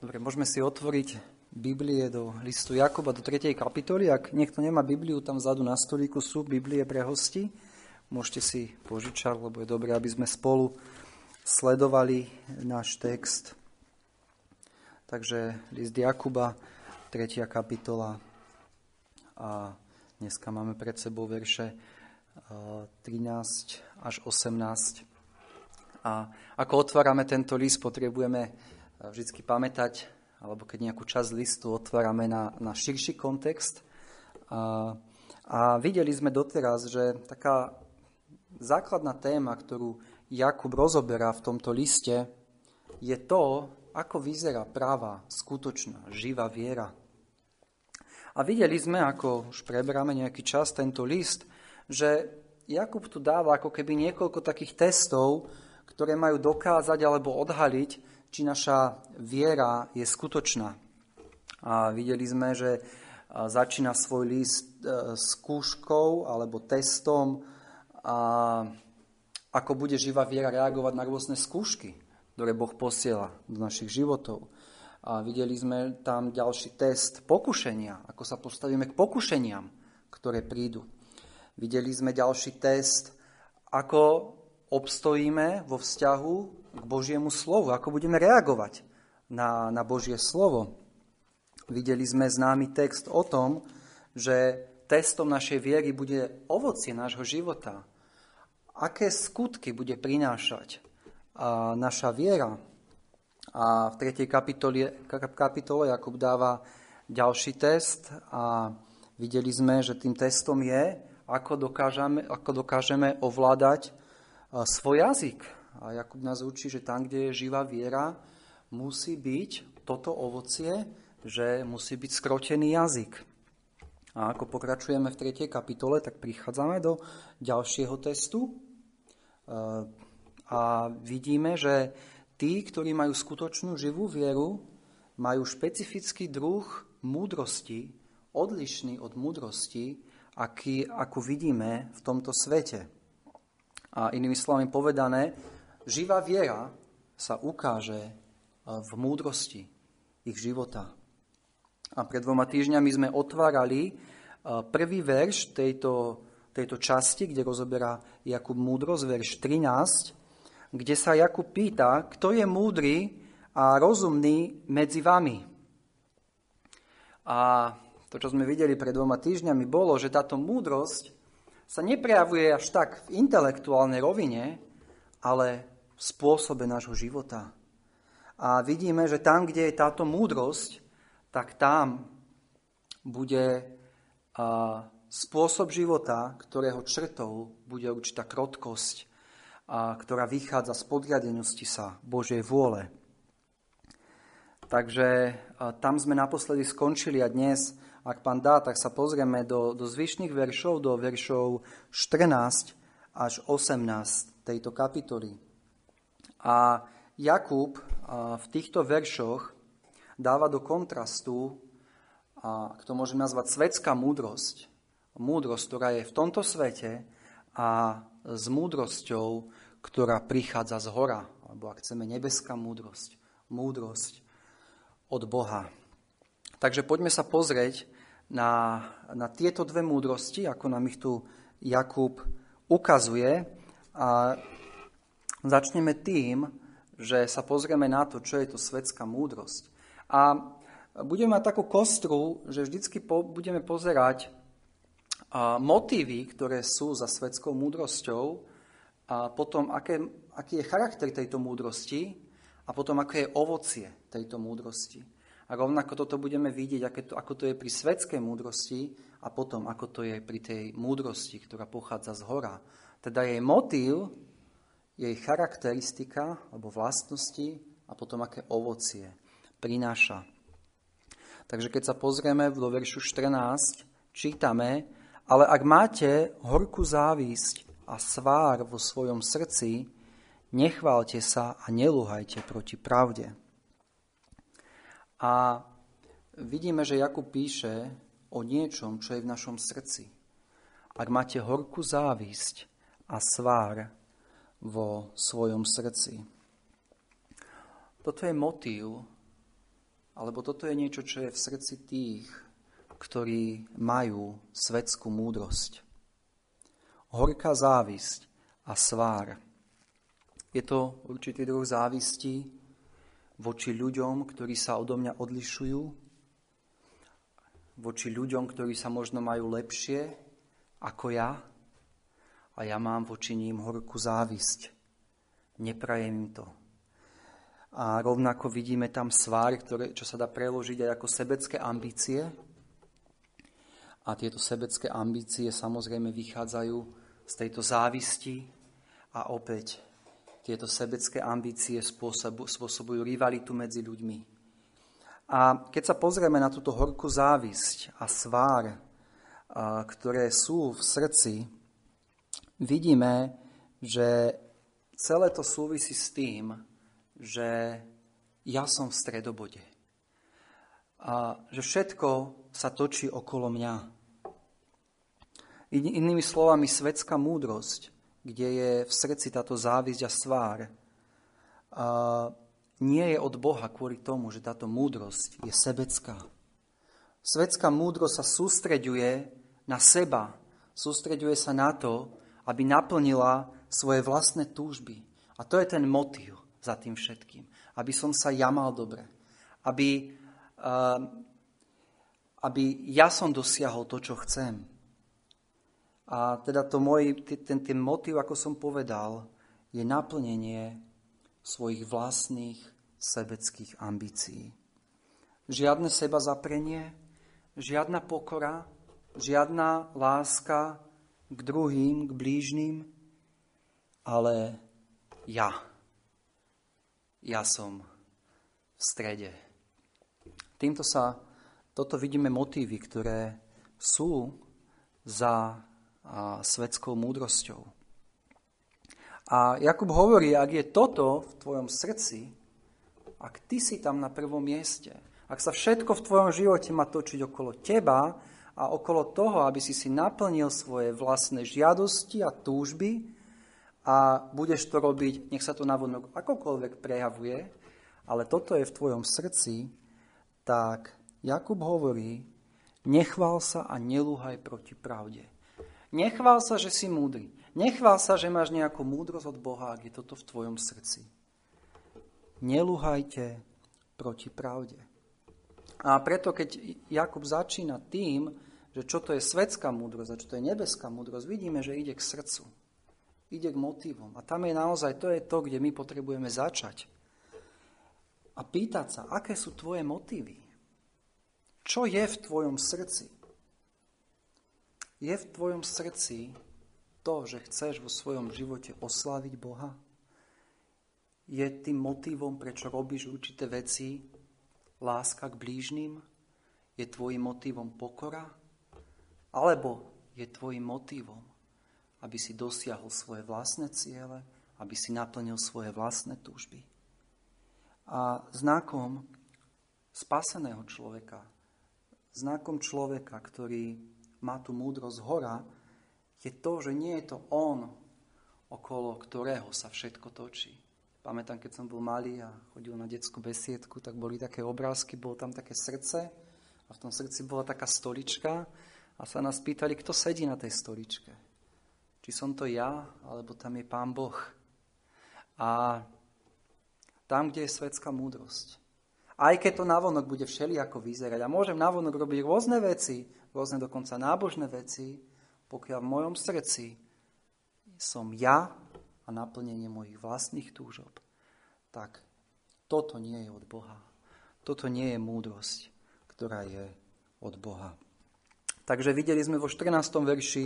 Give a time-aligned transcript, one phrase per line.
[0.00, 1.20] Dobre, môžeme si otvoriť
[1.52, 3.52] Biblie do listu Jakuba do 3.
[3.52, 4.08] kapitoly.
[4.08, 7.52] Ak niekto nemá Bibliu, tam vzadu na stolíku sú Biblie pre hosti.
[8.08, 10.72] Môžete si požičať, lebo je dobré, aby sme spolu
[11.44, 12.32] sledovali
[12.64, 13.52] náš text.
[15.04, 16.56] Takže list Jakuba,
[17.12, 17.44] 3.
[17.44, 18.16] kapitola
[19.36, 19.76] a
[20.16, 21.76] dneska máme pred sebou verše
[23.04, 23.04] 13
[24.00, 24.48] až 18.
[26.08, 26.24] A
[26.56, 30.04] ako otvárame tento list, potrebujeme vždy pamätať,
[30.44, 33.80] alebo keď nejakú časť listu otvárame na, na širší kontext.
[34.52, 34.92] A,
[35.48, 37.72] a videli sme doteraz, že taká
[38.60, 42.28] základná téma, ktorú Jakub rozoberá v tomto liste,
[43.00, 46.92] je to, ako vyzerá práva, skutočná, živá viera.
[48.36, 51.48] A videli sme, ako už preberáme nejaký čas tento list,
[51.90, 52.30] že
[52.70, 55.50] Jakub tu dáva ako keby niekoľko takých testov,
[55.90, 60.70] ktoré majú dokázať alebo odhaliť, či naša viera je skutočná.
[61.66, 62.80] A videli sme, že
[63.30, 67.46] začína svoj list e, skúškou alebo testom,
[68.00, 68.16] a
[69.52, 71.92] ako bude živá viera reagovať na rôzne skúšky,
[72.34, 74.48] ktoré Boh posiela do našich životov.
[75.04, 79.68] A videli sme tam ďalší test pokušenia, ako sa postavíme k pokušeniam,
[80.12, 80.84] ktoré prídu.
[81.56, 83.16] Videli sme ďalší test,
[83.72, 84.32] ako
[84.70, 86.34] obstojíme vo vzťahu
[86.78, 88.86] k Božiemu slovu, ako budeme reagovať
[89.26, 90.78] na, na Božie slovo.
[91.66, 93.66] Videli sme známy text o tom,
[94.14, 97.86] že testom našej viery bude ovocie nášho života.
[98.74, 100.82] Aké skutky bude prinášať
[101.34, 102.58] a naša viera.
[103.50, 104.26] A v 3.
[104.30, 106.62] kapitole, kapitole Jakub dáva
[107.10, 108.70] ďalší test a
[109.18, 113.94] videli sme, že tým testom je, ako dokážeme, ako dokážeme ovládať
[114.52, 115.40] svoj jazyk,
[115.80, 118.18] a Jakub nás učí, že tam, kde je živá viera,
[118.70, 120.86] musí byť toto ovocie,
[121.24, 123.12] že musí byť skrotený jazyk.
[124.18, 125.46] A ako pokračujeme v 3.
[125.46, 126.98] kapitole, tak prichádzame do
[127.38, 128.58] ďalšieho testu
[130.50, 130.62] a
[131.06, 131.94] vidíme, že
[132.34, 134.66] tí, ktorí majú skutočnú živú vieru,
[135.14, 136.66] majú špecifický druh
[137.06, 137.94] múdrosti,
[138.34, 140.02] odlišný od múdrosti,
[140.34, 142.99] aký, akú vidíme v tomto svete.
[143.90, 145.34] A inými slovami povedané,
[145.82, 146.70] živá viera
[147.18, 148.12] sa ukáže e,
[148.64, 149.66] v múdrosti
[150.24, 150.94] ich života.
[151.90, 153.92] A pred dvoma týždňami sme otvárali e,
[154.70, 156.22] prvý verš tejto,
[156.54, 163.10] tejto časti, kde rozoberá Jakub múdrosť, verš 13, kde sa Jakub pýta, kto je múdry
[163.58, 165.42] a rozumný medzi vami.
[167.26, 167.38] A
[168.10, 171.19] to, čo sme videli pred dvoma týždňami, bolo, že táto múdrosť
[171.70, 174.58] sa neprejavuje až tak v intelektuálnej rovine,
[175.22, 175.46] ale
[175.94, 177.54] v spôsobe nášho života.
[178.42, 180.82] A vidíme, že tam, kde je táto múdrosť,
[181.30, 182.10] tak tam
[183.06, 183.62] bude
[185.06, 189.06] spôsob života, ktorého črtou bude určitá krotkosť,
[189.70, 192.90] ktorá vychádza z podriadenosti sa Božej vôle.
[194.66, 195.38] Takže
[195.78, 200.32] tam sme naposledy skončili a dnes, ak pán dá, tak sa pozrieme do, do zvyšných
[200.32, 202.72] veršov, do veršov 14
[203.16, 205.36] až 18 tejto kapitoly.
[206.40, 206.84] A
[207.20, 207.76] Jakub
[208.40, 209.52] v týchto veršoch
[210.16, 211.60] dáva do kontrastu,
[212.40, 214.72] ak to môžem nazvať svetská múdrosť,
[215.20, 217.04] múdrosť, ktorá je v tomto svete
[217.52, 219.52] a s múdrosťou,
[219.84, 223.20] ktorá prichádza z hora, alebo ak chceme nebeská múdrosť,
[223.52, 224.24] múdrosť
[225.12, 225.68] od Boha.
[226.60, 227.88] Takže poďme sa pozrieť
[228.28, 228.84] na,
[229.16, 231.24] na tieto dve múdrosti, ako nám ich tu
[231.64, 232.20] Jakub
[232.68, 233.48] ukazuje.
[233.96, 234.36] A
[235.40, 236.44] Začneme tým,
[237.00, 239.72] že sa pozrieme na to, čo je to svetská múdrosť.
[240.12, 240.36] A
[241.00, 244.28] budeme mať takú kostru, že vždycky po, budeme pozerať
[245.32, 248.24] a, motívy, ktoré sú za svetskou múdrosťou
[249.08, 249.96] a potom, aké,
[250.36, 252.20] aký je charakter tejto múdrosti
[252.68, 255.00] a potom, aké je ovocie tejto múdrosti.
[255.50, 258.94] A rovnako toto budeme vidieť, ako to je pri svetskej múdrosti
[259.26, 262.62] a potom, ako to je pri tej múdrosti, ktorá pochádza z hora.
[263.02, 264.14] Teda jej motív
[265.00, 267.56] jej charakteristika alebo vlastnosti
[267.88, 269.08] a potom aké ovocie
[269.56, 270.28] prináša.
[271.48, 274.84] Takže keď sa pozrieme do veršu 14, čítame,
[275.24, 279.88] ale ak máte horkú závisť a svár vo svojom srdci,
[280.52, 283.32] nechválte sa a neluhajte proti pravde.
[285.20, 285.60] A
[286.40, 287.92] vidíme, že Jakub píše
[288.32, 290.08] o niečom, čo je v našom srdci.
[290.96, 292.68] Ak máte horkú závisť
[293.08, 293.88] a svár
[294.60, 296.20] vo svojom srdci.
[298.00, 299.00] Toto je motív
[300.20, 302.28] alebo toto je niečo, čo je v srdci tých,
[303.00, 305.80] ktorí majú svetskú múdrosť.
[307.16, 308.28] Horká závisť
[308.68, 309.40] a svár.
[310.52, 312.59] Je to určitý druh závisti
[313.40, 315.82] voči ľuďom, ktorí sa odo mňa odlišujú,
[317.80, 320.12] voči ľuďom, ktorí sa možno majú lepšie
[320.84, 321.40] ako ja
[322.56, 324.68] a ja mám voči ním horkú závisť.
[325.64, 326.44] Neprajem im to.
[327.80, 332.20] A rovnako vidíme tam svár, ktoré, čo sa dá preložiť aj ako sebecké ambície.
[334.04, 336.78] A tieto sebecké ambície samozrejme vychádzajú
[337.24, 338.42] z tejto závisti
[339.14, 339.89] a opäť
[340.40, 344.18] tieto sebecké ambície spôsobu, spôsobujú rivalitu medzi ľuďmi.
[345.30, 348.74] A keď sa pozrieme na túto horkú závisť a svár,
[349.86, 351.34] ktoré sú v srdci,
[352.58, 353.38] vidíme,
[353.78, 354.34] že
[354.98, 356.54] celé to súvisí s tým,
[357.14, 357.78] že
[358.42, 359.62] ja som v stredobode.
[361.00, 362.08] A že všetko
[362.50, 363.74] sa točí okolo mňa.
[365.70, 370.58] Inými slovami, svetská múdrosť, kde je v srdci táto závisť a svár,
[371.70, 371.86] a
[372.80, 376.16] nie je od Boha kvôli tomu, že táto múdrosť je sebecká.
[377.20, 379.28] Svetská múdrosť sa sústreďuje
[379.68, 380.34] na seba,
[380.72, 382.08] sústreďuje sa na to,
[382.48, 385.04] aby naplnila svoje vlastné túžby.
[385.36, 387.44] A to je ten motív za tým všetkým.
[387.76, 389.04] Aby som sa ja mal dobre.
[389.68, 390.16] Aby,
[390.64, 391.00] uh,
[392.40, 394.64] aby ja som dosiahol to, čo chcem.
[396.10, 399.30] A teda to môj, ten, ten motiv, ako som povedal,
[399.70, 400.82] je naplnenie
[401.40, 402.58] svojich vlastných
[402.98, 404.50] sebeckých ambícií.
[405.46, 406.90] Žiadne seba zaprenie,
[407.54, 408.66] žiadna pokora,
[409.14, 410.82] žiadna láska
[411.30, 412.76] k druhým, k blížnym,
[414.02, 414.58] ale
[415.30, 415.70] ja
[417.20, 419.32] ja som v strede.
[420.56, 421.16] Týmto sa,
[421.76, 423.36] toto vidíme motívy, ktoré
[423.76, 424.36] sú
[425.04, 425.56] za
[426.40, 427.60] svetskou múdrosťou.
[429.30, 432.26] A Jakub hovorí, ak je toto v tvojom srdci,
[433.20, 434.90] ak ty si tam na prvom mieste,
[435.30, 438.18] ak sa všetko v tvojom živote má točiť okolo teba
[438.58, 443.20] a okolo toho, aby si si naplnil svoje vlastné žiadosti a túžby,
[443.80, 447.48] a budeš to robiť, nech sa to navonok akokoľvek prejavuje,
[448.04, 449.72] ale toto je v tvojom srdci,
[450.44, 450.92] tak
[451.24, 452.26] Jakub hovorí,
[452.84, 455.24] nechvál sa a nelúhaj proti pravde.
[455.90, 457.34] Nechvál sa, že si múdry.
[457.54, 461.02] Nechvál sa, že máš nejakú múdrosť od Boha, ak je toto v tvojom srdci.
[462.40, 463.42] Nelúhajte
[463.98, 464.78] proti pravde.
[465.82, 466.56] A preto, keď
[466.88, 468.30] Jakub začína tým,
[468.70, 471.92] že čo to je svetská múdrosť a čo to je nebeská múdrosť, vidíme, že ide
[471.96, 472.46] k srdcu
[473.30, 474.10] ide k motivom.
[474.18, 476.90] A tam je naozaj, to je to, kde my potrebujeme začať.
[478.34, 480.34] A pýtať sa, aké sú tvoje motívy.
[481.62, 483.06] Čo je v tvojom srdci?
[485.00, 486.36] Je v tvojom srdci
[487.00, 489.72] to, že chceš vo svojom živote osláviť Boha?
[491.24, 494.04] Je tým motivom, prečo robíš určité veci,
[494.84, 495.96] láska k blížnym?
[496.76, 498.28] Je tvojim motivom pokora?
[499.32, 501.30] Alebo je tvojim motivom
[502.00, 504.24] aby si dosiahol svoje vlastné ciele,
[504.60, 506.64] aby si naplnil svoje vlastné túžby.
[507.90, 509.04] A znakom
[509.92, 511.20] spaseného človeka,
[512.16, 513.76] znakom človeka, ktorý
[514.20, 515.40] má tú múdrosť hora,
[516.20, 517.68] je to, že nie je to on,
[518.52, 520.52] okolo ktorého sa všetko točí.
[521.00, 525.16] Pamätám, keď som bol malý a chodil na detskú besiedku, tak boli také obrázky, bolo
[525.16, 525.98] tam také srdce
[526.68, 528.44] a v tom srdci bola taká stolička
[529.00, 531.12] a sa nás pýtali, kto sedí na tej stoličke.
[532.04, 534.16] Či som to ja, alebo tam je Pán Boh.
[535.40, 535.80] A
[537.08, 538.60] tam, kde je svetská múdrosť.
[539.20, 541.20] Aj keď to navonok bude všelijako vyzerať.
[541.20, 544.98] A môžem navonok robiť rôzne veci, rôzne dokonca nábožné veci,
[545.50, 546.78] pokiaľ v mojom srdci
[547.80, 548.50] som ja
[549.06, 550.92] a naplnenie mojich vlastných túžob,
[551.74, 552.02] tak
[552.70, 553.78] toto nie je od Boha.
[554.46, 555.58] Toto nie je múdrosť,
[556.14, 556.70] ktorá je
[557.20, 557.74] od Boha.
[558.62, 559.66] Takže videli sme vo 14.
[559.98, 560.44] verši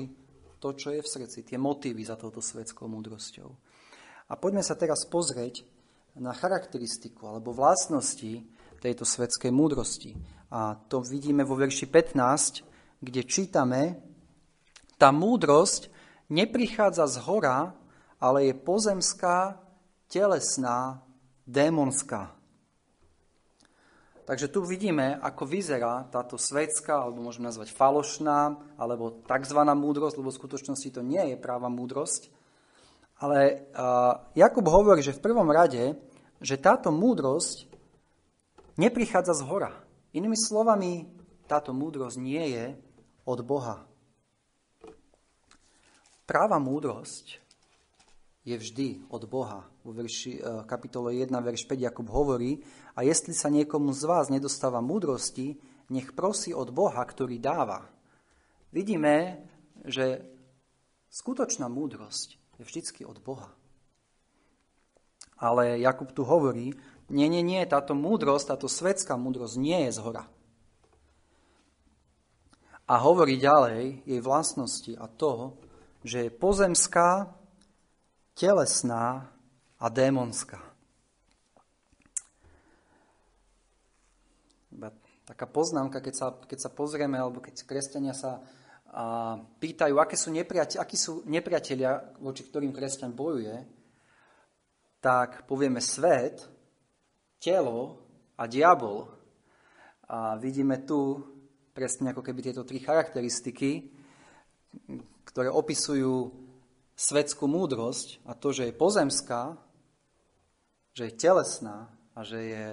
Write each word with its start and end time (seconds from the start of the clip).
to, 0.56 0.72
čo 0.72 0.96
je 0.96 1.04
v 1.04 1.12
srdci, 1.12 1.44
tie 1.44 1.60
motívy 1.60 2.08
za 2.08 2.16
touto 2.16 2.40
svetskou 2.40 2.88
múdrosťou. 2.88 3.48
A 4.32 4.40
poďme 4.40 4.64
sa 4.64 4.72
teraz 4.72 5.04
pozrieť 5.04 5.60
na 6.16 6.32
charakteristiku 6.32 7.28
alebo 7.28 7.52
vlastnosti 7.52 8.40
tejto 8.80 9.04
svetskej 9.04 9.52
múdrosti. 9.52 10.16
A 10.48 10.72
to 10.88 11.04
vidíme 11.04 11.44
vo 11.44 11.60
verši 11.60 11.84
15, 11.84 12.73
kde 13.04 13.22
čítame, 13.28 14.00
tá 14.96 15.12
múdrosť 15.12 15.92
neprichádza 16.32 17.04
z 17.06 17.16
hora, 17.28 17.76
ale 18.16 18.48
je 18.48 18.54
pozemská, 18.56 19.60
telesná, 20.08 21.04
démonská. 21.44 22.32
Takže 24.24 24.48
tu 24.48 24.64
vidíme, 24.64 25.20
ako 25.20 25.44
vyzerá 25.44 26.08
táto 26.08 26.40
svetská, 26.40 27.04
alebo 27.04 27.20
môžeme 27.20 27.44
nazvať 27.44 27.76
falošná, 27.76 28.56
alebo 28.80 29.20
tzv. 29.28 29.60
múdrosť, 29.60 30.16
lebo 30.16 30.32
v 30.32 30.40
skutočnosti 30.40 30.88
to 30.96 31.04
nie 31.04 31.20
je 31.20 31.36
práva 31.36 31.68
múdrosť. 31.68 32.32
Ale 33.20 33.68
uh, 33.76 34.32
Jakub 34.32 34.64
hovorí, 34.64 35.04
že 35.04 35.12
v 35.12 35.24
prvom 35.28 35.52
rade, 35.52 36.00
že 36.40 36.56
táto 36.56 36.88
múdrosť 36.88 37.68
neprichádza 38.80 39.36
z 39.36 39.44
hora. 39.44 39.72
Inými 40.16 40.40
slovami, 40.40 41.04
táto 41.44 41.76
múdrosť 41.76 42.16
nie 42.16 42.44
je 42.48 42.64
od 43.24 43.40
Boha. 43.44 43.84
Práva 46.24 46.56
múdrosť 46.56 47.44
je 48.44 48.56
vždy 48.56 48.88
od 49.08 49.24
Boha. 49.24 49.64
V 49.84 49.92
verši, 49.92 50.40
e, 50.40 50.40
kapitole 50.68 51.16
1, 51.16 51.32
verš 51.40 51.64
5 51.68 51.80
Jakub 51.80 52.08
hovorí, 52.12 52.60
a 52.96 53.04
jestli 53.04 53.32
sa 53.32 53.48
niekomu 53.48 53.92
z 53.96 54.04
vás 54.04 54.28
nedostáva 54.28 54.84
múdrosti, 54.84 55.56
nech 55.88 56.12
prosí 56.12 56.52
od 56.52 56.72
Boha, 56.72 57.00
ktorý 57.04 57.40
dáva. 57.40 57.88
Vidíme, 58.72 59.44
že 59.84 60.24
skutočná 61.12 61.68
múdrosť 61.68 62.36
je 62.60 62.62
vždycky 62.64 63.04
od 63.04 63.20
Boha. 63.20 63.52
Ale 65.40 65.80
Jakub 65.80 66.12
tu 66.12 66.24
hovorí, 66.24 66.72
nie, 67.12 67.28
nie, 67.28 67.44
nie, 67.44 67.60
táto 67.68 67.92
múdrosť, 67.92 68.56
táto 68.56 68.68
svetská 68.68 69.16
múdrosť 69.20 69.60
nie 69.60 69.88
je 69.88 69.90
z 69.92 70.00
hora. 70.00 70.24
A 72.84 73.00
hovorí 73.00 73.40
ďalej 73.40 74.04
jej 74.04 74.20
vlastnosti 74.20 74.92
a 75.00 75.08
to, 75.08 75.56
že 76.04 76.28
je 76.28 76.30
pozemská, 76.30 77.32
telesná 78.36 79.32
a 79.80 79.86
démonská. 79.88 80.60
Taká 85.24 85.48
poznámka, 85.48 86.04
keď 86.04 86.14
sa, 86.14 86.26
keď 86.36 86.58
sa 86.68 86.70
pozrieme, 86.70 87.16
alebo 87.16 87.40
keď 87.40 87.64
kresťania 87.64 88.12
sa 88.12 88.44
a, 88.92 89.40
pýtajú, 89.40 89.96
aké 89.96 90.20
sú 90.20 90.28
nepriate, 90.28 90.76
akí 90.76 91.00
sú 91.00 91.24
nepriatelia, 91.24 92.12
voči 92.20 92.44
ktorým 92.44 92.76
kresťan 92.76 93.16
bojuje, 93.16 93.64
tak 95.00 95.48
povieme 95.48 95.80
svet, 95.80 96.44
telo 97.40 98.04
a 98.36 98.44
diabol. 98.44 99.08
A 100.12 100.36
vidíme 100.36 100.84
tu 100.84 101.24
presne 101.74 102.14
ako 102.14 102.22
keby 102.22 102.40
tieto 102.40 102.62
tri 102.62 102.78
charakteristiky, 102.78 103.90
ktoré 105.26 105.50
opisujú 105.50 106.30
svetskú 106.94 107.50
múdrosť 107.50 108.22
a 108.24 108.38
to, 108.38 108.54
že 108.54 108.70
je 108.70 108.78
pozemská, 108.78 109.58
že 110.94 111.10
je 111.10 111.18
telesná 111.18 111.90
a 112.14 112.22
že 112.22 112.40
je, 112.40 112.66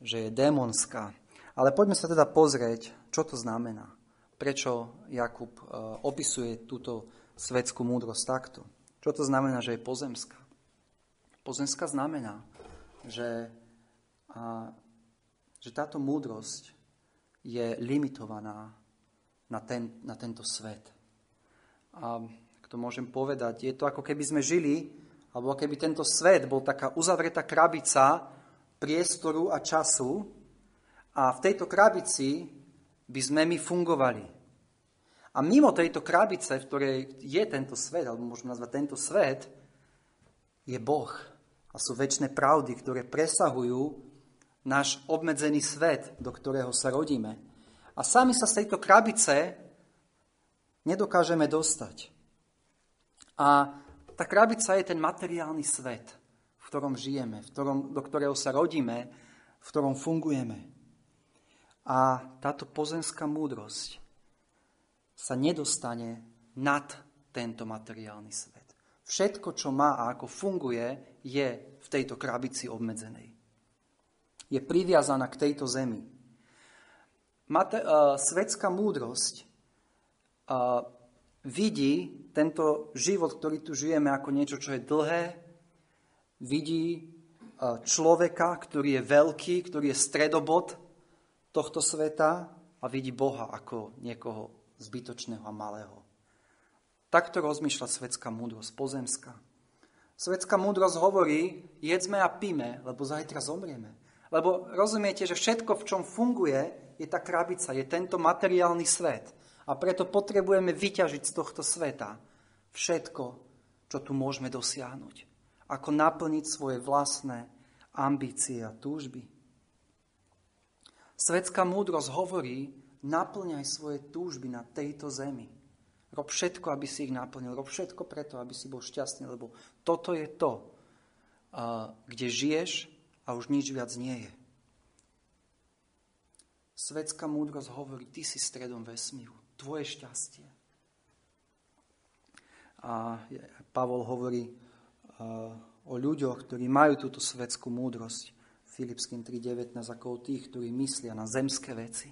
že 0.00 0.16
je 0.26 0.30
démonská. 0.32 1.12
Ale 1.54 1.76
poďme 1.76 1.94
sa 1.94 2.08
teda 2.08 2.24
pozrieť, 2.24 2.90
čo 3.12 3.22
to 3.22 3.36
znamená. 3.36 3.92
Prečo 4.40 5.04
Jakub 5.12 5.54
e, 5.60 5.64
opisuje 6.02 6.64
túto 6.64 7.06
svetskú 7.36 7.84
múdrosť 7.84 8.24
takto. 8.24 8.60
Čo 9.04 9.12
to 9.12 9.22
znamená, 9.22 9.60
že 9.60 9.76
je 9.76 9.84
pozemská? 9.84 10.40
Pozemská 11.44 11.84
znamená, 11.86 12.40
že 13.04 13.52
a 14.34 14.74
že 15.62 15.70
táto 15.70 16.02
múdrosť 16.02 16.73
je 17.44 17.76
limitovaná 17.84 18.72
na, 19.52 19.60
ten, 19.60 20.00
na 20.02 20.16
tento 20.16 20.40
svet. 20.40 20.88
A 22.00 22.18
ak 22.58 22.66
to 22.66 22.80
môžem 22.80 23.06
povedať, 23.06 23.68
je 23.68 23.74
to 23.76 23.84
ako 23.84 24.00
keby 24.00 24.24
sme 24.24 24.40
žili, 24.40 24.88
alebo 25.36 25.52
keby 25.52 25.76
tento 25.76 26.02
svet 26.02 26.48
bol 26.48 26.64
taká 26.64 26.96
uzavretá 26.96 27.44
krabica 27.44 28.24
priestoru 28.80 29.52
a 29.52 29.60
času 29.60 30.24
a 31.14 31.30
v 31.36 31.42
tejto 31.44 31.68
krabici 31.68 32.48
by 33.06 33.20
sme 33.20 33.42
my 33.44 33.58
fungovali. 33.60 34.24
A 35.34 35.42
mimo 35.42 35.74
tejto 35.74 36.00
krabice, 36.00 36.58
v 36.58 36.66
ktorej 36.70 36.96
je 37.20 37.42
tento 37.50 37.74
svet, 37.74 38.06
alebo 38.06 38.22
môžeme 38.22 38.54
nazvať 38.54 38.70
tento 38.70 38.96
svet, 38.96 39.50
je 40.64 40.78
Boh. 40.78 41.10
A 41.74 41.76
sú 41.76 41.98
väčšie 41.98 42.30
pravdy, 42.30 42.78
ktoré 42.78 43.02
presahujú 43.02 44.03
náš 44.64 45.00
obmedzený 45.06 45.60
svet, 45.60 46.16
do 46.16 46.32
ktorého 46.32 46.72
sa 46.72 46.88
rodíme. 46.88 47.36
A 47.94 48.02
sami 48.02 48.32
sa 48.32 48.48
z 48.48 48.64
tejto 48.64 48.80
krabice 48.80 49.54
nedokážeme 50.88 51.46
dostať. 51.46 52.10
A 53.38 53.70
tá 54.16 54.24
krabica 54.24 54.74
je 54.74 54.84
ten 54.88 54.98
materiálny 54.98 55.62
svet, 55.62 56.06
v 56.58 56.64
ktorom 56.66 56.96
žijeme, 56.96 57.44
v 57.44 57.48
ktorom, 57.52 57.78
do 57.92 58.02
ktorého 58.02 58.34
sa 58.34 58.50
rodíme, 58.50 59.10
v 59.60 59.68
ktorom 59.68 59.94
fungujeme. 59.94 60.58
A 61.84 62.24
táto 62.40 62.64
pozemská 62.64 63.28
múdrosť 63.28 64.00
sa 65.14 65.36
nedostane 65.36 66.24
nad 66.56 66.88
tento 67.30 67.68
materiálny 67.68 68.32
svet. 68.32 68.72
Všetko, 69.04 69.52
čo 69.52 69.68
má 69.68 70.00
a 70.00 70.16
ako 70.16 70.24
funguje, 70.24 71.20
je 71.20 71.76
v 71.76 71.86
tejto 71.92 72.16
krabici 72.16 72.64
obmedzenej 72.64 73.33
je 74.48 74.60
priviazaná 74.60 75.28
k 75.28 75.48
tejto 75.48 75.64
zemi. 75.68 76.04
Mate, 77.48 77.80
uh, 77.80 78.16
svetská 78.16 78.72
múdrosť 78.72 79.44
uh, 80.48 80.88
vidí 81.44 82.24
tento 82.32 82.88
život, 82.96 83.36
ktorý 83.36 83.60
tu 83.60 83.76
žijeme, 83.76 84.08
ako 84.08 84.28
niečo, 84.32 84.56
čo 84.56 84.72
je 84.72 84.80
dlhé, 84.80 85.22
vidí 86.40 87.04
uh, 87.60 87.84
človeka, 87.84 88.56
ktorý 88.64 89.00
je 89.00 89.02
veľký, 89.04 89.56
ktorý 89.68 89.92
je 89.92 89.96
stredobod 89.96 90.80
tohto 91.52 91.84
sveta 91.84 92.48
a 92.80 92.86
vidí 92.88 93.12
Boha 93.12 93.52
ako 93.52 93.96
niekoho 94.00 94.50
zbytočného 94.80 95.44
a 95.44 95.52
malého. 95.52 96.02
Takto 97.12 97.38
rozmýšľa 97.38 97.86
svetská 97.86 98.26
múdrosť, 98.34 98.74
pozemská. 98.74 99.32
Svetská 100.18 100.58
múdrosť 100.58 100.98
hovorí, 100.98 101.62
jedzme 101.78 102.18
a 102.18 102.26
píme, 102.26 102.82
lebo 102.82 103.06
zajtra 103.06 103.38
zomrieme. 103.38 103.94
Lebo 104.34 104.66
rozumiete, 104.74 105.30
že 105.30 105.38
všetko, 105.38 105.78
v 105.78 105.86
čom 105.86 106.02
funguje, 106.02 106.58
je 106.98 107.06
tá 107.06 107.22
krabica, 107.22 107.70
je 107.70 107.86
tento 107.86 108.18
materiálny 108.18 108.82
svet. 108.82 109.30
A 109.70 109.78
preto 109.78 110.10
potrebujeme 110.10 110.74
vyťažiť 110.74 111.22
z 111.22 111.32
tohto 111.32 111.62
sveta 111.62 112.18
všetko, 112.74 113.24
čo 113.86 113.98
tu 114.02 114.10
môžeme 114.10 114.50
dosiahnuť. 114.50 115.16
Ako 115.70 115.94
naplniť 115.94 116.44
svoje 116.50 116.82
vlastné 116.82 117.46
ambície 117.94 118.58
a 118.66 118.74
túžby. 118.74 119.22
Svetská 121.14 121.62
múdrosť 121.62 122.10
hovorí, 122.10 122.74
naplňaj 123.06 123.62
svoje 123.62 124.02
túžby 124.10 124.50
na 124.50 124.66
tejto 124.66 125.14
zemi. 125.14 125.46
Rob 126.10 126.26
všetko, 126.26 126.74
aby 126.74 126.90
si 126.90 127.06
ich 127.06 127.14
naplnil. 127.14 127.54
Rob 127.54 127.70
všetko 127.70 128.02
preto, 128.02 128.42
aby 128.42 128.50
si 128.50 128.66
bol 128.66 128.82
šťastný, 128.82 129.30
lebo 129.30 129.54
toto 129.86 130.10
je 130.10 130.26
to, 130.26 130.74
kde 132.10 132.26
žiješ 132.26 132.90
a 133.24 133.32
už 133.32 133.48
nič 133.48 133.72
viac 133.72 133.90
nie 133.96 134.28
je. 134.28 134.32
Svetská 136.74 137.24
múdrosť 137.24 137.72
hovorí, 137.72 138.04
ty 138.10 138.20
si 138.26 138.36
stredom 138.36 138.84
vesmíru, 138.84 139.32
tvoje 139.56 139.88
šťastie. 139.96 140.44
A 142.84 143.16
Pavol 143.72 144.04
hovorí 144.04 144.52
o 145.88 145.94
ľuďoch, 145.96 146.44
ktorí 146.44 146.68
majú 146.68 147.08
túto 147.08 147.22
svetskú 147.22 147.72
múdrosť. 147.72 148.36
Filipským 148.74 149.22
3.19 149.22 149.78
ako 149.78 150.06
o 150.10 150.18
tých, 150.18 150.50
ktorí 150.50 150.74
myslia 150.74 151.14
na 151.14 151.30
zemské 151.30 151.78
veci. 151.78 152.10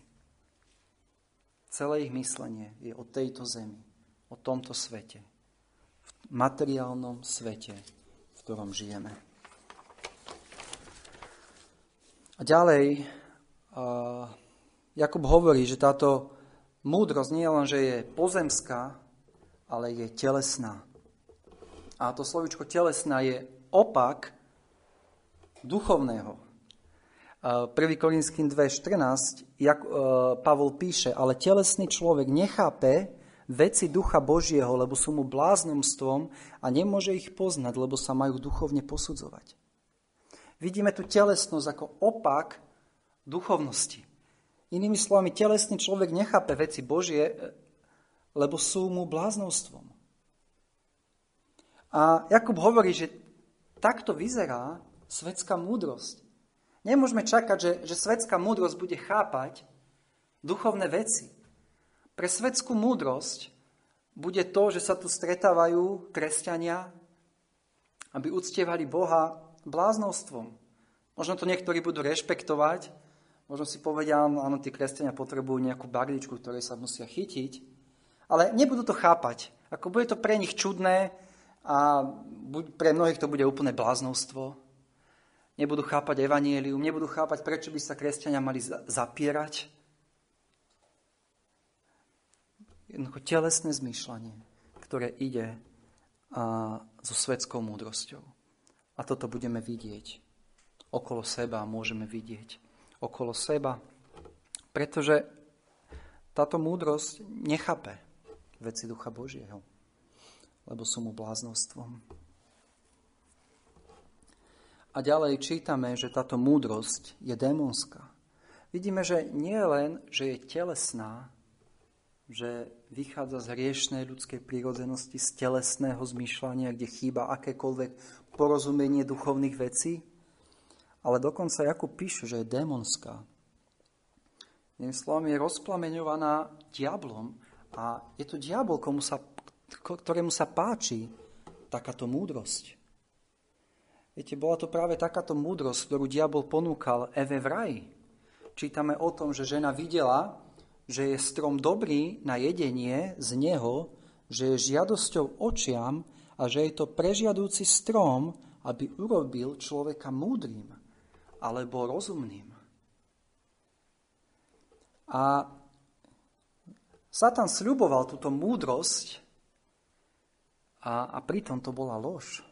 Celé 1.66 2.06
ich 2.06 2.12
myslenie 2.14 2.78
je 2.78 2.94
o 2.94 3.02
tejto 3.02 3.42
zemi, 3.42 3.82
o 4.30 4.38
tomto 4.38 4.70
svete, 4.70 5.18
v 5.18 6.30
materiálnom 6.30 7.26
svete, 7.26 7.74
v 8.36 8.40
ktorom 8.46 8.70
žijeme. 8.70 9.31
A 12.42 12.50
ďalej 12.58 12.98
uh, 12.98 14.26
Jakub 14.98 15.22
hovorí, 15.30 15.62
že 15.62 15.78
táto 15.78 16.34
múdrosť 16.82 17.30
nie 17.30 17.46
je 17.46 17.54
len, 17.54 17.66
že 17.70 17.78
je 17.78 17.96
pozemská, 18.18 18.98
ale 19.70 19.94
je 19.94 20.10
telesná. 20.10 20.82
A 22.02 22.10
to 22.10 22.26
slovičko 22.26 22.66
telesná 22.66 23.22
je 23.22 23.46
opak 23.70 24.34
duchovného. 25.62 26.34
1. 27.46 27.78
Korinským 27.78 28.50
2.14 28.50 29.62
jak, 29.62 29.86
uh, 29.86 30.34
Pavol 30.42 30.74
píše, 30.74 31.14
ale 31.14 31.38
telesný 31.38 31.86
človek 31.86 32.26
nechápe 32.26 33.14
veci 33.46 33.86
ducha 33.86 34.18
Božieho, 34.18 34.74
lebo 34.74 34.98
sú 34.98 35.14
mu 35.14 35.22
bláznomstvom 35.22 36.34
a 36.58 36.66
nemôže 36.74 37.14
ich 37.14 37.38
poznať, 37.38 37.78
lebo 37.78 37.94
sa 37.94 38.18
majú 38.18 38.42
duchovne 38.42 38.82
posudzovať. 38.82 39.61
Vidíme 40.62 40.94
tu 40.94 41.02
telesnosť 41.02 41.66
ako 41.74 41.84
opak 41.98 42.62
duchovnosti. 43.26 44.06
Inými 44.70 44.94
slovami, 44.94 45.34
telesný 45.34 45.74
človek 45.74 46.14
nechápe 46.14 46.54
veci 46.54 46.86
Božie, 46.86 47.34
lebo 48.38 48.54
sú 48.54 48.86
mu 48.86 49.02
bláznovstvom. 49.02 49.82
A 51.92 52.24
Jakub 52.30 52.56
hovorí, 52.62 52.94
že 52.94 53.10
takto 53.82 54.14
vyzerá 54.14 54.78
svetská 55.10 55.58
múdrosť. 55.58 56.22
Nemôžeme 56.86 57.26
čakať, 57.26 57.58
že, 57.58 57.72
že 57.82 57.98
svetská 57.98 58.38
múdrosť 58.38 58.78
bude 58.78 58.94
chápať 58.94 59.66
duchovné 60.46 60.86
veci. 60.86 61.28
Pre 62.14 62.28
svetskú 62.30 62.78
múdrosť 62.78 63.50
bude 64.14 64.46
to, 64.46 64.62
že 64.70 64.80
sa 64.80 64.94
tu 64.94 65.10
stretávajú 65.10 66.14
kresťania, 66.14 66.86
aby 68.14 68.30
uctievali 68.30 68.86
Boha 68.86 69.51
bláznovstvom. 69.64 70.54
Možno 71.18 71.34
to 71.36 71.44
niektorí 71.44 71.84
budú 71.84 72.00
rešpektovať, 72.02 72.90
Možno 73.52 73.68
si 73.68 73.84
povedia, 73.84 74.16
áno, 74.24 74.56
tí 74.64 74.72
kresťania 74.72 75.12
potrebujú 75.12 75.60
nejakú 75.60 75.84
barličku, 75.84 76.40
ktorej 76.40 76.64
sa 76.64 76.72
musia 76.72 77.04
chytiť, 77.04 77.60
ale 78.32 78.48
nebudú 78.56 78.80
to 78.80 78.96
chápať. 78.96 79.52
Ako 79.68 79.92
bude 79.92 80.08
to 80.08 80.16
pre 80.16 80.40
nich 80.40 80.56
čudné 80.56 81.12
a 81.60 82.00
pre 82.80 82.96
mnohých 82.96 83.20
to 83.20 83.28
bude 83.28 83.44
úplne 83.44 83.76
bláznostvo. 83.76 84.56
Nebudú 85.60 85.84
chápať 85.84 86.24
evanielium, 86.24 86.80
nebudú 86.80 87.04
chápať, 87.04 87.44
prečo 87.44 87.68
by 87.68 87.76
sa 87.76 87.92
kresťania 87.92 88.40
mali 88.40 88.64
zapierať. 88.88 89.68
Jednoducho 92.88 93.20
telesné 93.20 93.76
zmýšľanie, 93.76 94.32
ktoré 94.80 95.12
ide 95.20 95.60
a, 96.32 96.80
so 97.04 97.12
svetskou 97.12 97.60
múdrosťou. 97.60 98.24
A 99.02 99.06
toto 99.06 99.26
budeme 99.26 99.58
vidieť. 99.58 100.22
Okolo 100.94 101.26
seba 101.26 101.66
môžeme 101.66 102.06
vidieť 102.06 102.62
okolo 103.02 103.34
seba, 103.34 103.82
pretože 104.70 105.26
táto 106.30 106.56
múdrosť 106.56 107.26
nechápe 107.26 107.98
veci 108.62 108.86
Ducha 108.86 109.10
Božieho, 109.10 109.58
lebo 110.70 110.86
sú 110.86 111.02
mu 111.02 111.10
bláznostvom. 111.10 111.98
A 114.92 114.98
ďalej 115.02 115.42
čítame, 115.42 115.98
že 115.98 116.12
táto 116.12 116.38
múdrosť 116.38 117.18
je 117.18 117.34
démonská. 117.34 118.06
Vidíme, 118.70 119.02
že 119.02 119.26
nie 119.34 119.58
len, 119.58 119.98
že 120.14 120.36
je 120.36 120.46
telesná, 120.46 121.32
že 122.30 122.70
vychádza 122.92 123.44
z 123.44 123.50
hriešnej 123.52 124.02
ľudskej 124.08 124.40
prírodzenosti, 124.40 125.20
z 125.20 125.28
telesného 125.36 126.00
zmýšľania, 126.00 126.72
kde 126.72 126.88
chýba 126.88 127.28
akékoľvek 127.34 128.21
porozumenie 128.34 129.04
duchovných 129.04 129.56
vecí, 129.56 130.00
ale 131.02 131.18
dokonca 131.18 131.66
Jakub 131.66 131.92
píše, 131.98 132.26
že 132.30 132.42
je 132.42 132.52
démonská. 132.52 133.20
Jedným 134.78 134.96
slovom 134.96 135.26
je 135.30 135.36
rozplameňovaná 135.38 136.50
diablom 136.74 137.38
a 137.76 138.02
je 138.18 138.26
to 138.26 138.40
diabol, 138.40 138.82
komu 138.82 138.98
sa, 138.98 139.20
ktorému 139.70 140.32
sa 140.32 140.48
páči 140.48 141.06
takáto 141.70 142.10
múdrosť. 142.10 142.74
Viete, 144.12 144.36
bola 144.36 144.60
to 144.60 144.68
práve 144.68 145.00
takáto 145.00 145.32
múdrosť, 145.32 145.88
ktorú 145.88 146.04
diabol 146.04 146.44
ponúkal 146.44 147.08
Eve 147.16 147.40
v 147.40 147.46
raji. 147.48 147.80
Čítame 148.52 148.92
o 148.92 149.08
tom, 149.16 149.32
že 149.32 149.48
žena 149.48 149.72
videla, 149.72 150.36
že 150.84 151.14
je 151.14 151.16
strom 151.16 151.56
dobrý 151.56 152.20
na 152.20 152.36
jedenie 152.36 153.16
z 153.16 153.30
neho, 153.40 153.88
že 154.28 154.52
je 154.52 154.76
žiadosťou 154.76 155.40
očiam 155.40 156.04
a 156.42 156.50
že 156.50 156.66
je 156.66 156.72
to 156.74 156.90
prežiadúci 156.90 157.62
strom, 157.62 158.34
aby 158.66 158.90
urobil 158.98 159.54
človeka 159.62 160.10
múdrym 160.10 160.66
alebo 161.38 161.86
rozumným. 161.86 162.50
A 165.14 165.46
Satan 167.06 167.46
sľuboval 167.46 168.10
túto 168.10 168.26
múdrosť 168.26 169.22
a, 170.82 171.14
a 171.14 171.18
pritom 171.22 171.62
to 171.62 171.70
bola 171.70 171.94
lož. 171.94 172.42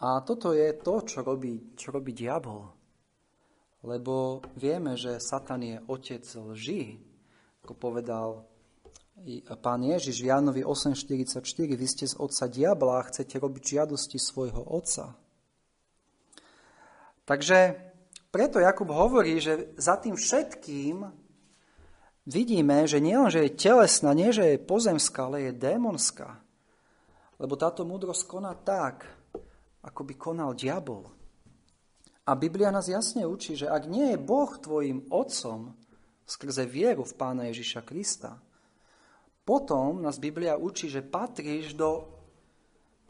A 0.00 0.24
toto 0.26 0.50
je 0.50 0.66
to, 0.80 1.04
čo 1.06 1.22
robí, 1.22 1.76
čo 1.78 1.92
robí 1.94 2.10
diabol. 2.10 2.72
Lebo 3.86 4.42
vieme, 4.58 4.98
že 4.98 5.22
Satan 5.22 5.62
je 5.62 5.76
otec 5.86 6.24
lži, 6.24 6.98
ako 7.62 7.72
povedal 7.76 8.49
pán 9.60 9.84
Ježiš 9.84 10.24
v 10.24 10.32
Jánovi 10.32 10.62
8.44, 10.64 11.44
vy 11.76 11.86
ste 11.86 12.08
z 12.08 12.16
otca 12.16 12.48
diabla 12.48 13.04
a 13.04 13.08
chcete 13.08 13.36
robiť 13.36 13.62
žiadosti 13.76 14.16
svojho 14.16 14.64
otca. 14.64 15.12
Takže 17.28 17.76
preto 18.32 18.58
Jakub 18.58 18.90
hovorí, 18.90 19.38
že 19.38 19.76
za 19.76 20.00
tým 20.00 20.16
všetkým 20.16 21.06
vidíme, 22.26 22.88
že 22.88 22.98
nielen, 22.98 23.28
že 23.28 23.46
je 23.46 23.58
telesná, 23.58 24.16
nie, 24.16 24.32
že 24.32 24.56
je 24.56 24.64
pozemská, 24.66 25.28
ale 25.28 25.50
je 25.50 25.52
démonská. 25.52 26.40
Lebo 27.36 27.54
táto 27.60 27.84
múdrosť 27.84 28.24
koná 28.26 28.56
tak, 28.56 29.04
ako 29.84 30.00
by 30.04 30.14
konal 30.16 30.50
diabol. 30.56 31.08
A 32.28 32.36
Biblia 32.36 32.70
nás 32.70 32.86
jasne 32.86 33.24
učí, 33.24 33.56
že 33.56 33.66
ak 33.66 33.88
nie 33.90 34.14
je 34.14 34.18
Boh 34.20 34.52
tvojim 34.54 35.08
otcom 35.10 35.74
skrze 36.28 36.68
vieru 36.68 37.02
v 37.02 37.16
Pána 37.16 37.50
Ježiša 37.50 37.82
Krista, 37.82 38.38
potom 39.50 39.98
nás 39.98 40.22
Biblia 40.22 40.54
učí, 40.54 40.86
že 40.86 41.02
patríš 41.02 41.74
do 41.74 42.06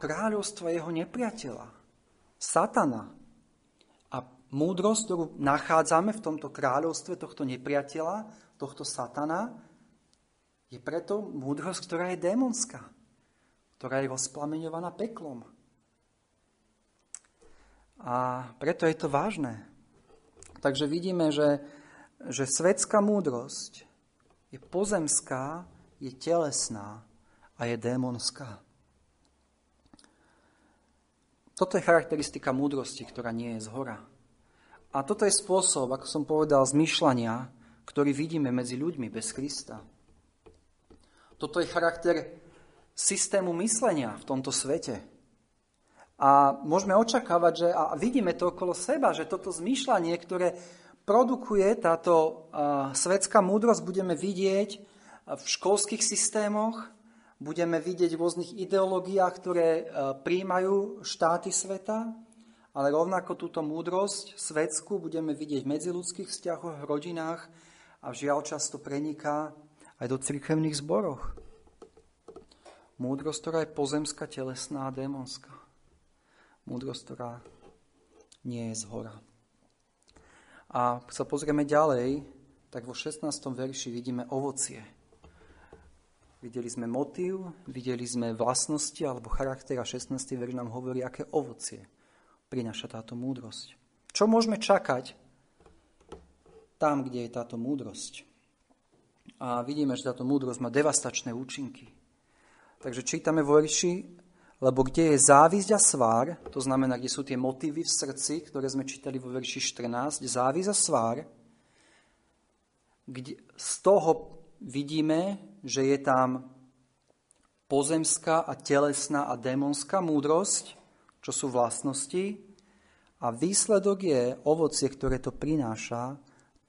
kráľovstva 0.01 0.73
jeho 0.73 0.89
nepriateľa, 0.89 1.69
satana, 2.41 3.13
múdrosť, 4.51 5.01
ktorú 5.05 5.23
nachádzame 5.39 6.11
v 6.17 6.23
tomto 6.23 6.49
kráľovstve 6.51 7.15
tohto 7.15 7.47
nepriateľa, 7.47 8.25
tohto 8.59 8.83
satana, 8.83 9.53
je 10.73 10.81
preto 10.81 11.21
múdrosť, 11.21 11.87
ktorá 11.87 12.05
je 12.11 12.25
démonská, 12.25 12.81
ktorá 13.79 14.01
je 14.01 14.11
rozplameňovaná 14.11 14.91
peklom. 14.97 15.45
A 18.01 18.49
preto 18.57 18.89
je 18.89 18.97
to 18.97 19.07
vážne. 19.13 19.61
Takže 20.57 20.89
vidíme, 20.89 21.29
že, 21.29 21.61
že 22.33 22.49
svetská 22.49 22.97
múdrosť 22.97 23.85
je 24.51 24.59
pozemská, 24.59 25.69
je 26.01 26.09
telesná 26.17 27.05
a 27.61 27.69
je 27.69 27.77
démonská. 27.77 28.57
Toto 31.53 31.77
je 31.77 31.85
charakteristika 31.85 32.49
múdrosti, 32.49 33.05
ktorá 33.05 33.29
nie 33.29 33.53
je 33.61 33.69
z 33.69 33.69
hora. 33.69 34.01
A 34.97 35.05
toto 35.05 35.29
je 35.29 35.31
spôsob, 35.31 35.93
ako 35.93 36.09
som 36.09 36.25
povedal, 36.25 36.65
zmýšľania, 36.65 37.53
ktorý 37.85 38.17
vidíme 38.17 38.49
medzi 38.49 38.81
ľuďmi 38.81 39.13
bez 39.13 39.29
Krista. 39.29 39.77
Toto 41.37 41.61
je 41.61 41.69
charakter 41.69 42.41
systému 42.97 43.53
myslenia 43.61 44.17
v 44.17 44.25
tomto 44.25 44.49
svete. 44.49 45.05
A 46.17 46.53
môžeme 46.65 46.97
očakávať, 46.97 47.53
že, 47.65 47.69
a 47.69 47.93
vidíme 47.93 48.33
to 48.33 48.53
okolo 48.53 48.73
seba, 48.73 49.13
že 49.13 49.29
toto 49.29 49.53
zmýšľanie, 49.53 50.17
ktoré 50.17 50.57
produkuje 51.05 51.65
táto 51.77 52.13
uh, 52.13 52.93
svetská 52.93 53.41
múdrosť, 53.41 53.81
budeme 53.85 54.13
vidieť 54.13 54.90
v 55.37 55.43
školských 55.47 56.03
systémoch, 56.03 56.91
budeme 57.41 57.81
vidieť 57.81 58.13
v 58.13 58.21
rôznych 58.21 58.51
ideológiách, 58.53 59.33
ktoré 59.39 59.69
uh, 59.81 60.13
príjmajú 60.21 61.01
štáty 61.01 61.49
sveta, 61.49 62.13
ale 62.71 62.87
rovnako 62.93 63.35
túto 63.35 63.59
múdrosť 63.65 64.37
svetskú 64.37 65.01
budeme 65.01 65.35
vidieť 65.35 65.65
v 65.65 65.71
medziludských 65.75 66.29
vzťahoch, 66.29 66.83
v 66.83 66.87
rodinách 66.87 67.49
a 67.99 68.13
žiaľ 68.15 68.45
často 68.45 68.79
preniká 68.79 69.51
aj 69.99 70.07
do 70.07 70.17
cirkevných 70.21 70.79
zboroch. 70.79 71.35
Múdrosť, 73.01 73.39
ktorá 73.41 73.59
je 73.65 73.73
pozemská, 73.73 74.29
telesná 74.29 74.87
a 74.87 74.93
démonská. 74.93 75.51
Múdrosť, 76.69 77.01
ktorá 77.09 77.41
nie 78.45 78.69
je 78.71 78.75
z 78.77 78.85
hora. 78.93 79.17
A 80.71 81.01
sa 81.09 81.25
pozrieme 81.25 81.65
ďalej, 81.65 82.23
tak 82.71 82.87
vo 82.87 82.95
16. 82.95 83.25
verši 83.51 83.89
vidíme 83.91 84.29
ovocie. 84.29 85.00
Videli 86.41 86.73
sme 86.73 86.89
motív, 86.89 87.53
videli 87.69 88.01
sme 88.01 88.33
vlastnosti 88.33 88.97
alebo 89.05 89.29
charakter 89.29 89.77
a 89.77 89.85
16. 89.85 90.17
verš 90.17 90.57
nám 90.57 90.73
hovorí, 90.73 91.05
aké 91.05 91.29
ovocie 91.37 91.85
prináša 92.49 92.89
táto 92.89 93.13
múdrosť. 93.13 93.77
Čo 94.09 94.25
môžeme 94.25 94.57
čakať 94.57 95.13
tam, 96.81 97.05
kde 97.05 97.29
je 97.29 97.35
táto 97.37 97.61
múdrosť? 97.61 98.25
A 99.37 99.61
vidíme, 99.61 99.93
že 99.93 100.09
táto 100.09 100.25
múdrosť 100.25 100.65
má 100.65 100.73
devastačné 100.73 101.29
účinky. 101.29 101.93
Takže 102.81 103.05
čítame 103.05 103.45
vo 103.45 103.61
verši, 103.61 104.01
lebo 104.65 104.81
kde 104.81 105.13
je 105.13 105.21
závisť 105.21 105.69
a 105.77 105.79
svár, 105.81 106.41
to 106.49 106.57
znamená, 106.57 106.97
kde 106.97 107.13
sú 107.13 107.21
tie 107.21 107.37
motívy 107.37 107.85
v 107.85 107.95
srdci, 108.01 108.49
ktoré 108.49 108.65
sme 108.65 108.89
čítali 108.89 109.21
vo 109.21 109.29
verši 109.29 109.61
14, 109.61 110.25
závisť 110.25 110.69
a 110.69 110.73
svár, 110.73 111.17
kde, 113.05 113.37
z 113.53 113.71
toho 113.85 114.41
vidíme, 114.57 115.50
že 115.61 115.85
je 115.85 115.97
tam 116.01 116.49
pozemská 117.71 118.43
a 118.43 118.53
telesná 118.57 119.31
a 119.31 119.39
démonská 119.39 120.03
múdrosť, 120.03 120.75
čo 121.23 121.31
sú 121.31 121.47
vlastnosti, 121.47 122.41
a 123.21 123.29
výsledok 123.29 123.99
je 124.01 124.21
ovocie, 124.49 124.89
ktoré 124.89 125.21
to 125.21 125.29
prináša, 125.29 126.17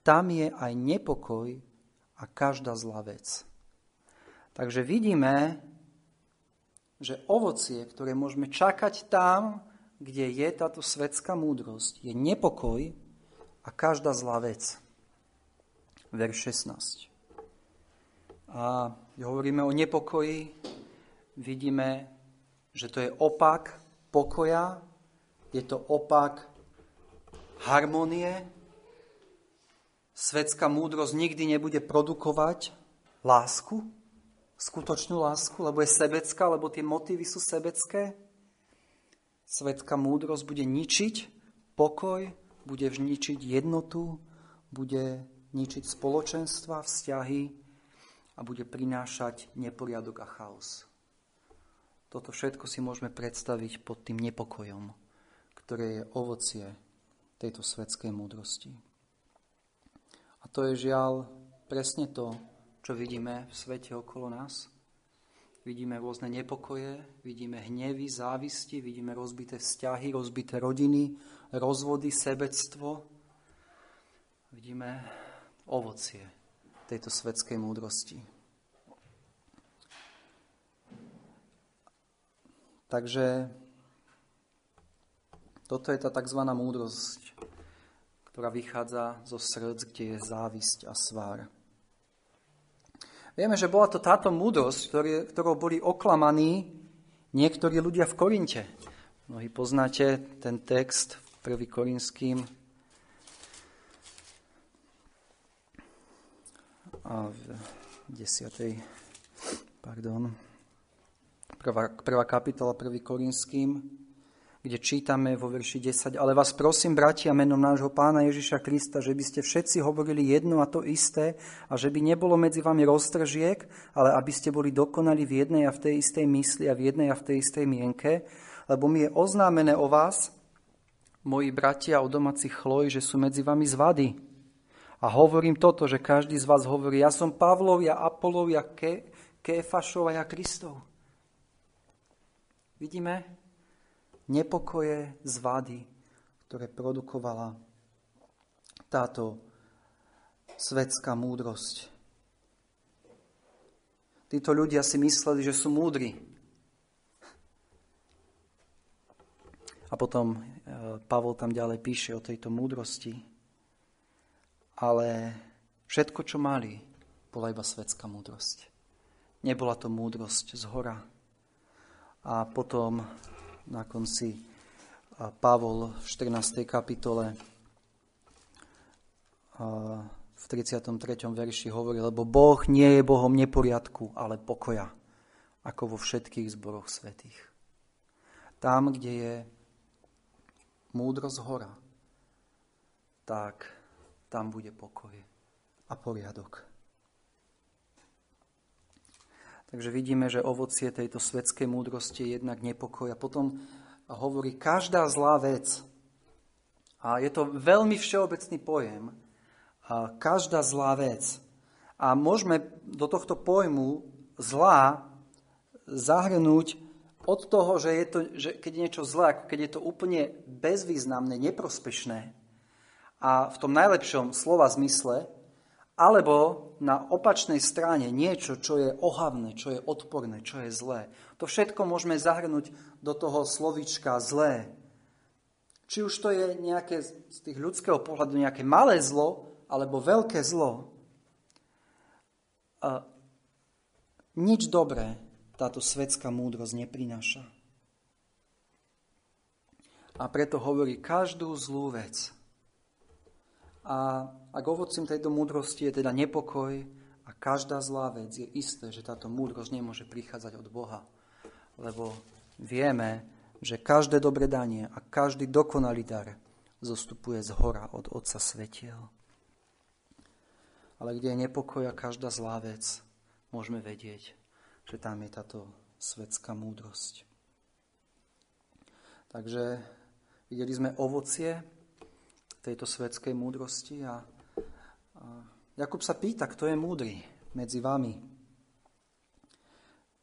tam 0.05 0.29
je 0.29 0.53
aj 0.53 0.71
nepokoj 0.77 1.49
a 2.21 2.23
každá 2.29 2.77
zlá 2.77 3.01
vec. 3.01 3.41
Takže 4.53 4.85
vidíme, 4.85 5.57
že 7.01 7.25
ovocie, 7.25 7.81
ktoré 7.83 8.13
môžeme 8.13 8.47
čakať 8.53 9.09
tam, 9.09 9.65
kde 9.97 10.29
je 10.29 10.49
táto 10.53 10.85
svetská 10.85 11.33
múdrosť, 11.33 12.05
je 12.05 12.13
nepokoj 12.13 12.93
a 13.65 13.69
každá 13.73 14.13
zlá 14.13 14.39
vec. 14.39 14.77
Verš 16.13 16.53
16. 16.53 17.12
A 18.53 18.93
hovoríme 19.17 19.65
o 19.65 19.73
nepokoji, 19.73 20.53
vidíme, 21.37 22.05
že 22.69 22.85
to 22.85 23.01
je 23.01 23.09
opak 23.09 23.81
pokoja, 24.13 24.77
je 25.49 25.65
to 25.65 25.81
opak 25.89 26.45
harmonie, 27.65 28.45
svetská 30.13 30.69
múdrosť 30.69 31.17
nikdy 31.17 31.57
nebude 31.57 31.81
produkovať 31.81 32.77
lásku, 33.25 33.81
skutočnú 34.61 35.17
lásku, 35.17 35.57
lebo 35.57 35.81
je 35.81 35.89
sebecká, 35.89 36.45
lebo 36.45 36.69
tie 36.69 36.85
motívy 36.85 37.25
sú 37.25 37.41
sebecké. 37.41 38.13
Svetská 39.49 39.97
múdrosť 39.97 40.45
bude 40.45 40.61
ničiť 40.61 41.15
pokoj, 41.73 42.29
bude 42.69 42.85
ničiť 42.85 43.41
jednotu, 43.41 44.21
bude 44.69 45.25
ničiť 45.57 45.83
spoločenstva, 45.89 46.85
vzťahy 46.85 47.62
a 48.33 48.41
bude 48.41 48.65
prinášať 48.65 49.49
neporiadok 49.53 50.25
a 50.25 50.27
chaos. 50.27 50.89
Toto 52.09 52.29
všetko 52.29 52.69
si 52.69 52.81
môžeme 52.81 53.09
predstaviť 53.09 53.81
pod 53.81 54.05
tým 54.05 54.21
nepokojom, 54.21 54.93
ktoré 55.57 56.01
je 56.01 56.03
ovocie 56.13 56.65
tejto 57.41 57.65
svetskej 57.65 58.13
múdrosti. 58.13 58.69
A 60.41 60.45
to 60.49 60.69
je 60.69 60.89
žiaľ 60.89 61.25
presne 61.65 62.09
to, 62.13 62.37
čo 62.85 62.93
vidíme 62.93 63.49
v 63.49 63.53
svete 63.53 63.97
okolo 63.97 64.29
nás. 64.29 64.69
Vidíme 65.63 65.95
rôzne 65.95 66.27
nepokoje, 66.27 66.99
vidíme 67.23 67.63
hnevy, 67.63 68.11
závisti, 68.11 68.83
vidíme 68.83 69.15
rozbité 69.15 69.55
vzťahy, 69.55 70.11
rozbité 70.11 70.59
rodiny, 70.59 71.15
rozvody, 71.55 72.11
sebectvo. 72.11 73.07
Vidíme 74.51 75.07
ovocie 75.71 76.42
tejto 76.87 77.09
svetskej 77.09 77.57
múdrosti. 77.57 78.19
Takže 82.93 83.49
toto 85.65 85.89
je 85.89 85.97
tá 85.97 86.13
tzv. 86.13 86.39
múdrosť, 86.45 87.33
ktorá 88.29 88.53
vychádza 88.53 89.17
zo 89.25 89.41
srdc, 89.41 89.89
kde 89.89 90.03
je 90.13 90.17
závisť 90.21 90.85
a 90.85 90.93
svár. 90.93 91.49
Vieme, 93.33 93.57
že 93.57 93.65
bola 93.65 93.89
to 93.89 93.97
táto 93.97 94.29
múdrosť, 94.29 94.93
ktorou 95.33 95.57
boli 95.57 95.81
oklamaní 95.81 96.69
niektorí 97.33 97.81
ľudia 97.81 98.05
v 98.05 98.13
Korinte. 98.13 98.61
Mnohí 99.25 99.49
poznáte 99.49 100.21
ten 100.37 100.61
text 100.61 101.17
v 101.41 101.57
1. 101.57 101.65
Korinským 101.65 102.45
a 107.03 107.27
v 107.27 107.39
10. 108.15 108.79
pardon, 109.83 110.31
prvá, 111.59 111.91
prvá 111.99 112.23
kapitola 112.23 112.71
1. 112.79 113.03
Korinským, 113.03 113.83
kde 114.63 114.79
čítame 114.79 115.35
vo 115.35 115.51
verši 115.51 115.83
10. 115.83 116.15
Ale 116.15 116.31
vás 116.31 116.55
prosím, 116.55 116.95
bratia, 116.95 117.35
menom 117.35 117.59
nášho 117.59 117.91
pána 117.91 118.23
Ježiša 118.23 118.63
Krista, 118.63 119.03
že 119.03 119.11
by 119.11 119.19
ste 119.19 119.43
všetci 119.43 119.83
hovorili 119.83 120.31
jedno 120.31 120.63
a 120.63 120.71
to 120.71 120.79
isté 120.79 121.35
a 121.67 121.75
že 121.75 121.91
by 121.91 121.99
nebolo 121.99 122.39
medzi 122.39 122.63
vami 122.63 122.87
roztržiek, 122.87 123.67
ale 123.99 124.15
aby 124.15 124.31
ste 124.31 124.55
boli 124.55 124.71
dokonali 124.71 125.27
v 125.27 125.43
jednej 125.43 125.63
a 125.67 125.75
v 125.75 125.83
tej 125.83 125.93
istej 125.99 126.23
mysli 126.23 126.71
a 126.71 126.73
v 126.79 126.87
jednej 126.87 127.11
a 127.11 127.19
v 127.19 127.25
tej 127.27 127.43
istej 127.43 127.67
mienke, 127.67 128.23
lebo 128.71 128.87
mi 128.87 129.03
je 129.03 129.11
oznámené 129.11 129.75
o 129.75 129.91
vás, 129.91 130.31
moji 131.27 131.51
bratia 131.51 131.99
o 131.99 132.07
domáci 132.07 132.47
chloj, 132.47 132.87
že 132.87 133.03
sú 133.03 133.19
medzi 133.19 133.43
vami 133.43 133.67
zvady. 133.67 134.32
A 135.03 135.11
hovorím 135.11 135.59
toto, 135.59 135.83
že 135.83 135.99
každý 135.99 136.39
z 136.39 136.47
vás 136.47 136.63
hovorí, 136.63 137.03
ja 137.03 137.11
som 137.11 137.35
Pavlov, 137.35 137.83
ja 137.83 137.99
Apolov, 137.99 138.47
ja 138.47 138.63
Ke, 138.63 139.11
Kéfašov 139.43 140.07
a 140.07 140.15
ja 140.15 140.23
Kristov. 140.23 140.79
Vidíme 142.79 143.27
nepokoje, 144.31 145.19
zvady, 145.27 145.83
ktoré 146.47 146.71
produkovala 146.71 147.51
táto 148.87 149.43
svetská 150.55 151.19
múdrosť. 151.19 151.91
Títo 154.31 154.55
ľudia 154.55 154.87
si 154.87 154.95
mysleli, 155.03 155.43
že 155.43 155.51
sú 155.51 155.67
múdri. 155.67 156.15
A 159.91 159.99
potom 159.99 160.31
e, 160.31 160.37
Pavol 161.11 161.35
tam 161.35 161.51
ďalej 161.51 161.83
píše 161.83 162.15
o 162.15 162.23
tejto 162.23 162.47
múdrosti 162.47 163.32
ale 164.77 165.37
všetko, 165.87 166.19
čo 166.25 166.37
mali, 166.41 166.81
bola 167.33 167.49
iba 167.49 167.65
svetská 167.65 168.05
múdrosť. 168.09 168.69
Nebola 169.43 169.75
to 169.75 169.91
múdrosť 169.91 170.55
z 170.55 170.63
hora. 170.69 170.97
A 172.23 172.47
potom 172.47 173.03
na 173.67 173.83
konci 173.83 174.39
Pavol 175.43 175.93
v 175.99 176.05
14. 176.07 176.63
kapitole 176.63 177.35
v 180.33 180.45
33. 180.49 180.89
verši 181.29 181.69
hovorí, 181.69 182.01
lebo 182.01 182.25
Boh 182.25 182.59
nie 182.67 182.97
je 182.97 183.05
Bohom 183.05 183.31
neporiadku, 183.31 184.11
ale 184.17 184.41
pokoja, 184.41 184.89
ako 185.63 185.95
vo 185.95 185.97
všetkých 185.99 186.51
zboroch 186.51 186.89
svetých. 186.89 187.37
Tam, 188.57 188.91
kde 188.91 189.11
je 189.11 189.35
múdrosť 190.95 191.37
hora, 191.43 191.71
tak 193.27 193.67
tam 194.33 194.49
bude 194.49 194.73
pokoj 194.73 195.13
a 195.85 195.93
poriadok. 195.93 196.65
Takže 199.69 199.93
vidíme, 199.93 200.25
že 200.25 200.41
ovocie 200.41 200.89
tejto 200.89 201.21
svetskej 201.21 201.69
múdrosti 201.69 202.25
je 202.25 202.41
jednak 202.41 202.65
nepokoj. 202.65 203.13
A 203.13 203.17
potom 203.17 203.61
hovorí 204.09 204.57
každá 204.57 205.05
zlá 205.05 205.37
vec. 205.37 205.85
A 207.01 207.21
je 207.21 207.29
to 207.29 207.53
veľmi 207.53 207.93
všeobecný 207.97 208.57
pojem. 208.57 209.13
A 209.85 210.13
každá 210.17 210.65
zlá 210.65 210.97
vec. 210.97 211.37
A 212.01 212.17
môžeme 212.17 212.73
do 212.85 213.05
tohto 213.05 213.37
pojmu 213.37 214.05
zlá 214.41 215.09
zahrnúť 215.85 216.77
od 217.25 217.41
toho, 217.49 217.77
že, 217.81 217.91
je 217.97 218.05
to, 218.05 218.19
že 218.33 218.49
keď 218.57 218.71
je 218.73 218.83
niečo 218.85 219.03
zlé, 219.05 219.25
ako 219.33 219.43
keď 219.49 219.59
je 219.61 219.71
to 219.73 219.81
úplne 219.81 220.21
bezvýznamné, 220.45 221.37
neprospešné, 221.37 222.42
a 223.23 223.47
v 223.47 223.55
tom 223.55 223.71
najlepšom 223.71 224.35
slova 224.35 224.67
zmysle, 224.67 225.31
alebo 225.95 226.75
na 226.83 227.07
opačnej 227.07 227.63
strane 227.63 228.11
niečo, 228.11 228.59
čo 228.59 228.75
je 228.75 228.91
ohavné, 228.99 229.55
čo 229.55 229.71
je 229.71 229.79
odporné, 229.79 230.43
čo 230.43 230.59
je 230.59 230.69
zlé. 230.75 231.07
To 231.39 231.47
všetko 231.47 231.87
môžeme 231.87 232.19
zahrnúť 232.19 232.75
do 232.99 233.13
toho 233.15 233.47
slovička 233.47 234.19
zlé. 234.19 234.67
Či 235.87 236.03
už 236.03 236.13
to 236.19 236.35
je 236.35 236.59
nejaké 236.59 236.99
z 237.05 237.37
tých 237.39 237.55
ľudského 237.55 238.03
pohľadu 238.03 238.35
nejaké 238.35 238.67
malé 238.67 238.99
zlo, 238.99 239.55
alebo 239.71 240.03
veľké 240.03 240.43
zlo. 240.43 240.91
A 242.83 243.07
nič 244.35 244.67
dobré 244.67 245.15
táto 245.55 245.79
svetská 245.79 246.27
múdrosť 246.33 246.73
neprináša. 246.75 247.45
A 250.19 250.25
preto 250.27 250.59
hovorí 250.59 250.99
každú 250.99 251.53
zlú 251.55 251.93
vec, 251.93 252.33
a 253.83 254.31
ak 254.55 254.65
ovocím 254.67 255.03
tejto 255.03 255.27
múdrosti 255.27 255.91
je 255.91 255.99
teda 255.99 256.15
nepokoj 256.15 256.71
a 257.27 257.29
každá 257.35 257.83
zlá 257.83 258.15
vec, 258.15 258.31
je 258.31 258.47
isté, 258.55 258.91
že 258.95 259.03
táto 259.03 259.27
múdrosť 259.27 259.75
nemôže 259.75 260.05
prichádzať 260.07 260.55
od 260.55 260.67
Boha. 260.71 261.03
Lebo 261.75 262.15
vieme, 262.59 263.27
že 263.59 263.79
každé 263.79 264.23
dobre 264.23 264.47
danie 264.47 264.87
a 264.87 264.99
každý 265.03 265.47
dokonalý 265.51 266.03
dar 266.03 266.27
zostupuje 266.83 267.43
z 267.43 267.51
hora 267.59 267.91
od 267.91 268.11
Otca 268.11 268.39
svetiel. 268.39 268.99
Ale 270.99 271.15
kde 271.19 271.35
je 271.35 271.41
nepokoj 271.47 271.83
a 271.87 271.95
každá 271.95 272.31
zlá 272.31 272.63
vec, 272.63 273.03
môžeme 273.51 273.83
vedieť, 273.83 274.35
že 274.87 274.95
tam 274.99 275.19
je 275.23 275.29
táto 275.31 275.59
svetská 275.99 276.55
múdrosť. 276.55 277.27
Takže 279.31 279.79
videli 280.51 280.71
sme 280.71 280.95
ovocie 280.99 281.63
tejto 282.63 282.87
svetskej 282.87 283.35
múdrosti. 283.35 284.07
A, 284.07 284.23
a 285.19 285.23
Jakub 285.75 285.99
sa 285.99 286.15
pýta, 286.15 286.47
kto 286.47 286.71
je 286.71 286.79
múdry 286.79 287.19
medzi 287.59 287.83
vami. 287.83 288.15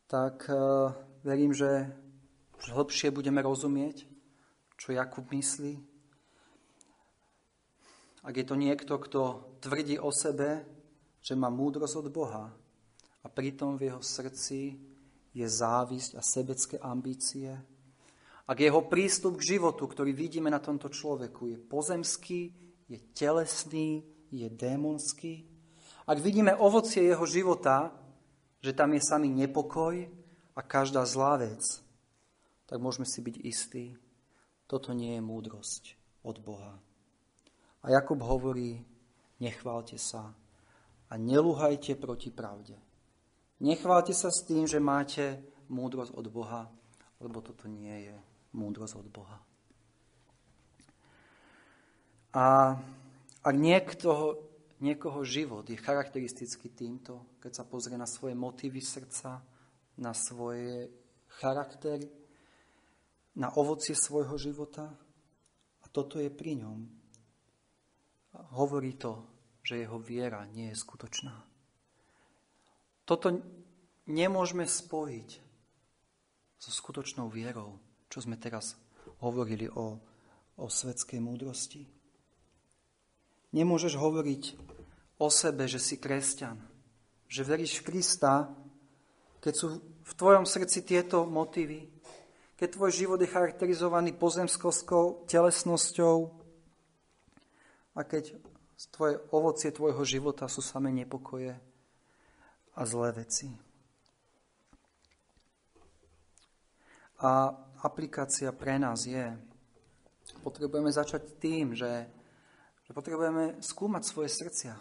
Tak 0.08 0.48
uh, 0.48 0.90
verím, 1.22 1.52
že 1.52 1.92
hlbšie 2.72 3.12
budeme 3.12 3.44
rozumieť, 3.44 4.08
čo 4.80 4.96
Jakub 4.96 5.28
myslí. 5.28 5.76
Ak 8.24 8.34
je 8.36 8.44
to 8.44 8.56
niekto, 8.56 8.96
kto 9.00 9.20
tvrdí 9.60 9.96
o 10.00 10.12
sebe, 10.12 10.64
že 11.20 11.36
má 11.36 11.52
múdrosť 11.52 11.94
od 12.04 12.08
Boha 12.08 12.52
a 13.20 13.26
pritom 13.28 13.76
v 13.76 13.92
jeho 13.92 14.00
srdci 14.00 14.76
je 15.36 15.46
závisť 15.46 16.16
a 16.16 16.22
sebecké 16.24 16.76
ambície, 16.80 17.52
ak 18.50 18.58
jeho 18.58 18.82
prístup 18.90 19.38
k 19.38 19.54
životu, 19.54 19.86
ktorý 19.86 20.10
vidíme 20.10 20.50
na 20.50 20.58
tomto 20.58 20.90
človeku, 20.90 21.54
je 21.54 21.58
pozemský, 21.62 22.50
je 22.90 22.98
telesný, 23.14 24.02
je 24.34 24.50
démonský, 24.50 25.46
ak 26.10 26.18
vidíme 26.18 26.58
ovocie 26.58 27.06
jeho 27.06 27.22
života, 27.30 27.94
že 28.58 28.74
tam 28.74 28.90
je 28.98 29.06
samý 29.06 29.30
nepokoj 29.30 30.02
a 30.58 30.60
každá 30.66 31.06
zlá 31.06 31.38
vec, 31.38 31.62
tak 32.66 32.82
môžeme 32.82 33.06
si 33.06 33.22
byť 33.22 33.36
istí, 33.46 33.94
toto 34.66 34.90
nie 34.90 35.14
je 35.14 35.22
múdrosť 35.22 35.94
od 36.26 36.42
Boha. 36.42 36.74
A 37.86 37.94
Jakub 37.94 38.18
hovorí, 38.18 38.82
nechválte 39.38 39.94
sa 39.94 40.34
a 41.06 41.12
nelúhajte 41.14 41.94
proti 41.94 42.34
pravde. 42.34 42.74
Nechválte 43.62 44.10
sa 44.10 44.34
s 44.34 44.42
tým, 44.42 44.66
že 44.66 44.82
máte 44.82 45.38
múdrosť 45.70 46.18
od 46.18 46.26
Boha, 46.26 46.66
lebo 47.22 47.38
toto 47.38 47.70
nie 47.70 48.10
je 48.10 48.29
múdrosť 48.52 48.94
od 48.98 49.08
Boha. 49.10 49.38
A 52.30 52.78
ak 53.42 53.54
niekto, 53.56 54.38
niekoho 54.78 55.26
život 55.26 55.66
je 55.66 55.78
charakteristický 55.80 56.70
týmto, 56.70 57.38
keď 57.42 57.52
sa 57.62 57.64
pozrie 57.66 57.98
na 57.98 58.06
svoje 58.06 58.38
motívy 58.38 58.78
srdca, 58.78 59.42
na 59.98 60.14
svoje 60.14 60.88
charaktery, 61.42 62.06
na 63.34 63.50
ovocie 63.58 63.94
svojho 63.94 64.38
života, 64.38 64.86
a 65.80 65.86
toto 65.90 66.22
je 66.22 66.30
pri 66.30 66.62
ňom, 66.62 66.78
hovorí 68.54 68.94
to, 68.94 69.26
že 69.66 69.82
jeho 69.82 69.98
viera 69.98 70.46
nie 70.54 70.70
je 70.70 70.78
skutočná. 70.78 71.34
Toto 73.02 73.42
nemôžeme 74.06 74.70
spojiť 74.70 75.30
so 76.60 76.70
skutočnou 76.70 77.26
vierou, 77.26 77.80
čo 78.10 78.18
sme 78.18 78.34
teraz 78.34 78.74
hovorili 79.22 79.70
o, 79.70 79.96
o 80.58 80.66
svetskej 80.66 81.22
múdrosti. 81.22 81.86
Nemôžeš 83.54 83.94
hovoriť 83.94 84.42
o 85.22 85.30
sebe, 85.30 85.70
že 85.70 85.78
si 85.78 86.02
kresťan, 86.02 86.58
že 87.30 87.46
veríš 87.46 87.80
v 87.80 87.86
Krista, 87.86 88.50
keď 89.38 89.54
sú 89.54 89.66
v 89.80 90.12
tvojom 90.18 90.44
srdci 90.44 90.82
tieto 90.82 91.22
motívy, 91.22 91.86
keď 92.58 92.68
tvoj 92.76 92.92
život 92.92 93.18
je 93.22 93.30
charakterizovaný 93.30 94.12
pozemskou 94.18 95.24
telesnosťou 95.30 96.16
a 97.96 98.00
keď 98.04 98.36
tvoje 98.92 99.16
ovocie 99.32 99.70
tvojho 99.72 100.02
života 100.04 100.48
sú 100.48 100.60
samé 100.60 100.92
nepokoje 100.92 101.56
a 102.76 102.82
zlé 102.84 103.12
veci. 103.12 103.48
A 107.20 107.52
aplikácia 107.80 108.52
pre 108.52 108.76
nás 108.76 109.08
je, 109.08 109.32
potrebujeme 110.44 110.92
začať 110.92 111.40
tým, 111.40 111.72
že, 111.72 112.06
že 112.84 112.90
potrebujeme 112.92 113.58
skúmať 113.64 114.02
svoje 114.04 114.30
srdcia. 114.30 114.74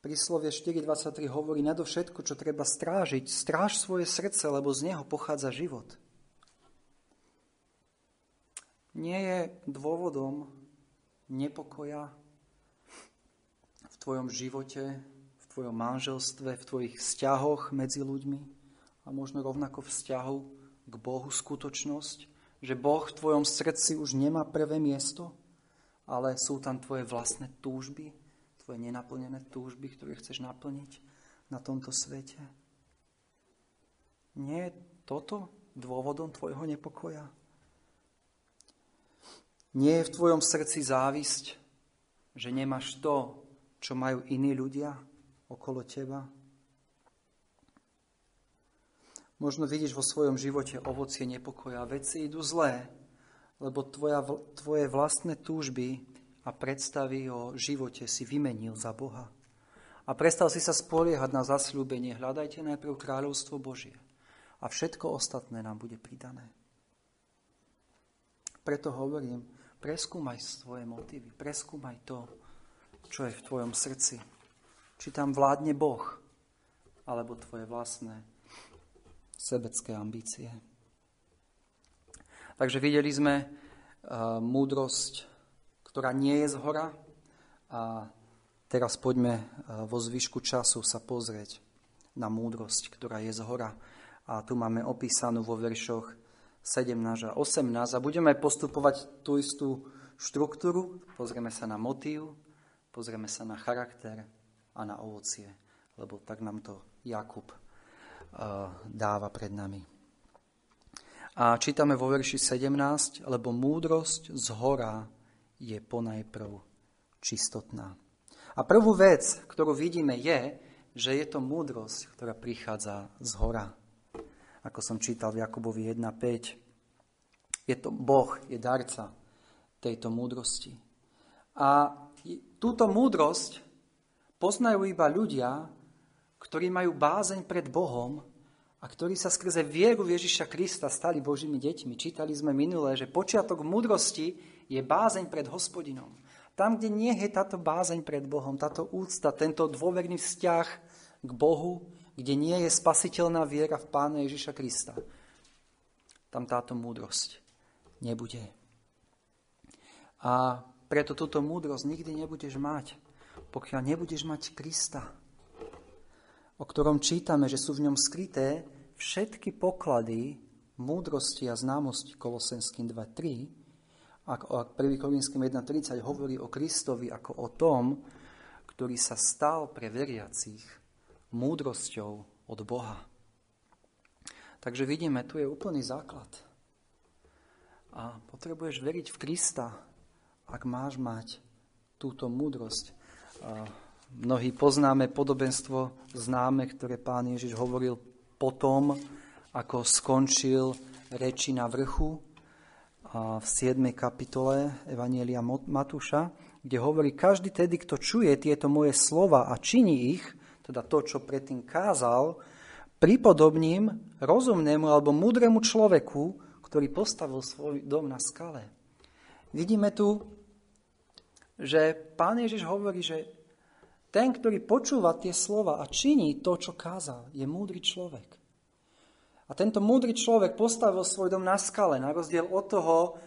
Príslovie 0.00 0.54
4.23 0.54 1.26
hovorí 1.26 1.66
nadovšetko, 1.66 2.22
čo 2.22 2.38
treba 2.38 2.62
strážiť. 2.62 3.26
Stráž 3.26 3.74
svoje 3.74 4.06
srdce, 4.06 4.46
lebo 4.46 4.70
z 4.70 4.92
neho 4.92 5.02
pochádza 5.02 5.50
život. 5.50 5.98
Nie 8.94 9.18
je 9.20 9.38
dôvodom 9.66 10.48
nepokoja 11.26 12.14
v 13.82 13.96
tvojom 13.98 14.30
živote, 14.30 15.02
v 15.36 15.44
tvojom 15.50 15.74
manželstve, 15.74 16.54
v 16.54 16.64
tvojich 16.64 16.94
vzťahoch 17.02 17.74
medzi 17.74 18.06
ľuďmi 18.06 18.40
a 19.04 19.08
možno 19.10 19.42
rovnako 19.42 19.82
vzťahu 19.82 20.65
k 20.86 20.94
Bohu 20.94 21.28
skutočnosť, 21.28 22.18
že 22.62 22.74
Boh 22.78 23.04
v 23.04 23.16
tvojom 23.18 23.44
srdci 23.44 23.98
už 23.98 24.14
nemá 24.14 24.46
prvé 24.46 24.78
miesto, 24.78 25.34
ale 26.06 26.38
sú 26.38 26.62
tam 26.62 26.78
tvoje 26.78 27.02
vlastné 27.02 27.50
túžby, 27.58 28.14
tvoje 28.62 28.78
nenaplnené 28.78 29.42
túžby, 29.50 29.90
ktoré 29.98 30.14
chceš 30.14 30.40
naplniť 30.42 31.02
na 31.50 31.58
tomto 31.58 31.90
svete. 31.90 32.38
Nie 34.38 34.70
je 34.70 34.76
toto 35.06 35.50
dôvodom 35.74 36.30
tvojho 36.30 36.62
nepokoja? 36.66 37.26
Nie 39.76 40.00
je 40.00 40.08
v 40.08 40.14
tvojom 40.14 40.40
srdci 40.40 40.80
závisť, 40.80 41.44
že 42.32 42.48
nemáš 42.48 42.96
to, 43.02 43.44
čo 43.80 43.92
majú 43.92 44.24
iní 44.32 44.56
ľudia 44.56 44.96
okolo 45.52 45.84
teba? 45.84 46.24
Možno 49.36 49.68
vidíš 49.68 49.92
vo 49.92 50.00
svojom 50.00 50.40
živote 50.40 50.80
ovocie 50.80 51.28
nepokoja. 51.28 51.84
Veci 51.84 52.24
idú 52.24 52.40
zlé, 52.40 52.88
lebo 53.60 53.84
tvoja, 53.84 54.24
tvoje 54.56 54.88
vlastné 54.88 55.36
túžby 55.36 56.00
a 56.48 56.56
predstavy 56.56 57.28
o 57.28 57.52
živote 57.52 58.08
si 58.08 58.24
vymenil 58.24 58.72
za 58.80 58.96
Boha. 58.96 59.28
A 60.06 60.14
prestal 60.16 60.48
si 60.48 60.62
sa 60.62 60.72
spoliehať 60.72 61.30
na 61.36 61.44
zasľúbenie. 61.44 62.16
Hľadajte 62.16 62.64
najprv 62.64 62.96
kráľovstvo 62.96 63.60
Božie 63.60 63.98
a 64.62 64.72
všetko 64.72 65.12
ostatné 65.12 65.60
nám 65.60 65.76
bude 65.76 66.00
pridané. 66.00 66.48
Preto 68.64 68.88
hovorím, 68.90 69.44
preskúmaj 69.78 70.40
svoje 70.40 70.88
motívy, 70.88 71.28
preskúmaj 71.34 72.02
to, 72.08 72.24
čo 73.12 73.28
je 73.28 73.36
v 73.36 73.44
tvojom 73.44 73.72
srdci. 73.76 74.16
Či 74.96 75.08
tam 75.12 75.36
vládne 75.36 75.76
Boh, 75.76 76.02
alebo 77.04 77.36
tvoje 77.36 77.68
vlastné 77.68 78.35
sebecké 79.46 79.94
ambície. 79.94 80.50
Takže 82.58 82.82
videli 82.82 83.14
sme 83.14 83.34
uh, 83.46 84.42
múdrosť, 84.42 85.22
ktorá 85.86 86.10
nie 86.10 86.42
je 86.42 86.48
z 86.50 86.56
hora 86.58 86.90
a 87.70 88.10
teraz 88.66 88.98
poďme 88.98 89.38
uh, 89.38 89.86
vo 89.86 90.02
zvyšku 90.02 90.42
času 90.42 90.82
sa 90.82 90.98
pozrieť 90.98 91.62
na 92.18 92.26
múdrosť, 92.26 92.90
ktorá 92.90 93.22
je 93.22 93.30
z 93.30 93.44
hora. 93.46 93.70
A 94.26 94.42
tu 94.42 94.58
máme 94.58 94.82
opísanú 94.82 95.46
vo 95.46 95.54
veršoch 95.54 96.10
17 96.66 97.30
a 97.30 97.38
18 97.38 97.70
a 97.94 98.02
budeme 98.02 98.34
postupovať 98.34 99.22
tú 99.22 99.38
istú 99.38 99.86
štruktúru. 100.18 100.98
Pozrieme 101.14 101.54
sa 101.54 101.70
na 101.70 101.78
motív, 101.78 102.34
pozrieme 102.90 103.30
sa 103.30 103.46
na 103.46 103.54
charakter 103.54 104.26
a 104.74 104.80
na 104.82 104.98
ovocie, 104.98 105.46
lebo 105.94 106.18
tak 106.26 106.42
nám 106.42 106.58
to 106.66 106.82
Jakub 107.06 107.54
dáva 108.84 109.28
pred 109.32 109.52
nami. 109.52 109.80
A 111.36 111.60
čítame 111.60 111.96
vo 111.96 112.08
verši 112.08 112.40
17, 112.40 113.28
lebo 113.28 113.52
múdrosť 113.52 114.32
z 114.32 114.46
hora 114.56 115.04
je 115.60 115.76
ponajprv 115.80 116.52
čistotná. 117.20 117.92
A 118.56 118.60
prvú 118.64 118.96
vec, 118.96 119.44
ktorú 119.44 119.76
vidíme, 119.76 120.16
je, 120.16 120.56
že 120.96 121.12
je 121.12 121.26
to 121.28 121.44
múdrosť, 121.44 122.16
ktorá 122.16 122.32
prichádza 122.32 123.12
z 123.20 123.36
hora. 123.36 123.68
Ako 124.64 124.80
som 124.80 124.96
čítal 124.96 125.36
v 125.36 125.44
Jakubovi 125.44 125.92
1.5. 125.92 127.68
Je 127.68 127.76
to 127.76 127.92
Boh, 127.92 128.32
je 128.48 128.56
darca 128.56 129.12
tejto 129.76 130.08
múdrosti. 130.08 130.72
A 131.60 131.92
túto 132.56 132.88
múdrosť 132.88 133.60
poznajú 134.40 134.88
iba 134.88 135.04
ľudia, 135.12 135.68
ktorí 136.46 136.70
majú 136.70 136.94
bázeň 136.94 137.42
pred 137.42 137.66
Bohom 137.66 138.22
a 138.78 138.86
ktorí 138.86 139.18
sa 139.18 139.34
skrze 139.34 139.66
vieru 139.66 140.06
Ježiša 140.06 140.46
Krista 140.46 140.86
stali 140.86 141.18
Božími 141.18 141.58
deťmi. 141.58 141.98
Čítali 141.98 142.30
sme 142.38 142.54
minulé, 142.54 142.94
že 142.94 143.10
počiatok 143.10 143.66
múdrosti 143.66 144.38
je 144.70 144.78
bázeň 144.78 145.26
pred 145.26 145.50
hospodinom. 145.50 146.14
Tam, 146.54 146.78
kde 146.78 146.88
nie 146.88 147.10
je 147.18 147.28
táto 147.34 147.58
bázeň 147.58 148.06
pred 148.06 148.22
Bohom, 148.22 148.54
táto 148.54 148.86
úcta, 148.94 149.34
tento 149.34 149.66
dôverný 149.66 150.16
vzťah 150.22 150.68
k 151.26 151.30
Bohu, 151.34 151.82
kde 152.14 152.38
nie 152.38 152.56
je 152.64 152.70
spasiteľná 152.70 153.42
viera 153.44 153.76
v 153.76 153.90
Pána 153.90 154.22
Ježiša 154.24 154.54
Krista, 154.56 154.94
tam 156.30 156.48
táto 156.48 156.72
múdrosť 156.72 157.42
nebude. 158.00 158.40
A 160.24 160.64
preto 160.88 161.12
túto 161.12 161.44
múdrosť 161.44 161.84
nikdy 161.84 162.24
nebudeš 162.24 162.56
mať, 162.56 162.96
pokiaľ 163.52 163.80
nebudeš 163.84 164.24
mať 164.24 164.56
Krista 164.56 165.04
o 166.56 166.64
ktorom 166.64 167.00
čítame, 167.00 167.48
že 167.48 167.60
sú 167.60 167.76
v 167.76 167.88
ňom 167.88 167.96
skryté 167.96 168.64
všetky 168.96 169.56
poklady 169.56 170.40
múdrosti 170.80 171.48
a 171.48 171.56
známosti 171.56 172.16
Kolosenským 172.16 172.88
2.3, 172.88 174.28
ak, 174.28 174.40
ak 174.48 174.68
1. 174.80 174.96
Korinským 174.98 175.42
1.30 175.44 176.00
hovorí 176.02 176.36
o 176.40 176.50
Kristovi 176.50 177.12
ako 177.12 177.32
o 177.40 177.48
tom, 177.52 178.02
ktorý 178.66 178.96
sa 178.98 179.16
stal 179.16 179.72
pre 179.72 179.88
veriacich 179.88 180.64
múdrosťou 181.32 182.12
od 182.48 182.60
Boha. 182.66 183.00
Takže 184.60 184.82
vidíme, 184.82 185.22
tu 185.24 185.38
je 185.38 185.46
úplný 185.46 185.80
základ. 185.80 186.28
A 187.96 188.18
potrebuješ 188.28 188.82
veriť 188.82 189.14
v 189.14 189.20
Krista, 189.20 189.72
ak 190.50 190.68
máš 190.68 191.00
mať 191.00 191.40
túto 191.96 192.28
múdrosť. 192.28 192.92
Mnohí 194.14 194.54
poznáme 194.54 195.10
podobenstvo 195.10 196.06
známe, 196.14 196.70
ktoré 196.70 196.94
pán 196.94 197.26
Ježiš 197.26 197.58
hovoril 197.58 197.98
potom, 198.38 198.94
ako 199.50 199.82
skončil 199.82 200.70
reči 201.10 201.50
na 201.50 201.66
vrchu 201.66 202.14
v 203.10 203.42
7. 203.42 203.82
kapitole 203.90 204.86
Evanielia 204.86 205.42
Matúša, 205.42 206.30
kde 206.62 206.76
hovorí, 206.78 207.18
každý 207.18 207.50
tedy, 207.50 207.82
kto 207.82 207.98
čuje 207.98 208.30
tieto 208.38 208.70
moje 208.70 208.94
slova 208.94 209.50
a 209.50 209.58
činí 209.58 210.14
ich, 210.14 210.22
teda 210.62 210.86
to, 210.86 211.02
čo 211.02 211.26
predtým 211.26 211.66
kázal, 211.66 212.38
pripodobním 213.02 213.90
rozumnému 214.22 214.86
alebo 214.86 215.10
múdremu 215.10 215.58
človeku, 215.58 216.22
ktorý 216.62 216.94
postavil 216.94 217.42
svoj 217.42 217.82
dom 217.82 218.06
na 218.06 218.22
skale. 218.22 218.70
Vidíme 219.50 219.90
tu 219.90 220.36
že 221.56 221.96
pán 221.96 222.36
Ježiš 222.36 222.68
hovorí, 222.68 223.00
že 223.00 223.24
ten, 224.16 224.32
ktorý 224.32 224.64
počúva 224.64 225.12
tie 225.20 225.36
slova 225.36 225.76
a 225.76 225.84
činí 225.84 226.40
to, 226.40 226.56
čo 226.56 226.72
kázal, 226.72 227.28
je 227.36 227.44
múdry 227.44 227.84
človek. 227.84 228.40
A 229.44 229.52
tento 229.52 229.84
múdry 229.84 230.16
človek 230.16 230.56
postavil 230.56 231.04
svoj 231.04 231.36
dom 231.36 231.44
na 231.44 231.60
skale, 231.60 232.00
na 232.00 232.16
rozdiel 232.16 232.48
od 232.48 232.64
toho 232.64 233.20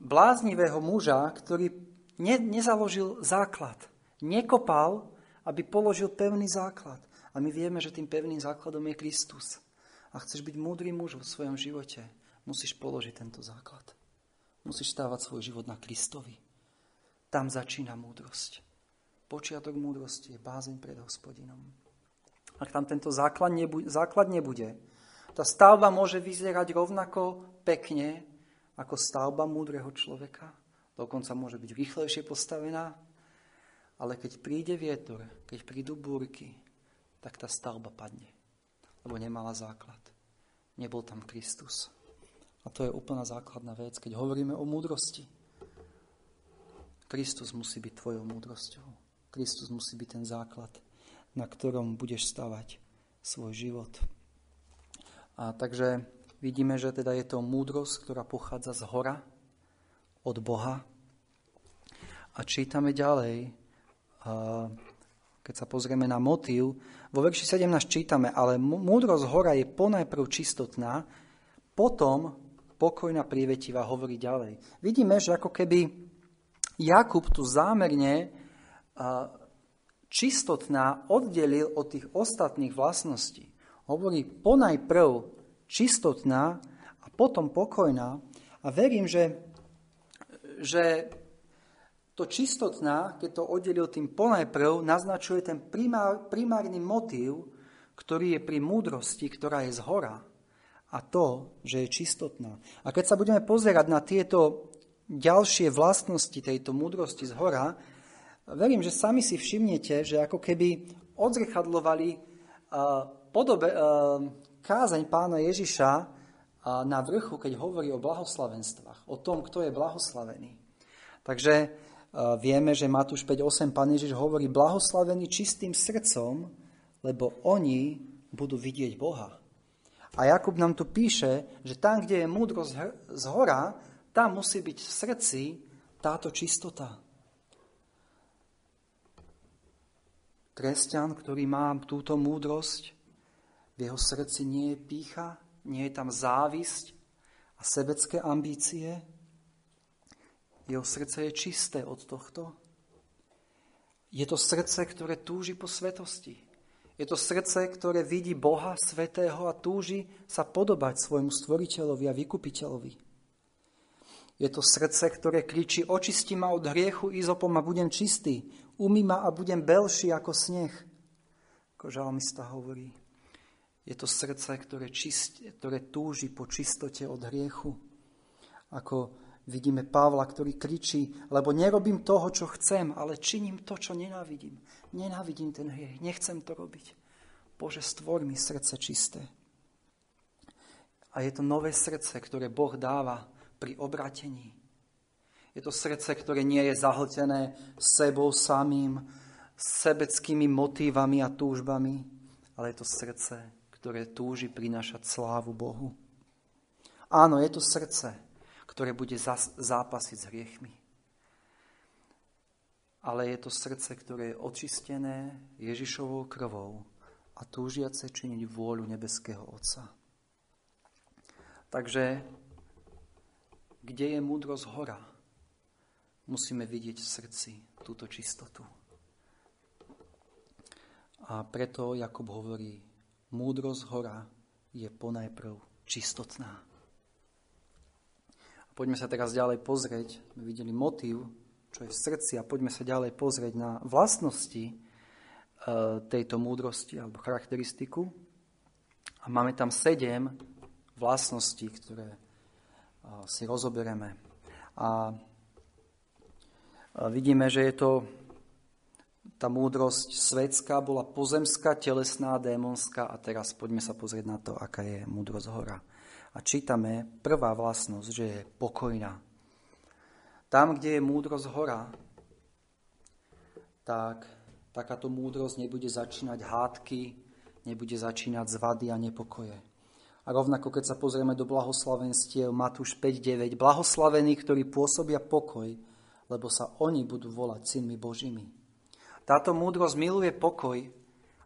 bláznivého 0.00 0.80
muža, 0.80 1.20
ktorý 1.36 1.68
ne, 2.16 2.40
nezaložil 2.40 3.20
základ. 3.20 3.76
Nekopal, 4.24 5.12
aby 5.44 5.68
položil 5.68 6.08
pevný 6.08 6.48
základ. 6.48 7.04
A 7.36 7.36
my 7.36 7.52
vieme, 7.52 7.76
že 7.76 7.92
tým 7.92 8.08
pevným 8.08 8.40
základom 8.40 8.88
je 8.88 8.96
Kristus. 8.96 9.60
A 10.16 10.18
chceš 10.24 10.40
byť 10.48 10.56
múdry 10.56 10.96
muž 10.96 11.20
vo 11.20 11.24
svojom 11.28 11.60
živote, 11.60 12.08
musíš 12.48 12.72
položiť 12.80 13.20
tento 13.20 13.44
základ. 13.44 13.84
Musíš 14.64 14.96
stávať 14.96 15.28
svoj 15.28 15.44
život 15.44 15.68
na 15.68 15.76
Kristovi. 15.76 16.40
Tam 17.28 17.52
začína 17.52 17.92
múdrosť 18.00 18.71
počiatok 19.32 19.72
múdrosti 19.72 20.36
je 20.36 20.44
bázeň 20.44 20.76
pred 20.76 21.00
hospodinom. 21.00 21.56
Ak 22.60 22.68
tam 22.68 22.84
tento 22.84 23.08
základ 23.08 23.56
nebude, 23.56 23.88
základ 23.88 24.28
nebude, 24.28 24.76
tá 25.32 25.40
stavba 25.40 25.88
môže 25.88 26.20
vyzerať 26.20 26.76
rovnako 26.76 27.40
pekne 27.64 28.28
ako 28.76 28.92
stavba 28.92 29.48
múdreho 29.48 29.88
človeka. 29.96 30.52
Dokonca 30.92 31.32
môže 31.32 31.56
byť 31.56 31.70
rýchlejšie 31.72 32.22
postavená, 32.28 32.92
ale 33.96 34.20
keď 34.20 34.36
príde 34.44 34.76
vietor, 34.76 35.24
keď 35.48 35.64
prídu 35.64 35.96
búrky, 35.96 36.52
tak 37.24 37.40
tá 37.40 37.48
stavba 37.48 37.88
padne, 37.88 38.28
lebo 39.00 39.16
nemala 39.16 39.56
základ. 39.56 39.98
Nebol 40.76 41.00
tam 41.08 41.24
Kristus. 41.24 41.88
A 42.62 42.70
to 42.70 42.84
je 42.84 42.92
úplná 42.92 43.24
základná 43.24 43.72
vec, 43.72 43.96
keď 43.96 44.12
hovoríme 44.12 44.52
o 44.52 44.68
múdrosti. 44.68 45.24
Kristus 47.08 47.56
musí 47.56 47.80
byť 47.80 47.92
tvojou 47.96 48.24
múdrosťou. 48.28 49.01
Kristus 49.32 49.72
musí 49.72 49.96
byť 49.96 50.08
ten 50.20 50.24
základ, 50.28 50.68
na 51.32 51.48
ktorom 51.48 51.96
budeš 51.96 52.28
stavať 52.28 52.76
svoj 53.24 53.56
život. 53.56 53.88
A 55.40 55.56
takže 55.56 56.04
vidíme, 56.44 56.76
že 56.76 56.92
teda 56.92 57.16
je 57.16 57.24
to 57.24 57.40
múdrosť, 57.40 58.04
ktorá 58.04 58.28
pochádza 58.28 58.76
z 58.76 58.84
hora, 58.92 59.24
od 60.22 60.36
Boha. 60.38 60.84
A 62.36 62.40
čítame 62.44 62.92
ďalej, 62.92 63.50
keď 65.42 65.54
sa 65.56 65.66
pozrieme 65.66 66.04
na 66.04 66.20
motív, 66.20 66.76
vo 67.08 67.20
verši 67.24 67.56
17 67.56 67.88
čítame, 67.88 68.30
ale 68.30 68.60
múdrosť 68.60 69.24
hora 69.32 69.56
je 69.56 69.64
ponajprv 69.64 70.24
čistotná, 70.28 71.08
potom 71.72 72.36
pokojná 72.76 73.24
prívetivá 73.24 73.82
hovorí 73.88 74.20
ďalej. 74.20 74.60
Vidíme, 74.84 75.16
že 75.16 75.34
ako 75.40 75.48
keby 75.48 75.88
Jakub 76.76 77.26
tu 77.32 77.48
zámerne 77.48 78.41
čistotná 80.12 81.08
oddelil 81.08 81.72
od 81.72 81.86
tých 81.88 82.06
ostatných 82.12 82.76
vlastností. 82.76 83.48
Hovorí 83.88 84.24
ponajprv 84.24 85.08
čistotná 85.64 86.60
a 87.00 87.06
potom 87.08 87.48
pokojná. 87.48 88.20
A 88.62 88.66
verím, 88.70 89.08
že, 89.08 89.40
že 90.60 91.08
to 92.12 92.28
čistotná, 92.28 93.16
keď 93.16 93.40
to 93.40 93.48
oddelil 93.48 93.88
tým 93.88 94.12
ponajprv, 94.12 94.84
naznačuje 94.84 95.40
ten 95.40 95.58
primár, 95.58 96.28
primárny 96.28 96.76
motív, 96.76 97.48
ktorý 97.96 98.36
je 98.36 98.40
pri 98.44 98.58
múdrosti, 98.60 99.26
ktorá 99.32 99.64
je 99.64 99.80
z 99.80 99.80
hora. 99.88 100.20
A 100.92 100.98
to, 101.00 101.56
že 101.64 101.88
je 101.88 101.88
čistotná. 101.88 102.60
A 102.84 102.92
keď 102.92 103.04
sa 103.08 103.16
budeme 103.16 103.40
pozerať 103.40 103.86
na 103.88 104.04
tieto 104.04 104.68
ďalšie 105.08 105.72
vlastnosti 105.72 106.36
tejto 106.36 106.76
múdrosti 106.76 107.24
z 107.24 107.32
hora, 107.32 107.72
verím, 108.54 108.82
že 108.82 108.94
sami 108.94 109.22
si 109.24 109.36
všimnete, 109.38 110.04
že 110.04 110.22
ako 110.22 110.38
keby 110.38 110.88
odzrchadlovali 111.16 112.16
podobe, 113.32 113.68
kázeň 114.62 115.02
pána 115.08 115.42
Ježiša 115.44 115.90
na 116.86 117.00
vrchu, 117.02 117.36
keď 117.36 117.58
hovorí 117.58 117.90
o 117.90 117.98
blahoslavenstvách, 117.98 119.10
o 119.10 119.18
tom, 119.18 119.42
kto 119.42 119.66
je 119.66 119.74
blahoslavený. 119.74 120.54
Takže 121.26 121.54
vieme, 122.38 122.76
že 122.76 122.90
Matúš 122.90 123.26
5.8 123.26 123.74
pán 123.74 123.90
Ježiš 123.90 124.14
hovorí 124.14 124.46
blahoslavený 124.46 125.26
čistým 125.26 125.74
srdcom, 125.74 126.50
lebo 127.02 127.42
oni 127.48 127.98
budú 128.30 128.54
vidieť 128.56 128.94
Boha. 128.94 129.38
A 130.12 130.28
Jakub 130.28 130.54
nám 130.60 130.76
tu 130.76 130.84
píše, 130.84 131.60
že 131.64 131.80
tam, 131.80 132.04
kde 132.04 132.22
je 132.22 132.28
múdrosť 132.28 132.72
z 133.16 133.24
hora, 133.32 133.72
tam 134.12 134.36
musí 134.36 134.60
byť 134.60 134.78
v 134.78 134.92
srdci 134.92 135.42
táto 136.04 136.28
čistota. 136.28 137.00
Kresťan, 140.52 141.16
ktorý 141.16 141.48
má 141.48 141.72
túto 141.88 142.12
múdrosť, 142.20 142.92
v 143.72 143.88
jeho 143.88 143.96
srdci 143.96 144.44
nie 144.44 144.76
je 144.76 144.78
pícha, 144.84 145.40
nie 145.64 145.88
je 145.88 145.92
tam 145.96 146.12
závisť 146.12 146.92
a 147.56 147.62
sebecké 147.64 148.20
ambície. 148.20 149.00
Jeho 150.68 150.84
srdce 150.84 151.24
je 151.24 151.32
čisté 151.32 151.80
od 151.80 152.04
tohto. 152.04 152.52
Je 154.12 154.28
to 154.28 154.36
srdce, 154.36 154.84
ktoré 154.84 155.24
túži 155.24 155.56
po 155.56 155.64
svetosti. 155.64 156.36
Je 157.00 157.08
to 157.08 157.16
srdce, 157.16 157.72
ktoré 157.72 158.04
vidí 158.04 158.36
Boha 158.36 158.76
svetého 158.76 159.48
a 159.48 159.56
túži 159.56 160.04
sa 160.28 160.44
podobať 160.44 161.00
svojmu 161.00 161.32
stvoriteľovi 161.32 162.04
a 162.06 162.12
vykupiteľovi. 162.12 162.92
Je 164.36 164.48
to 164.52 164.60
srdce, 164.60 165.08
ktoré 165.16 165.48
kričí, 165.48 165.86
očisti 165.88 166.36
ma 166.36 166.52
od 166.52 166.68
hriechu 166.68 167.08
izopom 167.08 167.56
a 167.56 167.64
budem 167.64 167.88
čistý 167.88 168.44
umí 168.78 169.02
ma 169.04 169.24
a 169.24 169.30
budem 169.30 169.60
belší 169.62 170.12
ako 170.12 170.32
sneh, 170.32 170.72
ako 171.76 171.86
žalmista 171.90 172.46
hovorí. 172.48 172.92
Je 173.82 173.98
to 173.98 174.06
srdce, 174.06 174.54
ktoré, 174.62 174.94
čist, 174.94 175.42
ktoré 175.58 175.90
túži 175.90 176.30
po 176.30 176.46
čistote 176.46 177.02
od 177.02 177.26
hriechu. 177.26 177.74
Ako 178.70 179.10
vidíme 179.50 179.82
Pavla, 179.82 180.22
ktorý 180.22 180.54
kričí, 180.54 181.10
lebo 181.34 181.50
nerobím 181.50 182.06
toho, 182.06 182.30
čo 182.30 182.46
chcem, 182.46 182.94
ale 182.94 183.18
činím 183.18 183.66
to, 183.66 183.74
čo 183.74 183.98
nenávidím. 183.98 184.62
Nenávidím 184.94 185.50
ten 185.50 185.66
hriech, 185.66 185.98
nechcem 185.98 186.38
to 186.46 186.54
robiť. 186.54 186.94
Bože, 187.58 187.82
stvor 187.82 188.22
mi 188.22 188.38
srdce 188.38 188.78
čisté. 188.78 189.22
A 191.12 191.20
je 191.20 191.30
to 191.34 191.42
nové 191.42 191.74
srdce, 191.74 192.14
ktoré 192.22 192.48
Boh 192.48 192.78
dáva 192.78 193.26
pri 193.58 193.76
obratení. 193.76 194.61
Je 195.52 195.60
to 195.60 195.68
srdce, 195.68 196.08
ktoré 196.16 196.40
nie 196.44 196.64
je 196.72 196.80
zahltené 196.80 197.52
sebou 197.76 198.32
samým, 198.32 199.04
sebeckými 199.56 200.48
motívami 200.48 201.20
a 201.20 201.28
túžbami, 201.28 202.00
ale 202.56 202.72
je 202.72 202.76
to 202.80 202.86
srdce, 202.88 203.36
ktoré 203.70 204.08
túži 204.10 204.48
prinášať 204.48 205.04
slávu 205.04 205.52
Bohu. 205.52 205.92
Áno, 207.12 207.36
je 207.36 207.52
to 207.52 207.60
srdce, 207.60 208.16
ktoré 208.64 208.96
bude 208.96 209.20
zápasiť 209.60 210.16
s 210.16 210.28
hriechmi. 210.32 210.72
Ale 213.04 213.28
je 213.28 213.38
to 213.44 213.50
srdce, 213.52 213.92
ktoré 213.98 214.32
je 214.32 214.40
očistené 214.40 215.36
Ježišovou 215.60 216.30
krvou 216.30 216.80
a 217.36 217.42
túžiace 217.44 218.08
činiť 218.08 218.40
vôľu 218.48 218.88
nebeského 218.88 219.42
Otca. 219.52 219.90
Takže, 221.68 222.22
kde 223.82 224.06
je 224.16 224.20
múdrosť 224.22 224.64
hora? 224.72 225.11
Musíme 226.26 226.66
vidieť 226.66 226.96
v 226.98 227.08
srdci 227.08 227.50
túto 227.82 228.06
čistotu. 228.06 228.62
A 231.30 231.46
preto 231.46 231.94
Jakob 231.94 232.26
hovorí, 232.30 232.82
múdrosť 233.32 233.82
hora 233.94 234.26
je 234.74 234.88
ponajprv 234.90 235.54
čistotná. 235.86 236.62
A 238.62 238.70
poďme 238.74 238.98
sa 238.98 239.06
teraz 239.06 239.30
ďalej 239.30 239.62
pozrieť, 239.62 240.18
sme 240.34 240.42
videli 240.42 240.72
motív, 240.74 241.30
čo 241.72 241.86
je 241.86 241.92
v 241.92 242.00
srdci 242.04 242.32
a 242.36 242.44
poďme 242.44 242.68
sa 242.68 242.84
ďalej 242.84 243.16
pozrieť 243.16 243.54
na 243.56 243.80
vlastnosti 243.86 244.64
e, 244.68 244.74
tejto 246.10 246.36
múdrosti 246.36 247.00
alebo 247.00 247.22
charakteristiku. 247.22 248.04
A 249.22 249.30
máme 249.30 249.54
tam 249.54 249.72
sedem 249.72 250.28
vlastností, 251.00 251.70
ktoré 251.70 252.12
e, 252.12 252.18
si 253.24 253.48
rozoberieme. 253.48 254.12
A 254.76 255.16
Vidíme, 256.92 257.48
že 257.48 257.64
je 257.72 257.72
to 257.72 257.90
tá 259.40 259.48
múdrosť 259.48 260.12
svetská, 260.12 260.84
bola 260.84 261.08
pozemská, 261.08 261.72
telesná, 261.74 262.36
démonská 262.36 263.08
a 263.08 263.16
teraz 263.16 263.56
poďme 263.56 263.80
sa 263.80 263.96
pozrieť 263.96 264.24
na 264.28 264.36
to, 264.36 264.52
aká 264.54 264.84
je 264.84 265.08
múdrosť 265.08 265.48
hora. 265.48 265.80
A 266.36 266.38
čítame 266.44 267.08
prvá 267.24 267.56
vlastnosť, 267.56 268.08
že 268.12 268.24
je 268.28 268.40
pokojná. 268.60 269.16
Tam, 270.52 270.76
kde 270.76 271.00
je 271.00 271.02
múdrosť 271.02 271.48
hora, 271.56 271.88
tak 273.88 274.28
takáto 274.76 275.08
múdrosť 275.08 275.64
nebude 275.64 275.88
začínať 275.88 276.44
hádky, 276.44 277.02
nebude 277.64 277.96
začínať 277.96 278.46
zvady 278.52 278.92
a 278.92 279.00
nepokoje. 279.00 279.56
A 280.22 280.28
rovnako, 280.30 280.70
keď 280.70 280.92
sa 280.92 280.96
pozrieme 281.00 281.34
do 281.34 281.48
blahoslavenstiev 281.48 282.52
Matúš 282.52 282.94
5.9, 283.00 283.56
blahoslavení, 283.56 284.36
ktorí 284.38 284.68
pôsobia 284.70 285.18
pokoj, 285.18 285.72
lebo 286.32 286.48
sa 286.48 286.72
oni 286.80 287.04
budú 287.04 287.28
volať 287.28 287.68
synmi 287.68 288.00
Božími. 288.00 288.48
Táto 289.28 289.52
múdrosť 289.52 290.00
miluje 290.00 290.32
pokoj 290.32 290.80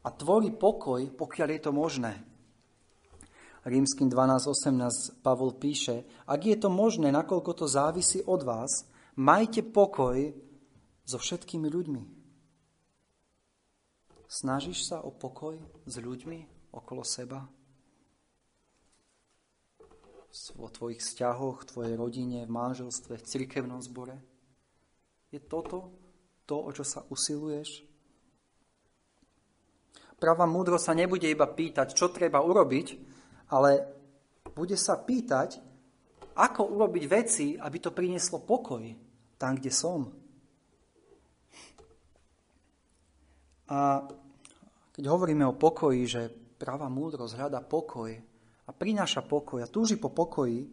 a 0.06 0.08
tvorí 0.14 0.54
pokoj, 0.54 1.02
pokiaľ 1.18 1.48
je 1.50 1.60
to 1.60 1.72
možné. 1.74 2.12
Rímským 3.66 4.06
12.18 4.06 5.26
Pavol 5.26 5.58
píše, 5.58 6.06
ak 6.30 6.40
je 6.46 6.54
to 6.54 6.70
možné, 6.70 7.10
nakoľko 7.10 7.52
to 7.58 7.66
závisí 7.66 8.22
od 8.22 8.46
vás, 8.46 8.86
majte 9.18 9.66
pokoj 9.66 10.30
so 11.02 11.18
všetkými 11.18 11.66
ľuďmi. 11.66 12.02
Snažíš 14.30 14.86
sa 14.86 15.02
o 15.02 15.10
pokoj 15.10 15.58
s 15.82 15.94
ľuďmi 15.98 16.70
okolo 16.70 17.02
seba? 17.02 17.50
vo 20.54 20.68
tvojich 20.68 21.00
vzťahoch, 21.00 21.64
tvojej 21.64 21.96
rodine, 21.96 22.44
v 22.44 22.52
manželstve, 22.52 23.16
v 23.16 23.24
cirkevnom 23.24 23.80
zbore? 23.80 24.20
Je 25.30 25.40
toto 25.42 25.90
to, 26.46 26.56
o 26.62 26.70
čo 26.70 26.86
sa 26.86 27.02
usiluješ? 27.10 27.82
Pravá 30.16 30.48
múdro 30.48 30.80
sa 30.80 30.96
nebude 30.96 31.28
iba 31.28 31.44
pýtať, 31.44 31.92
čo 31.92 32.08
treba 32.08 32.40
urobiť, 32.40 32.86
ale 33.52 33.70
bude 34.56 34.78
sa 34.78 34.96
pýtať, 34.96 35.60
ako 36.36 36.72
urobiť 36.72 37.04
veci, 37.04 37.46
aby 37.56 37.76
to 37.80 37.92
prinieslo 37.92 38.40
pokoj 38.40 38.84
tam, 39.36 39.56
kde 39.56 39.72
som. 39.72 40.08
A 43.68 44.08
keď 44.94 45.04
hovoríme 45.10 45.44
o 45.44 45.58
pokoji, 45.58 46.02
že 46.08 46.22
práva 46.56 46.88
múdrosť 46.88 47.36
hľada 47.36 47.60
pokoj, 47.60 48.12
a 48.66 48.70
prináša 48.74 49.22
pokoj 49.22 49.62
a 49.62 49.70
túži 49.70 49.94
po 49.94 50.10
pokoji, 50.10 50.66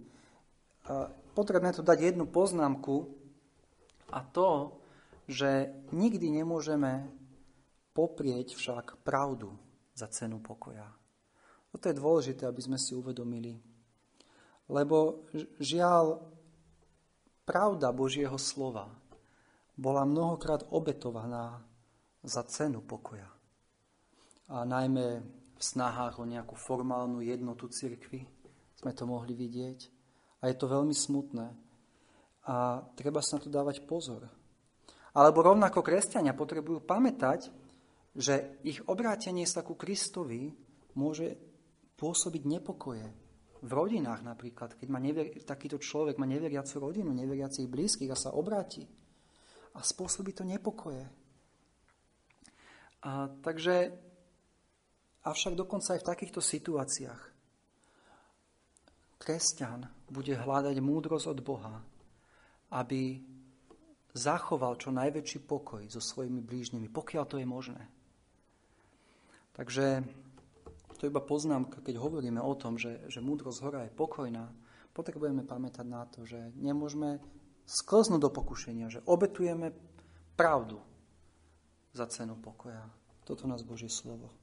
potrebné 1.37 1.69
to 1.75 1.85
dať 1.85 2.13
jednu 2.13 2.25
poznámku 2.25 3.22
a 4.13 4.21
to, 4.21 4.77
že 5.25 5.73
nikdy 5.89 6.29
nemôžeme 6.29 7.09
poprieť 7.97 8.53
však 8.53 9.01
pravdu 9.01 9.53
za 9.97 10.09
cenu 10.09 10.37
pokoja. 10.41 10.85
Toto 11.73 11.89
je 11.89 11.97
dôležité, 11.97 12.45
aby 12.45 12.61
sme 12.61 12.77
si 12.77 12.93
uvedomili. 12.93 13.57
Lebo 14.69 15.25
žiaľ, 15.57 16.21
pravda 17.45 17.89
Božieho 17.89 18.37
slova 18.37 18.93
bola 19.73 20.05
mnohokrát 20.05 20.69
obetovaná 20.69 21.65
za 22.21 22.45
cenu 22.45 22.85
pokoja. 22.85 23.27
A 24.53 24.63
najmä 24.69 25.25
v 25.57 25.63
snahách 25.63 26.21
o 26.21 26.29
nejakú 26.29 26.53
formálnu 26.53 27.25
jednotu 27.25 27.71
cirkvy. 27.73 28.27
Sme 28.77 28.91
to 28.93 29.09
mohli 29.09 29.33
vidieť. 29.33 29.79
A 30.43 30.51
je 30.51 30.55
to 30.59 30.67
veľmi 30.67 30.93
smutné. 30.93 31.47
A 32.43 32.83
treba 32.95 33.23
sa 33.23 33.39
na 33.39 33.43
to 33.43 33.49
dávať 33.49 33.87
pozor. 33.87 34.27
Alebo 35.15 35.45
rovnako 35.45 35.79
kresťania 35.79 36.35
potrebujú 36.35 36.83
pamätať, 36.83 37.47
že 38.13 38.59
ich 38.67 38.83
obrátenie 38.85 39.47
sa 39.47 39.65
ku 39.65 39.77
Kristovi 39.77 40.51
môže 40.97 41.37
pôsobiť 41.97 42.43
nepokoje. 42.45 43.07
V 43.63 43.71
rodinách 43.71 44.27
napríklad, 44.27 44.75
keď 44.75 44.87
má 44.91 44.99
never, 44.99 45.31
takýto 45.47 45.79
človek 45.79 46.19
má 46.19 46.27
neveriacu 46.27 46.83
rodinu, 46.83 47.15
neveriacich 47.15 47.69
blízkych 47.69 48.11
a 48.11 48.19
sa 48.19 48.35
obráti. 48.35 48.83
A 49.73 49.79
spôsobí 49.79 50.35
to 50.35 50.43
nepokoje. 50.43 51.07
A, 53.07 53.31
takže 53.39 53.95
Avšak 55.23 55.55
dokonca 55.55 55.95
aj 55.95 56.03
v 56.03 56.09
takýchto 56.11 56.41
situáciách 56.43 57.21
kresťan 59.23 59.87
bude 60.11 60.35
hľadať 60.35 60.75
múdrosť 60.83 61.31
od 61.31 61.39
Boha, 61.39 61.79
aby 62.73 63.21
zachoval 64.17 64.81
čo 64.81 64.89
najväčší 64.89 65.45
pokoj 65.45 65.85
so 65.85 66.01
svojimi 66.01 66.41
blížnymi, 66.41 66.89
pokiaľ 66.89 67.23
to 67.29 67.37
je 67.37 67.45
možné. 67.45 67.85
Takže 69.53 70.01
to 70.97 71.05
iba 71.05 71.21
poznámka, 71.21 71.85
keď 71.85 72.01
hovoríme 72.01 72.41
o 72.41 72.53
tom, 72.57 72.81
že, 72.81 73.05
že 73.09 73.21
múdrosť 73.21 73.59
hora 73.61 73.81
je 73.85 73.93
pokojná, 73.93 74.49
potrebujeme 74.93 75.45
pamätať 75.45 75.85
na 75.85 76.05
to, 76.09 76.25
že 76.25 76.53
nemôžeme 76.57 77.21
sklznúť 77.65 78.21
do 78.21 78.29
pokušenia, 78.33 78.89
že 78.89 79.05
obetujeme 79.05 79.73
pravdu 80.33 80.81
za 81.93 82.09
cenu 82.09 82.37
pokoja. 82.37 82.89
Toto 83.23 83.47
nás 83.47 83.63
Božie 83.63 83.89
slovo 83.89 84.33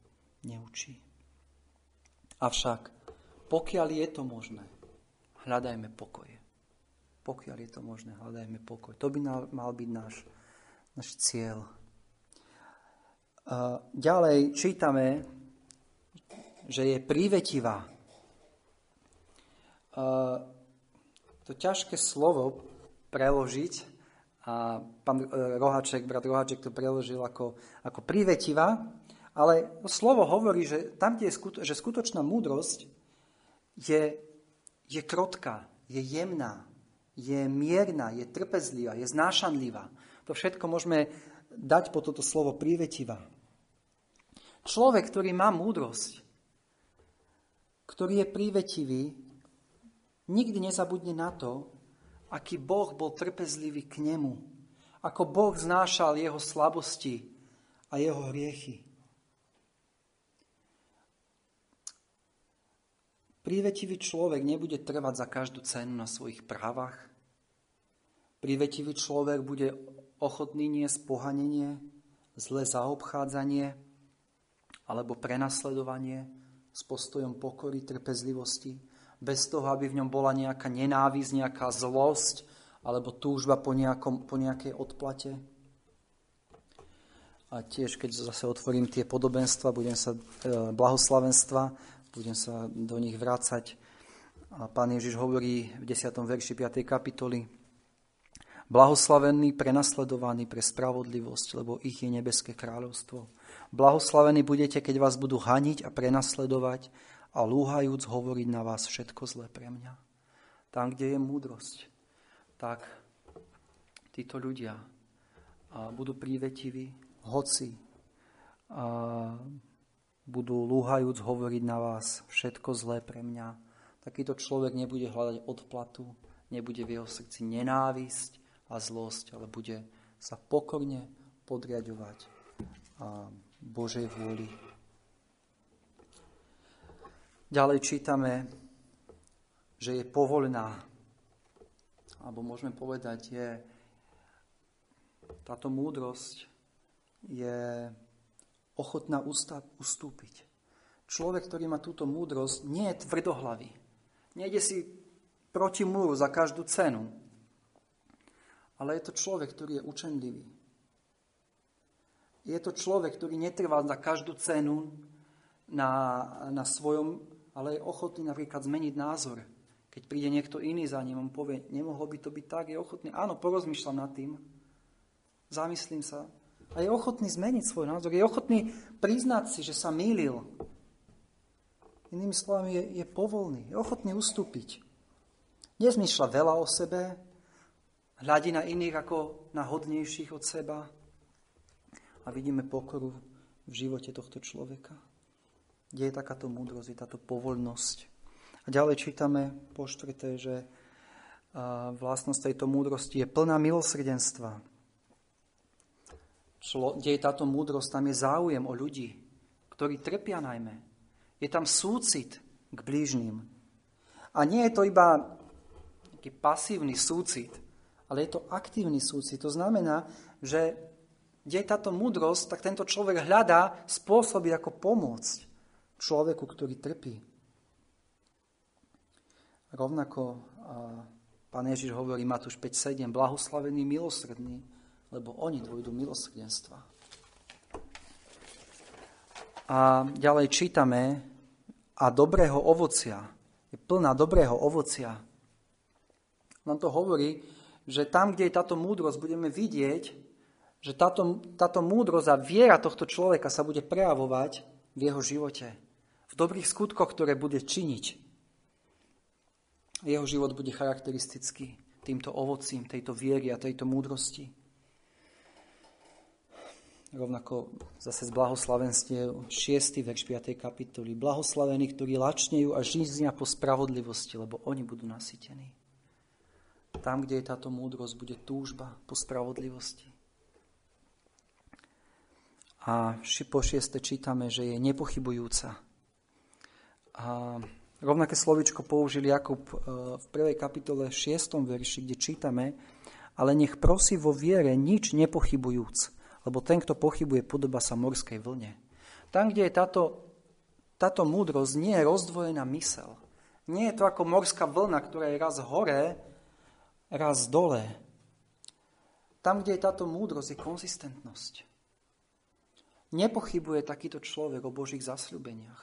neučí. 0.47 0.97
Avšak, 2.41 2.89
pokiaľ 3.53 3.89
je 3.93 4.07
to 4.09 4.23
možné, 4.25 4.65
hľadajme 5.45 5.93
pokoje. 5.93 6.40
Pokiaľ 7.31 7.63
je 7.63 7.71
to 7.71 7.79
možné, 7.79 8.19
hľadajme 8.19 8.59
pokoj. 8.67 8.99
To 8.99 9.07
by 9.07 9.23
mal 9.55 9.71
byť 9.71 9.91
náš, 9.95 10.27
náš 10.99 11.15
cieľ. 11.15 11.63
Ďalej 13.95 14.51
čítame, 14.59 15.23
že 16.67 16.91
je 16.91 16.99
prívetivá. 16.99 17.87
To 21.47 21.53
ťažké 21.55 21.95
slovo 21.95 22.67
preložiť, 23.15 23.75
a 24.51 24.83
pán 24.83 25.31
Rohaček, 25.31 26.11
brat 26.11 26.27
Rohaček 26.27 26.67
to 26.67 26.75
preložil 26.75 27.23
ako, 27.23 27.55
ako 27.87 28.01
prívetivá, 28.03 28.91
ale 29.39 29.71
slovo 29.87 30.27
hovorí, 30.27 30.67
že 30.67 30.99
tam, 30.99 31.15
kde 31.15 31.31
je 31.31 31.39
skuto, 31.39 31.59
že 31.63 31.79
skutočná 31.79 32.27
múdrosť 32.27 32.91
je, 33.79 34.19
je 34.91 35.03
krotká, 35.07 35.71
je 35.87 36.03
jemná, 36.03 36.67
je 37.17 37.41
mierna, 37.49 38.15
je 38.15 38.27
trpezlivá, 38.27 38.95
je 38.99 39.07
znášanlivá. 39.07 39.91
To 40.27 40.33
všetko 40.35 40.65
môžeme 40.71 41.11
dať 41.51 41.91
po 41.91 42.03
toto 42.03 42.23
slovo 42.23 42.55
prívetivá. 42.55 43.19
Človek, 44.63 45.09
ktorý 45.09 45.33
má 45.33 45.49
múdrosť, 45.51 46.23
ktorý 47.89 48.23
je 48.23 48.27
prívetivý, 48.29 49.03
nikdy 50.31 50.59
nezabudne 50.63 51.11
na 51.17 51.35
to, 51.35 51.67
aký 52.31 52.61
Boh 52.61 52.95
bol 52.95 53.11
trpezlivý 53.17 53.91
k 53.91 54.05
nemu, 54.07 54.39
ako 55.03 55.23
Boh 55.27 55.55
znášal 55.57 56.15
jeho 56.21 56.39
slabosti 56.39 57.27
a 57.91 57.99
jeho 57.99 58.31
hriechy. 58.31 58.90
Prívetivý 63.51 63.99
človek 63.99 64.47
nebude 64.47 64.79
trvať 64.79 65.15
za 65.19 65.27
každú 65.27 65.59
cenu 65.67 65.99
na 65.99 66.07
svojich 66.07 66.47
právach. 66.47 66.95
Prívetivý 68.39 68.95
človek 68.95 69.43
bude 69.43 69.75
ochotný 70.23 70.71
niesť 70.71 71.03
pohanenie, 71.03 71.83
zlé 72.39 72.63
zaobchádzanie 72.63 73.75
alebo 74.87 75.19
prenasledovanie 75.19 76.31
s 76.71 76.87
postojom 76.87 77.43
pokory, 77.43 77.83
trpezlivosti, 77.83 78.79
bez 79.19 79.51
toho, 79.51 79.67
aby 79.67 79.91
v 79.91 79.99
ňom 79.99 80.15
bola 80.15 80.31
nejaká 80.31 80.71
nenávisť, 80.71 81.43
nejaká 81.43 81.75
zlosť 81.75 82.47
alebo 82.87 83.11
túžba 83.11 83.59
po, 83.59 83.75
nejakom, 83.75 84.31
po 84.31 84.39
nejakej 84.39 84.79
odplate. 84.79 85.35
A 87.51 87.67
tiež, 87.67 87.99
keď 87.99 88.15
zase 88.15 88.47
otvorím 88.47 88.87
tie 88.87 89.03
podobenstva, 89.03 89.75
budem 89.75 89.99
sa, 89.99 90.15
e, 90.15 90.71
blahoslavenstva, 90.71 91.99
budem 92.11 92.35
sa 92.35 92.67
do 92.67 92.99
nich 92.99 93.15
vrácať. 93.15 93.79
A 94.51 94.67
pán 94.67 94.91
Ježiš 94.91 95.15
hovorí 95.15 95.71
v 95.79 95.85
10. 95.87 96.11
verši 96.27 96.59
5. 96.59 96.83
kapitoly 96.83 97.47
Blahoslavený, 98.71 99.59
prenasledovaný 99.59 100.47
pre 100.47 100.63
spravodlivosť, 100.63 101.59
lebo 101.59 101.83
ich 101.83 102.07
je 102.07 102.11
nebeské 102.11 102.55
kráľovstvo. 102.55 103.27
Blahoslavení 103.75 104.47
budete, 104.47 104.79
keď 104.79 105.03
vás 105.03 105.19
budú 105.19 105.43
haniť 105.43 105.83
a 105.83 105.91
prenasledovať 105.91 106.87
a 107.35 107.43
lúhajúc 107.43 108.07
hovoriť 108.07 108.47
na 108.47 108.63
vás 108.63 108.87
všetko 108.87 109.27
zlé 109.27 109.47
pre 109.51 109.75
mňa. 109.75 109.91
Tam, 110.71 110.95
kde 110.95 111.15
je 111.15 111.19
múdrosť, 111.19 111.91
tak 112.63 112.87
títo 114.15 114.39
ľudia 114.39 114.79
budú 115.91 116.15
prívetiví, 116.15 116.95
hoci 117.27 117.75
budú 120.31 120.63
lúhajúc 120.63 121.19
hovoriť 121.19 121.63
na 121.67 121.83
vás 121.83 122.23
všetko 122.31 122.71
zlé 122.79 123.03
pre 123.03 123.27
mňa. 123.27 123.59
Takýto 124.07 124.39
človek 124.39 124.79
nebude 124.79 125.11
hľadať 125.11 125.43
odplatu, 125.51 126.07
nebude 126.55 126.87
v 126.87 127.03
jeho 127.03 127.09
srdci 127.11 127.43
nenávisť 127.43 128.39
a 128.71 128.79
zlosť, 128.79 129.35
ale 129.35 129.51
bude 129.51 129.83
sa 130.23 130.39
pokorne 130.39 131.11
podriadovať 131.51 132.19
a 133.03 133.27
Božej 133.59 134.07
vôli. 134.07 134.47
Ďalej 137.51 137.79
čítame, 137.83 138.47
že 139.83 139.99
je 139.99 140.05
povolená, 140.07 140.79
alebo 142.23 142.47
môžeme 142.47 142.71
povedať, 142.71 143.35
je 143.35 143.49
táto 145.43 145.67
múdrosť 145.67 146.47
je 147.27 147.91
ochotná 148.81 149.21
ustúpiť. 149.77 150.49
Človek, 151.05 151.51
ktorý 151.51 151.69
má 151.69 151.77
túto 151.83 152.09
múdrosť, 152.09 152.65
nie 152.65 152.89
je 152.89 153.05
tvrdohlavý. 153.05 153.69
Nejde 154.39 154.61
si 154.63 154.87
proti 155.53 155.85
múru 155.85 156.17
za 156.17 156.33
každú 156.33 156.65
cenu, 156.65 157.11
ale 158.81 158.97
je 158.97 159.11
to 159.11 159.13
človek, 159.13 159.53
ktorý 159.53 159.73
je 159.83 159.87
učenlivý. 159.87 160.45
Je 162.49 162.57
to 162.57 162.73
človek, 162.73 163.21
ktorý 163.21 163.37
netrvá 163.37 163.85
za 163.85 164.01
každú 164.01 164.33
cenu 164.41 164.89
na, 165.69 166.25
na 166.49 166.65
svojom, 166.65 167.21
ale 167.53 167.77
je 167.77 167.85
ochotný 167.85 168.25
napríklad 168.25 168.65
zmeniť 168.65 168.95
názor. 168.97 169.45
Keď 169.91 170.03
príde 170.07 170.31
niekto 170.31 170.63
iný 170.63 170.87
za 170.87 171.03
ním, 171.03 171.19
on 171.19 171.35
povie, 171.35 171.67
nemohlo 171.69 172.07
by 172.07 172.19
to 172.23 172.31
byť 172.31 172.47
tak, 172.47 172.65
je 172.71 172.79
ochotný. 172.79 173.11
Áno, 173.11 173.37
porozmýšľam 173.37 173.97
nad 173.99 174.15
tým, 174.15 174.39
zamyslím 175.51 176.01
sa. 176.01 176.31
A 176.75 176.87
je 176.87 176.91
ochotný 176.91 177.27
zmeniť 177.27 177.67
svoj 177.67 177.91
názor. 177.91 178.15
Je 178.15 178.23
ochotný 178.23 178.71
priznať 179.03 179.45
si, 179.51 179.61
že 179.67 179.75
sa 179.75 179.91
mýlil. 179.91 180.47
Inými 182.11 182.35
slovami, 182.35 182.75
je, 182.75 182.83
je 183.03 183.07
povolný, 183.07 183.71
je 183.71 183.77
ochotný 183.79 184.15
ustúpiť. 184.15 184.83
Nezmýšľa 185.79 186.27
veľa 186.31 186.55
o 186.59 186.67
sebe, 186.67 187.15
hľadí 188.21 188.51
na 188.53 188.67
iných 188.67 188.95
ako 189.01 189.19
na 189.57 189.65
hodnejších 189.65 190.31
od 190.35 190.43
seba 190.45 190.87
a 192.27 192.29
vidíme 192.31 192.67
pokoru 192.67 193.15
v 193.65 193.73
živote 193.73 194.13
tohto 194.13 194.43
človeka. 194.43 194.93
Kde 195.91 196.11
je 196.11 196.15
takáto 196.15 196.47
múdrosť, 196.47 196.89
je 196.91 196.99
táto 196.99 197.19
povoľnosť. 197.19 197.99
A 198.67 198.69
ďalej 198.71 199.01
čítame 199.01 199.51
po 199.75 199.91
štvrté, 199.91 200.39
že 200.39 200.55
vlastnosť 201.99 202.51
tejto 202.51 202.71
múdrosti 202.71 203.23
je 203.23 203.27
plná 203.27 203.59
milosrdenstva. 203.59 204.63
Kde 206.61 207.11
je 207.17 207.25
táto 207.25 207.49
múdrosť, 207.49 207.89
tam 207.89 208.05
je 208.07 208.21
záujem 208.21 208.61
o 208.61 208.77
ľudí, 208.77 209.17
ktorí 209.73 210.05
trpia 210.05 210.45
najmä. 210.45 210.77
Je 211.41 211.49
tam 211.49 211.65
súcit 211.65 212.37
k 212.69 212.79
blížnym. 212.85 213.41
A 214.37 214.45
nie 214.45 214.69
je 214.69 214.73
to 214.77 214.85
iba 214.85 215.41
taký 216.13 216.29
pasívny 216.29 216.93
súcit, 216.93 217.51
ale 218.13 218.29
je 218.29 218.37
to 218.37 218.45
aktívny 218.53 219.01
súcit. 219.01 219.41
To 219.41 219.49
znamená, 219.49 220.05
že 220.45 220.77
kde 221.49 221.57
je 221.65 221.71
táto 221.73 221.89
múdrosť, 221.89 222.53
tak 222.53 222.61
tento 222.61 222.85
človek 222.85 223.25
hľadá 223.25 223.81
spôsoby, 223.89 224.53
ako 224.53 224.77
pomôcť 224.77 225.49
človeku, 225.97 226.45
ktorý 226.45 226.77
trpí. 226.77 227.17
Rovnako 229.73 230.45
pán 231.49 231.67
Ježiš 231.73 231.97
hovorí 231.97 232.29
Matúš 232.29 232.61
5.7, 232.61 233.09
blahoslavený 233.09 233.83
milosrdný, 233.89 234.61
lebo 235.11 235.35
oni 235.43 235.63
dôjdu 235.63 235.91
milosrdenstva. 235.91 236.79
A 239.71 240.03
ďalej 240.19 240.47
čítame, 240.51 241.23
a 242.01 242.09
dobrého 242.09 242.57
ovocia, 242.57 243.21
je 243.71 243.79
plná 243.79 244.17
dobrého 244.17 244.57
ovocia, 244.57 245.21
nám 246.65 246.79
to 246.81 246.89
hovorí, 246.91 247.43
že 247.87 248.07
tam, 248.07 248.33
kde 248.33 248.49
je 248.49 248.57
táto 248.57 248.77
múdrosť, 248.79 249.19
budeme 249.19 249.49
vidieť, 249.49 250.03
že 250.81 250.93
táto, 250.97 251.43
táto 251.57 251.81
múdrosť 251.85 252.29
a 252.31 252.41
viera 252.41 252.77
tohto 252.81 253.05
človeka 253.05 253.53
sa 253.53 253.67
bude 253.67 253.85
prejavovať 253.85 254.65
v 254.97 255.01
jeho 255.11 255.21
živote. 255.21 255.77
V 256.31 256.35
dobrých 256.39 256.65
skutkoch, 256.69 257.11
ktoré 257.13 257.35
bude 257.37 257.61
činiť. 257.61 258.05
Jeho 260.07 260.25
život 260.25 260.57
bude 260.57 260.73
charakteristický 260.73 261.77
týmto 262.01 262.33
ovocím, 262.33 262.89
tejto 262.89 263.13
viery 263.13 263.53
a 263.53 263.61
tejto 263.61 263.85
múdrosti. 263.85 264.49
Rovnako 267.11 267.75
zase 267.99 268.23
z 268.27 268.31
blahoslavenstiev 268.31 269.51
6. 269.51 269.99
verš 270.07 270.23
5. 270.31 270.55
kapitoly. 270.55 271.19
Blahoslavení, 271.19 271.91
ktorí 271.91 272.15
lačnejú 272.15 272.79
a 272.79 272.87
žíznia 272.87 273.35
po 273.35 273.43
spravodlivosti, 273.43 274.39
lebo 274.39 274.63
oni 274.63 274.87
budú 274.87 275.11
nasytení. 275.11 275.75
Tam, 277.03 277.27
kde 277.27 277.43
je 277.43 277.51
táto 277.51 277.67
múdrosť, 277.67 278.15
bude 278.15 278.39
túžba 278.47 278.95
po 279.11 279.19
spravodlivosti. 279.19 280.07
A 282.87 283.19
po 283.51 283.59
šieste 283.59 283.99
čítame, 283.99 284.47
že 284.47 284.71
je 284.71 284.79
nepochybujúca. 284.79 285.83
A 287.19 287.59
rovnaké 287.99 288.39
slovičko 288.39 288.87
použil 288.87 289.27
Jakub 289.27 289.67
e, 289.67 289.75
v 290.15 290.27
prvej 290.31 290.55
kapitole 290.55 291.11
6. 291.11 291.59
verši, 291.59 292.07
kde 292.07 292.15
čítame, 292.15 292.65
ale 293.35 293.59
nech 293.59 293.83
prosí 293.83 294.15
vo 294.15 294.31
viere 294.31 294.79
nič 294.79 295.11
nepochybujúc, 295.11 296.20
lebo 296.47 296.65
ten, 296.65 296.81
kto 296.81 296.97
pochybuje, 296.97 297.45
podoba 297.45 297.81
sa 297.83 297.99
morskej 297.99 298.41
vlne. 298.41 298.73
Tam, 299.29 299.53
kde 299.53 299.69
je 299.69 299.73
táto, 299.73 300.03
táto 300.97 301.29
múdrosť, 301.29 301.77
nie 301.77 301.95
je 301.95 302.07
rozdvojená 302.07 302.65
mysel. 302.75 303.15
Nie 303.71 303.93
je 303.93 304.03
to 304.03 304.05
ako 304.09 304.27
morská 304.27 304.67
vlna, 304.67 304.99
ktorá 304.99 305.31
je 305.31 305.39
raz 305.39 305.57
hore 305.63 306.31
raz 307.11 307.51
dole. 307.51 307.83
Tam, 309.43 309.61
kde 309.61 309.75
je 309.77 309.85
táto 309.85 310.07
múdrosť, 310.07 310.55
je 310.55 310.63
konzistentnosť. 310.63 311.55
Nepochybuje 313.11 313.83
takýto 313.83 314.23
človek 314.23 314.63
o 314.63 314.71
Božích 314.71 315.03
zasľubeniach, 315.03 315.83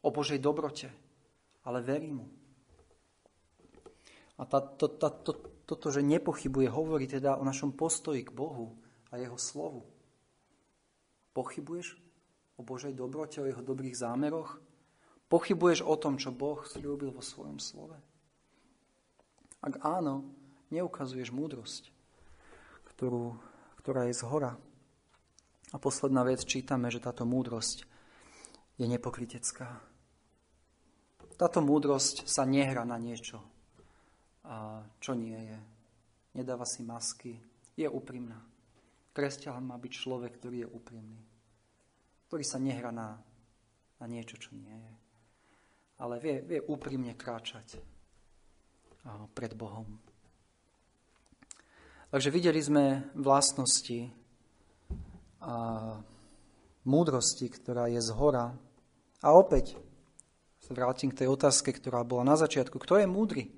o 0.00 0.08
Božej 0.08 0.40
dobrote, 0.40 0.88
ale 1.68 1.84
verí 1.84 2.16
mu. 2.16 2.24
A 4.40 4.48
tá, 4.48 4.62
to, 4.62 4.88
tá, 4.88 5.12
to, 5.12 5.36
toto, 5.68 5.92
že 5.92 6.00
nepochybuje, 6.00 6.72
hovorí 6.72 7.04
teda 7.04 7.36
o 7.36 7.44
našom 7.44 7.76
postoji 7.76 8.24
k 8.24 8.32
Bohu 8.32 8.72
a 9.08 9.16
jeho 9.16 9.36
slovu. 9.40 9.86
Pochybuješ 11.32 11.96
o 12.58 12.66
Božej 12.66 12.92
dobrote, 12.92 13.38
o 13.40 13.48
jeho 13.48 13.62
dobrých 13.62 13.94
zámeroch? 13.94 14.58
Pochybuješ 15.28 15.84
o 15.84 15.94
tom, 16.00 16.16
čo 16.16 16.32
Boh 16.32 16.64
slúbil 16.64 17.12
vo 17.12 17.20
svojom 17.20 17.60
slove? 17.60 17.96
Ak 19.60 19.78
áno, 19.84 20.24
neukazuješ 20.72 21.34
múdrosť, 21.34 21.90
ktorú, 22.94 23.36
ktorá 23.82 24.08
je 24.08 24.14
z 24.16 24.22
hora. 24.24 24.56
A 25.68 25.76
posledná 25.76 26.24
vec, 26.24 26.48
čítame, 26.48 26.88
že 26.88 27.02
táto 27.02 27.28
múdrosť 27.28 27.84
je 28.80 28.86
nepokritecká. 28.88 29.84
Táto 31.36 31.60
múdrosť 31.60 32.24
sa 32.24 32.48
nehra 32.48 32.88
na 32.88 32.96
niečo, 32.96 33.44
čo 34.98 35.12
nie 35.12 35.38
je. 35.38 35.58
Nedáva 36.40 36.64
si 36.64 36.82
masky, 36.82 37.36
je 37.76 37.86
úprimná. 37.86 38.40
Kresťan 39.18 39.66
má 39.66 39.74
byť 39.74 39.92
človek, 39.98 40.38
ktorý 40.38 40.62
je 40.62 40.68
úprimný. 40.70 41.18
Ktorý 42.30 42.44
sa 42.46 42.62
nehra 42.62 42.94
na, 42.94 43.18
na 43.98 44.06
niečo, 44.06 44.38
čo 44.38 44.54
nie 44.54 44.70
je. 44.70 44.94
Ale 45.98 46.22
vie, 46.22 46.38
vie 46.46 46.62
úprimne 46.62 47.18
kráčať 47.18 47.82
pred 49.34 49.58
Bohom. 49.58 49.98
Takže 52.14 52.30
videli 52.30 52.62
sme 52.62 53.10
vlastnosti 53.18 54.06
a 55.42 55.54
múdrosti, 56.86 57.50
ktorá 57.50 57.90
je 57.90 57.98
z 57.98 58.14
hora. 58.14 58.54
A 59.18 59.28
opäť 59.34 59.74
sa 60.62 60.78
vrátim 60.78 61.10
k 61.10 61.26
tej 61.26 61.34
otázke, 61.34 61.74
ktorá 61.74 62.06
bola 62.06 62.22
na 62.22 62.36
začiatku. 62.38 62.78
Kto 62.78 63.02
je 63.02 63.10
múdry 63.10 63.50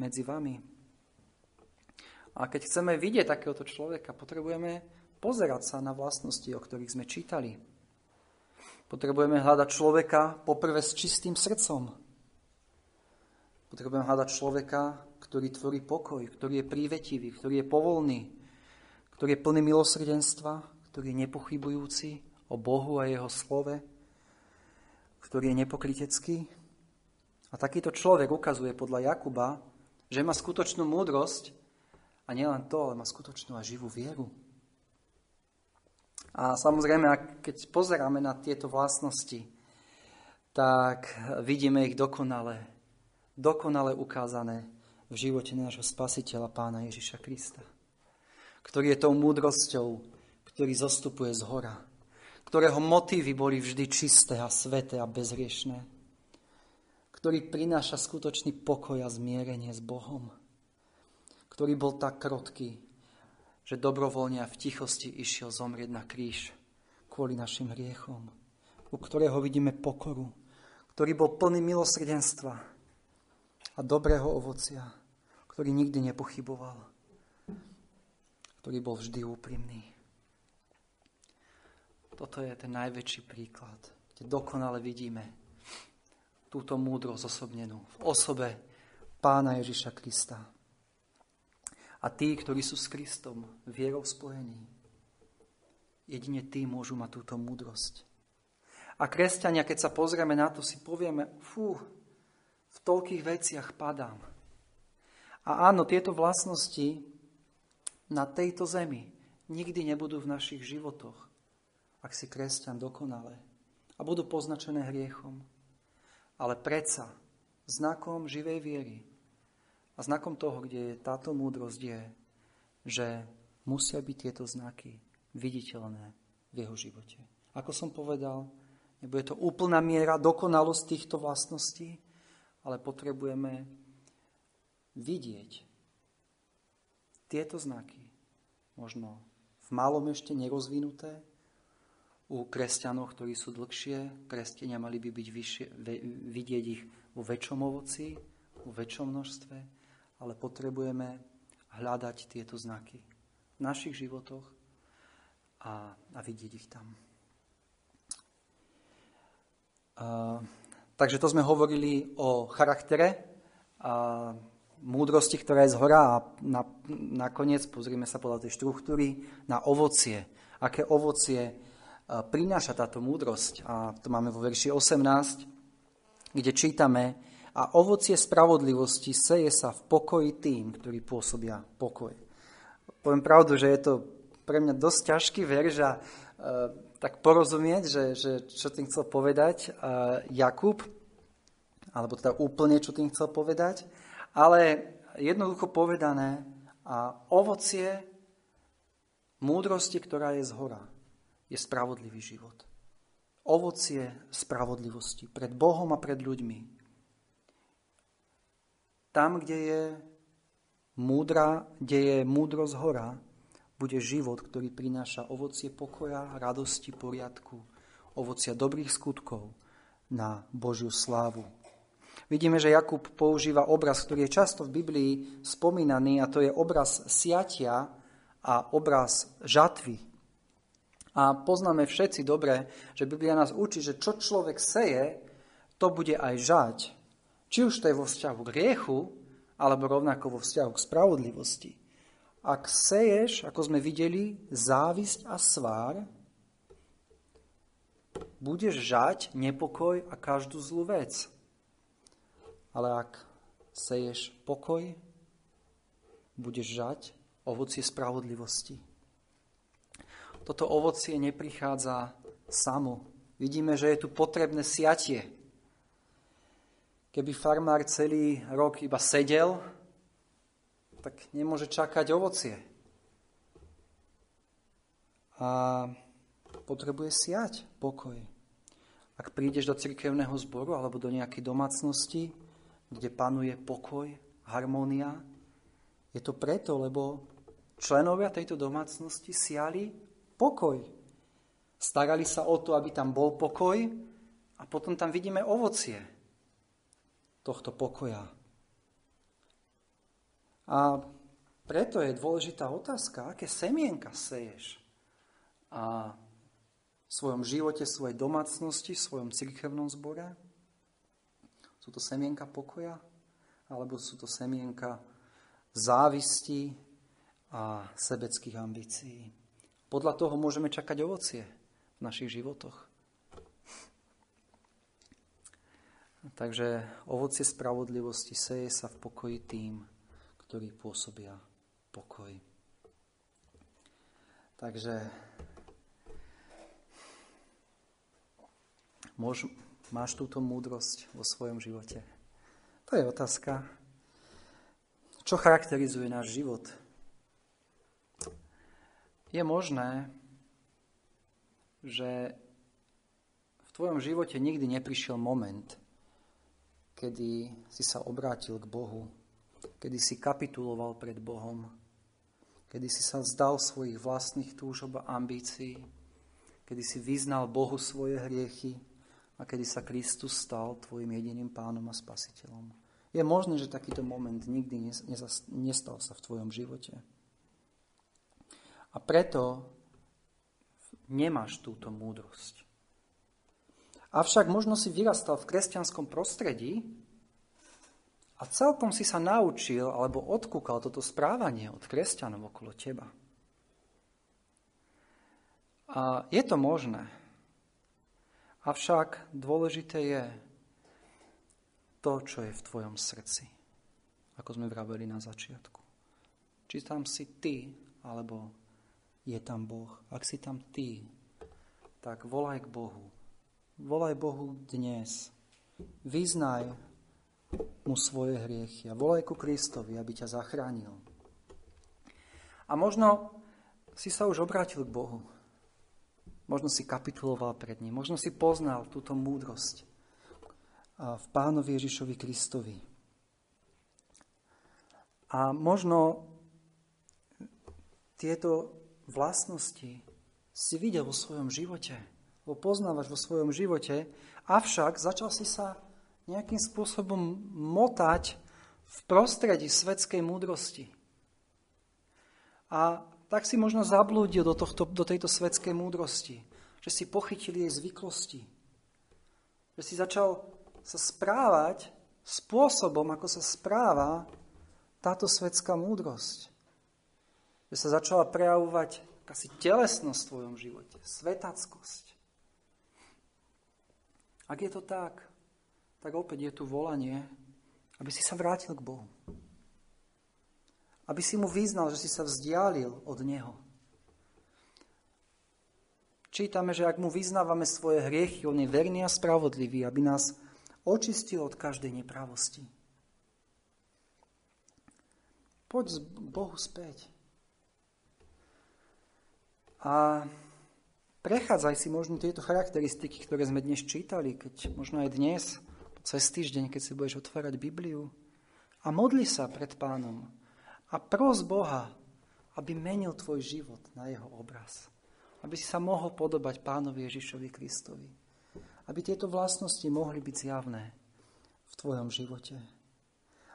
medzi 0.00 0.24
vami? 0.24 0.75
A 2.36 2.52
keď 2.52 2.68
chceme 2.68 3.00
vidieť 3.00 3.32
takéhoto 3.32 3.64
človeka, 3.64 4.12
potrebujeme 4.12 4.84
pozerať 5.24 5.62
sa 5.64 5.76
na 5.80 5.96
vlastnosti, 5.96 6.48
o 6.52 6.60
ktorých 6.60 6.92
sme 6.92 7.08
čítali. 7.08 7.56
Potrebujeme 8.86 9.40
hľadať 9.40 9.68
človeka 9.72 10.44
poprvé 10.44 10.84
s 10.84 10.92
čistým 10.92 11.32
srdcom. 11.32 11.96
Potrebujeme 13.72 14.04
hľadať 14.04 14.28
človeka, 14.30 15.00
ktorý 15.18 15.48
tvorí 15.50 15.80
pokoj, 15.82 16.22
ktorý 16.22 16.62
je 16.62 16.70
prívetivý, 16.70 17.34
ktorý 17.34 17.64
je 17.64 17.66
povolný, 17.66 18.20
ktorý 19.16 19.34
je 19.34 19.42
plný 19.42 19.60
milosrdenstva, 19.64 20.54
ktorý 20.92 21.16
je 21.16 21.20
nepochybujúci 21.26 22.10
o 22.52 22.60
Bohu 22.60 23.02
a 23.02 23.10
jeho 23.10 23.26
slove, 23.32 23.80
ktorý 25.24 25.50
je 25.50 25.60
nepokritecký. 25.66 26.36
A 27.50 27.56
takýto 27.58 27.90
človek 27.90 28.28
ukazuje 28.30 28.76
podľa 28.76 29.10
Jakuba, 29.10 29.58
že 30.12 30.22
má 30.22 30.30
skutočnú 30.30 30.86
múdrosť 30.86 31.65
a 32.26 32.30
nielen 32.34 32.66
to, 32.66 32.90
ale 32.90 32.98
má 32.98 33.06
skutočnú 33.06 33.54
a 33.54 33.62
živú 33.62 33.86
vieru. 33.86 34.26
A 36.36 36.52
samozrejme, 36.58 37.40
keď 37.40 37.70
pozeráme 37.72 38.20
na 38.20 38.36
tieto 38.36 38.68
vlastnosti, 38.68 39.46
tak 40.52 41.08
vidíme 41.40 41.86
ich 41.88 41.96
dokonale, 41.96 42.66
dokonale 43.38 43.96
ukázané 43.96 44.68
v 45.08 45.16
živote 45.16 45.54
nášho 45.54 45.86
spasiteľa 45.86 46.50
pána 46.50 46.84
Ježiša 46.88 47.22
Krista, 47.22 47.62
ktorý 48.66 48.92
je 48.92 49.02
tou 49.06 49.12
múdrosťou, 49.14 49.88
ktorý 50.50 50.72
zostupuje 50.76 51.32
z 51.32 51.46
hora, 51.46 51.76
ktorého 52.48 52.80
motívy 52.80 53.32
boli 53.32 53.60
vždy 53.60 53.84
čisté 53.88 54.40
a 54.40 54.48
sveté 54.52 55.00
a 55.00 55.06
bezriešné, 55.08 55.78
ktorý 57.16 57.48
prináša 57.48 57.96
skutočný 57.96 58.60
pokoj 58.60 59.00
a 59.00 59.08
zmierenie 59.08 59.72
s 59.72 59.80
Bohom, 59.80 60.32
ktorý 61.56 61.72
bol 61.74 61.96
tak 61.96 62.20
krotký, 62.20 62.76
že 63.64 63.80
dobrovoľne 63.80 64.44
a 64.44 64.50
v 64.50 64.60
tichosti 64.60 65.08
išiel 65.08 65.48
zomrieť 65.48 65.90
na 65.90 66.04
kríž 66.04 66.52
kvôli 67.08 67.32
našim 67.32 67.72
hriechom, 67.72 68.28
u 68.92 68.96
ktorého 69.00 69.40
vidíme 69.40 69.72
pokoru, 69.72 70.28
ktorý 70.92 71.16
bol 71.16 71.34
plný 71.40 71.64
milosrdenstva, 71.64 72.76
a 73.76 73.80
dobrého 73.84 74.24
ovocia, 74.24 74.80
ktorý 75.52 75.72
nikdy 75.72 76.00
nepochyboval. 76.12 76.96
ktorý 78.64 78.82
bol 78.82 78.98
vždy 78.98 79.22
úprimný. 79.22 79.78
Toto 82.18 82.42
je 82.42 82.50
ten 82.58 82.72
najväčší 82.74 83.22
príklad, 83.22 83.78
kde 84.10 84.26
dokonale 84.26 84.82
vidíme 84.82 85.22
túto 86.50 86.74
múdrosť 86.74 87.30
osobnenú 87.30 87.78
v 87.78 88.10
osobe 88.10 88.48
pána 89.22 89.62
Ježiša 89.62 89.94
Krista. 89.94 90.55
A 92.06 92.10
tí, 92.14 92.38
ktorí 92.38 92.62
sú 92.62 92.78
s 92.78 92.86
Kristom 92.86 93.50
vierou 93.66 94.06
spojení, 94.06 94.62
jedine 96.06 96.38
tí 96.46 96.62
môžu 96.62 96.94
mať 96.94 97.18
túto 97.18 97.34
múdrosť. 97.34 98.06
A 99.02 99.10
kresťania, 99.10 99.66
keď 99.66 99.78
sa 99.82 99.90
pozrieme 99.90 100.38
na 100.38 100.46
to, 100.46 100.62
si 100.62 100.78
povieme, 100.86 101.26
fú, 101.42 101.74
v 102.70 102.78
toľkých 102.86 103.22
veciach 103.26 103.68
padám. 103.74 104.22
A 105.50 105.66
áno, 105.66 105.82
tieto 105.82 106.14
vlastnosti 106.14 107.02
na 108.06 108.22
tejto 108.22 108.70
zemi 108.70 109.10
nikdy 109.50 109.82
nebudú 109.82 110.22
v 110.22 110.30
našich 110.30 110.62
životoch, 110.62 111.18
ak 112.06 112.14
si 112.14 112.30
kresťan 112.30 112.78
dokonale. 112.78 113.34
A 113.98 114.06
budú 114.06 114.22
poznačené 114.22 114.86
hriechom. 114.94 115.42
Ale 116.38 116.54
predsa 116.54 117.10
znakom 117.66 118.30
živej 118.30 118.62
viery 118.62 119.15
a 119.96 120.00
znakom 120.04 120.36
toho, 120.36 120.60
kde 120.60 120.92
je 120.92 121.00
táto 121.00 121.32
múdrosť 121.32 121.80
je, 121.80 122.00
že 122.84 123.06
musia 123.64 123.98
byť 123.98 124.16
tieto 124.16 124.44
znaky 124.44 125.00
viditeľné 125.32 126.12
v 126.52 126.56
jeho 126.64 126.76
živote. 126.76 127.18
Ako 127.56 127.72
som 127.72 127.88
povedal, 127.90 128.46
nebude 129.00 129.32
to 129.32 129.36
úplná 129.36 129.80
miera, 129.80 130.20
dokonalosť 130.20 130.82
týchto 130.84 131.16
vlastností, 131.16 131.96
ale 132.62 132.76
potrebujeme 132.76 133.64
vidieť 134.96 135.50
tieto 137.26 137.56
znaky, 137.58 138.00
možno 138.78 139.18
v 139.66 139.70
malom 139.74 140.06
ešte 140.12 140.30
nerozvinuté, 140.36 141.18
u 142.26 142.42
kresťanov, 142.42 143.14
ktorí 143.14 143.38
sú 143.38 143.54
dlhšie, 143.54 144.26
kresťania 144.26 144.82
mali 144.82 144.98
by 144.98 145.14
byť 145.14 145.28
vyššie, 145.30 145.64
vidieť 146.26 146.64
ich 146.66 146.82
vo 147.14 147.22
väčšom 147.22 147.58
ovoci, 147.62 148.18
vo 148.66 148.74
väčšom 148.74 149.06
množstve, 149.14 149.56
ale 150.20 150.32
potrebujeme 150.34 151.20
hľadať 151.76 152.16
tieto 152.28 152.56
znaky 152.56 152.96
v 153.56 153.60
našich 153.60 153.96
životoch 153.96 154.44
a, 155.64 155.92
a 155.92 156.18
vidieť 156.24 156.52
ich 156.56 156.66
tam. 156.68 156.96
A, 159.96 160.40
takže 160.96 161.20
to 161.20 161.28
sme 161.28 161.44
hovorili 161.44 162.16
o 162.16 162.48
charaktere 162.48 163.36
a 163.80 164.32
múdrosti, 164.80 165.36
ktorá 165.40 165.64
je 165.64 165.72
z 165.72 165.80
hora 165.80 166.00
a 166.00 166.14
na, 166.44 166.62
nakoniec 167.16 167.64
pozrieme 167.68 168.04
sa 168.04 168.20
podľa 168.20 168.48
tej 168.48 168.56
štruktúry 168.56 169.24
na 169.48 169.64
ovocie. 169.64 170.24
Aké 170.60 170.84
ovocie 170.84 171.52
prináša 172.06 172.72
táto 172.76 173.02
múdrosť. 173.02 173.66
A 173.66 173.92
to 173.98 174.08
máme 174.08 174.30
vo 174.30 174.40
verši 174.40 174.70
18, 174.70 176.36
kde 176.36 176.50
čítame 176.54 177.04
a 177.56 177.72
ovocie 177.80 178.12
spravodlivosti 178.12 179.16
seje 179.16 179.48
sa 179.48 179.72
v 179.72 179.80
pokoji 179.88 180.30
tým, 180.36 180.76
ktorí 180.76 181.00
pôsobia 181.00 181.56
pokoj. 181.56 182.12
Poviem 183.00 183.24
pravdu, 183.24 183.56
že 183.56 183.72
je 183.72 183.80
to 183.80 183.92
pre 184.44 184.60
mňa 184.60 184.76
dosť 184.76 185.00
ťažký 185.16 185.42
verš 185.48 185.74
a 185.80 185.90
e, 185.96 185.98
tak 187.00 187.24
porozumieť, 187.24 187.82
že, 187.88 188.04
že 188.12 188.32
čo 188.44 188.68
tým 188.68 188.84
chcel 188.92 189.08
povedať 189.08 189.72
e, 189.72 189.80
Jakub, 190.36 190.84
alebo 191.96 192.12
teda 192.20 192.36
úplne, 192.36 192.76
čo 192.76 192.92
tým 192.92 193.08
chcel 193.08 193.32
povedať, 193.32 193.88
ale 194.36 194.92
jednoducho 195.16 195.72
povedané, 195.72 196.44
a 196.86 197.18
ovocie 197.34 197.98
múdrosti, 199.42 199.98
ktorá 199.98 200.38
je 200.38 200.46
z 200.46 200.54
hora 200.54 200.78
je 201.50 201.58
spravodlivý 201.58 202.22
život. 202.22 202.62
Ovocie 203.46 204.26
spravodlivosti 204.30 205.26
pred 205.30 205.50
Bohom 205.50 205.90
a 205.94 205.98
pred 205.98 206.18
ľuďmi. 206.18 206.75
Tam, 209.16 209.40
kde 209.40 209.56
je 209.56 209.82
múdra, 211.00 211.64
kde 211.80 211.98
je 212.04 212.18
múdrosť 212.28 212.76
hora, 212.76 213.16
bude 213.80 213.96
život, 213.96 214.44
ktorý 214.44 214.68
prináša 214.68 215.32
ovocie 215.32 215.72
pokoja, 215.72 216.36
radosti, 216.36 216.92
poriadku, 216.92 217.56
ovocia 218.20 218.52
dobrých 218.52 218.92
skutkov 218.92 219.56
na 220.12 220.44
Božiu 220.52 220.92
slávu. 220.92 221.48
Vidíme, 222.28 222.60
že 222.60 222.76
Jakub 222.76 223.08
používa 223.16 223.72
obraz, 223.72 224.04
ktorý 224.04 224.28
je 224.28 224.36
často 224.36 224.68
v 224.68 224.84
Biblii 224.84 225.12
spomínaný, 225.40 226.20
a 226.20 226.28
to 226.28 226.44
je 226.44 226.52
obraz 226.52 227.08
siatia 227.08 227.88
a 228.44 228.54
obraz 228.76 229.32
žatvy. 229.40 229.96
A 231.16 231.32
poznáme 231.40 231.88
všetci 231.88 232.20
dobre, 232.20 232.68
že 232.92 233.08
Biblia 233.08 233.32
nás 233.32 233.48
učí, 233.56 233.80
že 233.80 233.96
čo 233.96 234.20
človek 234.20 234.60
seje, 234.60 235.24
to 235.80 235.88
bude 235.88 236.12
aj 236.20 236.36
žať. 236.36 236.95
Či 237.46 237.64
už 237.64 237.78
to 237.78 237.88
je 237.88 237.98
vo 237.98 238.04
vzťahu 238.04 238.40
k 238.46 238.54
riechu, 238.54 239.10
alebo 239.56 239.88
rovnako 239.88 240.36
vo 240.36 240.40
vzťahu 240.40 240.70
k 240.74 240.82
spravodlivosti. 240.84 241.72
Ak 242.46 242.70
seješ, 242.70 243.42
ako 243.42 243.60
sme 243.72 243.78
videli, 243.82 244.38
závisť 244.52 245.26
a 245.26 245.34
svár, 245.40 246.06
budeš 248.38 248.78
žať 248.78 249.34
nepokoj 249.34 250.04
a 250.06 250.14
každú 250.14 250.62
zlú 250.62 250.86
vec. 250.86 251.26
Ale 252.76 252.92
ak 253.02 253.18
seješ 253.72 254.30
pokoj, 254.44 254.94
budeš 256.36 256.68
žať 256.76 257.00
ovocie 257.48 257.80
spravodlivosti. 257.80 258.76
Toto 260.46 260.68
ovocie 260.70 261.18
neprichádza 261.18 262.14
samo. 262.46 263.02
Vidíme, 263.42 263.74
že 263.74 263.90
je 263.90 264.06
tu 264.06 264.08
potrebné 264.08 264.62
siatie. 264.62 265.26
Keby 267.16 267.32
farmár 267.32 267.80
celý 267.88 268.44
rok 268.52 268.84
iba 268.84 269.00
sedel, 269.00 269.56
tak 271.00 271.16
nemôže 271.32 271.64
čakať 271.64 272.12
ovocie. 272.12 272.60
A 275.40 275.88
potrebuje 276.68 277.08
siať 277.08 277.64
pokoj. 277.80 278.20
Ak 279.16 279.32
prídeš 279.32 279.64
do 279.64 279.72
cirkevného 279.72 280.36
zboru 280.36 280.76
alebo 280.76 281.00
do 281.00 281.08
nejakej 281.08 281.40
domácnosti, 281.40 282.36
kde 282.92 283.08
panuje 283.08 283.56
pokoj, 283.56 284.12
harmónia, 284.52 285.16
je 286.12 286.20
to 286.20 286.36
preto, 286.36 286.76
lebo 286.84 287.24
členovia 287.80 288.28
tejto 288.28 288.60
domácnosti 288.60 289.32
siali 289.32 289.88
pokoj. 290.36 290.84
Starali 291.80 292.28
sa 292.28 292.44
o 292.44 292.60
to, 292.60 292.76
aby 292.76 292.92
tam 292.92 293.16
bol 293.16 293.40
pokoj 293.40 293.88
a 294.60 294.68
potom 294.68 294.92
tam 294.92 295.08
vidíme 295.08 295.40
ovocie 295.40 296.15
tohto 297.46 297.70
pokoja. 297.70 298.26
A 300.66 300.98
preto 301.62 302.02
je 302.02 302.18
dôležitá 302.18 302.66
otázka, 302.66 303.30
aké 303.30 303.46
semienka 303.46 304.10
seješ 304.10 304.82
a 305.70 306.14
v 307.06 307.12
svojom 307.14 307.46
živote, 307.46 307.86
v 307.86 307.94
svojej 307.94 308.16
domácnosti, 308.18 308.98
v 308.98 309.04
svojom 309.06 309.30
cirkevnom 309.30 309.86
zbore? 309.86 310.34
Sú 311.78 311.94
to 311.94 312.02
semienka 312.02 312.50
pokoja? 312.50 312.98
Alebo 313.70 313.98
sú 313.98 314.18
to 314.18 314.26
semienka 314.26 314.98
závisti 315.70 316.74
a 317.54 317.86
sebeckých 317.94 318.58
ambícií? 318.58 319.30
Podľa 319.86 320.18
toho 320.18 320.34
môžeme 320.34 320.66
čakať 320.66 320.98
ovocie 321.02 321.42
v 321.98 322.00
našich 322.02 322.30
životoch. 322.30 322.85
Takže 326.34 326.82
ovocie 327.06 327.46
spravodlivosti 327.46 328.34
seje 328.34 328.66
sa 328.66 328.90
v 328.90 328.98
pokoji 328.98 329.38
tým, 329.46 329.86
ktorí 330.42 330.74
pôsobia 330.74 331.38
pokoj. 331.94 332.34
Takže 334.56 335.06
môž, 339.20 339.46
máš 339.94 340.18
túto 340.18 340.42
múdrosť 340.42 341.06
vo 341.14 341.22
svojom 341.22 341.62
živote? 341.62 342.02
To 342.90 342.98
je 342.98 343.04
otázka. 343.06 343.62
Čo 345.26 345.36
charakterizuje 345.38 346.06
náš 346.06 346.34
život? 346.34 346.62
Je 349.34 349.42
možné, 349.42 350.10
že 351.82 352.34
v 353.62 353.70
tvojom 353.74 353.98
živote 354.00 354.38
nikdy 354.38 354.64
neprišiel 354.70 355.18
moment, 355.18 355.76
kedy 356.96 357.52
si 357.68 357.84
sa 357.84 358.00
obrátil 358.08 358.56
k 358.56 358.64
Bohu, 358.64 359.04
kedy 359.76 360.00
si 360.00 360.16
kapituloval 360.16 360.96
pred 360.96 361.20
Bohom, 361.20 361.68
kedy 362.72 362.88
si 362.88 363.04
sa 363.04 363.20
vzdal 363.20 363.60
svojich 363.60 364.00
vlastných 364.00 364.56
túžob 364.56 365.04
a 365.04 365.12
ambícií, 365.12 365.76
kedy 366.64 366.82
si 366.82 366.98
vyznal 366.98 367.46
Bohu 367.46 367.76
svoje 367.76 368.16
hriechy 368.16 368.74
a 369.36 369.44
kedy 369.44 369.62
sa 369.68 369.84
Kristus 369.84 370.34
stal 370.34 370.80
tvojim 370.80 371.12
jediným 371.12 371.52
pánom 371.52 371.84
a 371.86 371.94
spasiteľom. 371.94 372.72
Je 373.14 373.22
možné, 373.22 373.56
že 373.56 373.70
takýto 373.70 374.00
moment 374.00 374.40
nikdy 374.44 374.92
nestal 375.52 376.00
sa 376.00 376.12
v 376.16 376.24
tvojom 376.24 376.50
živote. 376.52 376.96
A 378.92 378.98
preto 379.00 379.68
nemáš 381.08 381.60
túto 381.62 381.88
múdrosť. 381.92 382.65
Avšak 384.16 384.48
možno 384.48 384.80
si 384.80 384.88
vyrastal 384.88 385.36
v 385.36 385.44
kresťanskom 385.44 386.08
prostredí 386.08 386.80
a 388.40 388.48
celkom 388.48 388.88
si 388.88 389.04
sa 389.04 389.20
naučil 389.20 389.84
alebo 389.84 390.24
odkúkal 390.32 390.80
toto 390.80 391.04
správanie 391.04 391.68
od 391.68 391.84
kresťanov 391.84 392.48
okolo 392.48 392.72
teba. 392.72 393.04
A 395.92 396.24
je 396.32 396.40
to 396.40 396.56
možné. 396.56 397.04
Avšak 398.64 399.36
dôležité 399.36 399.98
je 400.00 400.24
to, 402.00 402.24
čo 402.24 402.40
je 402.40 402.56
v 402.56 402.64
tvojom 402.72 402.96
srdci. 402.96 403.44
Ako 404.40 404.56
sme 404.56 404.72
vraveli 404.72 405.04
na 405.04 405.20
začiatku. 405.20 405.80
Či 406.66 406.82
tam 406.82 407.04
si 407.04 407.38
ty, 407.38 407.68
alebo 408.02 408.48
je 409.28 409.38
tam 409.44 409.68
Boh. 409.68 409.92
Ak 410.08 410.24
si 410.24 410.40
tam 410.42 410.58
ty, 410.72 411.04
tak 412.00 412.26
volaj 412.26 412.64
k 412.64 412.72
Bohu. 412.72 413.15
Volaj 413.76 414.16
Bohu 414.16 414.56
dnes. 414.72 415.28
Vyznaj 416.08 416.72
mu 417.84 417.92
svoje 417.92 418.40
hriechy 418.40 418.88
a 418.88 418.96
volaj 418.96 419.20
ku 419.28 419.36
Kristovi, 419.36 420.00
aby 420.00 420.16
ťa 420.16 420.32
zachránil. 420.32 420.96
A 422.66 422.72
možno 422.72 423.36
si 423.92 424.08
sa 424.08 424.24
už 424.24 424.48
obrátil 424.48 424.80
k 424.80 424.96
Bohu. 424.96 425.20
Možno 426.48 426.72
si 426.72 426.88
kapituloval 426.88 427.52
pred 427.60 427.84
ním, 427.84 427.92
možno 427.92 428.16
si 428.16 428.32
poznal 428.32 428.88
túto 428.88 429.12
múdrosť 429.12 429.84
v 430.96 431.26
pánovi 431.36 431.76
Ježišovi 431.76 432.16
Kristovi. 432.16 432.80
A 435.36 435.52
možno 435.52 436.24
tieto 438.16 438.72
vlastnosti 439.04 440.00
si 440.56 440.74
videl 440.80 441.04
vo 441.04 441.12
svojom 441.12 441.52
živote, 441.52 442.15
ho 442.46 442.54
poznávaš 442.54 443.10
vo 443.10 443.18
svojom 443.18 443.50
živote, 443.50 444.06
avšak 444.46 445.02
začal 445.02 445.34
si 445.34 445.42
sa 445.42 445.76
nejakým 446.30 446.58
spôsobom 446.58 447.42
motať 447.52 448.38
v 448.86 448.98
prostredí 449.10 449.66
svetskej 449.66 450.22
múdrosti. 450.22 450.90
A 452.70 453.02
tak 453.26 453.46
si 453.46 453.58
možno 453.58 453.82
zablúdil 453.82 454.46
do, 454.46 454.54
tohto, 454.54 454.86
do 454.86 455.02
tejto 455.02 455.26
svetskej 455.26 455.74
múdrosti, 455.74 456.42
že 456.82 456.90
si 456.90 457.04
pochytil 457.10 457.58
jej 457.58 457.70
zvyklosti, 457.70 458.46
že 459.74 459.82
si 459.82 459.94
začal 459.98 460.46
sa 460.86 460.98
správať 461.02 461.90
spôsobom, 462.22 463.10
ako 463.10 463.26
sa 463.26 463.42
správa 463.42 464.26
táto 465.02 465.26
svetská 465.26 465.74
múdrosť. 465.74 466.50
Že 467.70 467.76
sa 467.78 467.88
začala 467.98 468.30
prejavovať 468.30 469.02
akási 469.26 469.50
telesnosť 469.58 470.20
v 470.22 470.30
tvojom 470.30 470.54
živote, 470.54 470.96
svetackosť. 471.02 472.15
Ak 474.46 474.62
je 474.62 474.70
to 474.70 474.82
tak, 474.82 475.26
tak 475.98 476.12
opäť 476.14 476.50
je 476.50 476.52
tu 476.54 476.64
volanie, 476.66 477.18
aby 477.98 478.10
si 478.14 478.22
sa 478.22 478.38
vrátil 478.38 478.78
k 478.78 478.84
Bohu. 478.84 479.06
Aby 481.06 481.22
si 481.22 481.34
mu 481.34 481.50
vyznal, 481.50 481.90
že 481.90 482.06
si 482.06 482.10
sa 482.10 482.22
vzdialil 482.22 483.02
od 483.06 483.18
Neho. 483.26 483.54
Čítame, 486.30 486.76
že 486.76 486.84
ak 486.84 487.00
mu 487.00 487.08
vyznávame 487.08 487.64
svoje 487.64 488.04
hriechy, 488.04 488.44
on 488.44 488.60
je 488.60 488.68
verný 488.68 489.02
a 489.02 489.10
spravodlivý, 489.10 489.88
aby 489.88 490.04
nás 490.04 490.36
očistil 490.84 491.40
od 491.40 491.56
každej 491.56 491.90
nepravosti. 491.90 492.62
Poď 495.66 495.98
k 495.98 496.28
Bohu 496.30 496.54
späť. 496.60 497.08
A 499.82 500.28
prechádzaj 501.26 501.74
si 501.74 501.90
možno 501.90 502.22
tieto 502.22 502.38
charakteristiky, 502.38 503.18
ktoré 503.26 503.42
sme 503.42 503.58
dnes 503.58 503.82
čítali, 503.82 504.38
keď 504.38 504.78
možno 504.78 505.02
aj 505.02 505.10
dnes, 505.10 505.58
cez 506.06 506.22
týždeň, 506.30 506.70
keď 506.70 506.78
si 506.78 506.94
budeš 506.94 507.18
otvárať 507.18 507.58
Bibliu. 507.58 508.06
A 508.86 508.94
modli 508.94 509.26
sa 509.26 509.50
pred 509.50 509.74
pánom, 509.74 510.22
a 510.94 511.02
pros 511.02 511.42
Boha, 511.42 511.90
aby 512.54 512.78
menil 512.78 513.10
tvoj 513.18 513.42
život 513.42 513.82
na 513.98 514.06
jeho 514.06 514.30
obraz. 514.38 514.86
Aby 515.42 515.58
si 515.58 515.66
sa 515.66 515.82
mohol 515.82 516.14
podobať 516.14 516.62
pánovi 516.62 517.10
Ježišovi 517.10 517.50
Kristovi. 517.50 518.06
Aby 518.86 519.02
tieto 519.02 519.26
vlastnosti 519.26 519.82
mohli 519.90 520.22
byť 520.22 520.36
zjavné 520.46 520.94
v 521.66 521.74
tvojom 521.74 522.06
živote. 522.06 522.54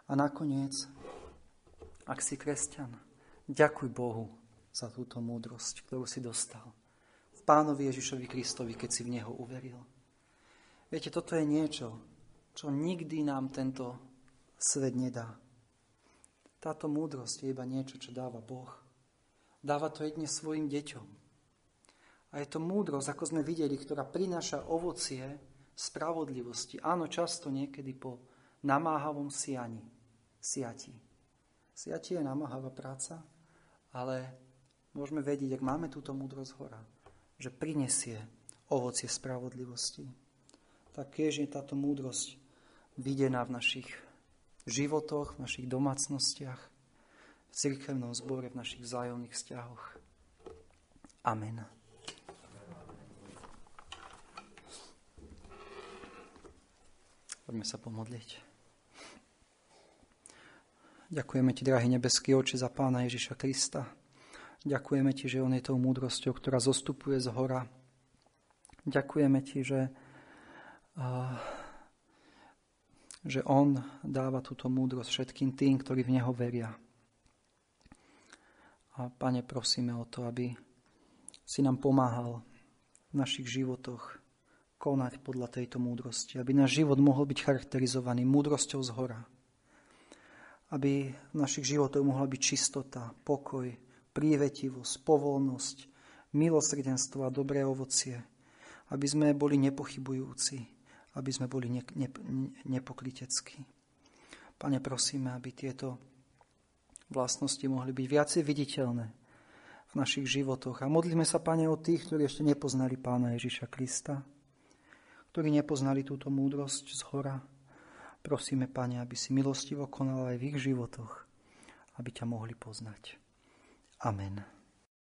A 0.05 0.11
nakoniec, 0.11 0.75
ak 2.03 2.19
si 2.19 2.35
kresťan, 2.35 2.91
ďakuj 3.47 3.87
Bohu 3.95 4.27
za 4.75 4.91
túto 4.91 5.23
múdrosť, 5.23 5.87
ktorú 5.87 6.03
si 6.03 6.19
dostal. 6.19 6.80
Pánovi 7.41 7.89
Ježišovi 7.89 8.25
Kristovi, 8.29 8.73
keď 8.77 8.89
si 8.89 9.01
v 9.03 9.17
Neho 9.17 9.33
uveril. 9.33 9.81
Viete, 10.91 11.09
toto 11.09 11.35
je 11.35 11.45
niečo, 11.47 11.87
čo 12.51 12.69
nikdy 12.69 13.23
nám 13.25 13.49
tento 13.49 13.97
svet 14.59 14.93
nedá. 14.93 15.33
Táto 16.61 16.85
múdrosť 16.85 17.41
je 17.41 17.49
iba 17.49 17.65
niečo, 17.65 17.97
čo 17.97 18.13
dáva 18.13 18.37
Boh. 18.37 18.69
Dáva 19.57 19.89
to 19.89 20.05
jedne 20.05 20.29
svojim 20.29 20.69
deťom. 20.69 21.07
A 22.31 22.39
je 22.39 22.47
to 22.47 22.61
múdrosť, 22.61 23.11
ako 23.11 23.23
sme 23.27 23.41
videli, 23.41 23.73
ktorá 23.75 24.05
prináša 24.05 24.69
ovocie 24.69 25.25
spravodlivosti. 25.73 26.77
Áno, 26.79 27.09
často 27.09 27.49
niekedy 27.49 27.91
po 27.97 28.21
namáhavom 28.63 29.33
siani, 29.33 29.81
siati. 30.37 30.93
Siati 31.73 32.13
je 32.13 32.21
namáhavá 32.21 32.69
práca, 32.69 33.19
ale 33.97 34.37
môžeme 34.93 35.25
vedieť, 35.25 35.57
ak 35.57 35.65
máme 35.65 35.89
túto 35.89 36.13
múdrosť 36.13 36.51
hora, 36.61 36.81
že 37.41 37.49
prinesie 37.49 38.21
ovocie 38.69 39.09
spravodlivosti. 39.09 40.05
Tak 40.93 41.17
keď 41.17 41.41
je 41.41 41.49
táto 41.49 41.73
múdrosť 41.73 42.37
videná 43.01 43.41
v 43.41 43.57
našich 43.57 43.89
životoch, 44.69 45.35
v 45.35 45.49
našich 45.49 45.65
domácnostiach, 45.65 46.61
v 47.49 47.51
cirkevnom 47.51 48.13
zbore, 48.13 48.53
v 48.53 48.59
našich 48.61 48.85
vzájomných 48.85 49.33
vzťahoch. 49.33 49.83
Amen. 51.25 51.65
Poďme 57.43 57.65
sa 57.67 57.75
pomodliť. 57.81 58.29
Ďakujeme 61.11 61.51
Ti, 61.51 61.67
drahý 61.67 61.91
nebeský 61.91 62.31
oči, 62.31 62.55
za 62.55 62.71
Pána 62.71 63.03
Ježiša 63.03 63.35
Krista. 63.35 63.83
Ďakujeme 64.61 65.11
Ti, 65.13 65.25
že 65.25 65.41
On 65.41 65.53
je 65.53 65.63
tou 65.65 65.77
múdrosťou, 65.81 66.37
ktorá 66.37 66.61
zostupuje 66.61 67.17
z 67.17 67.33
hora. 67.33 67.65
Ďakujeme 68.85 69.39
Ti, 69.41 69.59
že 69.65 69.81
že 73.21 73.45
On 73.45 73.77
dáva 74.01 74.41
túto 74.41 74.65
múdrosť 74.65 75.09
všetkým 75.09 75.53
tým, 75.53 75.77
ktorí 75.77 76.01
v 76.01 76.13
Neho 76.17 76.33
veria. 76.33 76.73
A 78.97 79.07
Pane, 79.07 79.45
prosíme 79.45 79.93
o 79.93 80.09
to, 80.09 80.25
aby 80.25 80.51
si 81.45 81.61
nám 81.61 81.77
pomáhal 81.77 82.41
v 83.11 83.13
našich 83.15 83.45
životoch 83.47 84.19
konať 84.81 85.21
podľa 85.21 85.47
tejto 85.53 85.77
múdrosti, 85.77 86.41
aby 86.41 86.57
náš 86.57 86.81
život 86.81 86.97
mohol 86.97 87.29
byť 87.29 87.39
charakterizovaný 87.45 88.25
múdrosťou 88.25 88.81
z 88.81 88.91
hora, 88.97 89.21
aby 90.73 91.13
v 91.13 91.35
našich 91.37 91.69
životoch 91.69 92.01
mohla 92.01 92.25
byť 92.25 92.41
čistota, 92.41 93.13
pokoj, 93.21 93.69
prívetivosť, 94.11 94.93
povolnosť, 95.03 95.77
milosrdenstvo 96.35 97.27
a 97.27 97.33
dobré 97.33 97.63
ovocie, 97.63 98.19
aby 98.91 99.07
sme 99.07 99.35
boli 99.35 99.59
nepochybujúci, 99.59 100.57
aby 101.19 101.31
sme 101.31 101.47
boli 101.51 101.67
ne, 101.67 101.83
ne, 101.95 102.07
nepokliteckí. 102.67 103.59
Pane, 104.55 104.77
prosíme, 104.79 105.33
aby 105.33 105.49
tieto 105.51 105.97
vlastnosti 107.11 107.63
mohli 107.67 107.91
byť 107.91 108.07
viacej 108.07 108.41
viditeľné 108.45 109.07
v 109.91 109.93
našich 109.99 110.23
životoch. 110.23 110.79
A 110.83 110.87
modlíme 110.87 111.27
sa, 111.27 111.43
Pane, 111.43 111.67
o 111.67 111.75
tých, 111.75 112.07
ktorí 112.07 112.23
ešte 112.23 112.47
nepoznali 112.47 112.95
Pána 112.95 113.35
Ježiša 113.35 113.67
Krista, 113.67 114.23
ktorí 115.35 115.51
nepoznali 115.51 116.07
túto 116.07 116.31
múdrosť 116.31 116.85
z 116.95 117.01
hora. 117.11 117.35
Prosíme, 118.23 118.71
Pane, 118.71 119.03
aby 119.03 119.15
si 119.19 119.35
milostivo 119.35 119.91
konal 119.91 120.31
aj 120.31 120.37
v 120.39 120.47
ich 120.55 120.57
životoch, 120.63 121.27
aby 121.99 122.09
ťa 122.11 122.23
mohli 122.23 122.55
poznať. 122.55 123.20
Amen. 124.03 124.43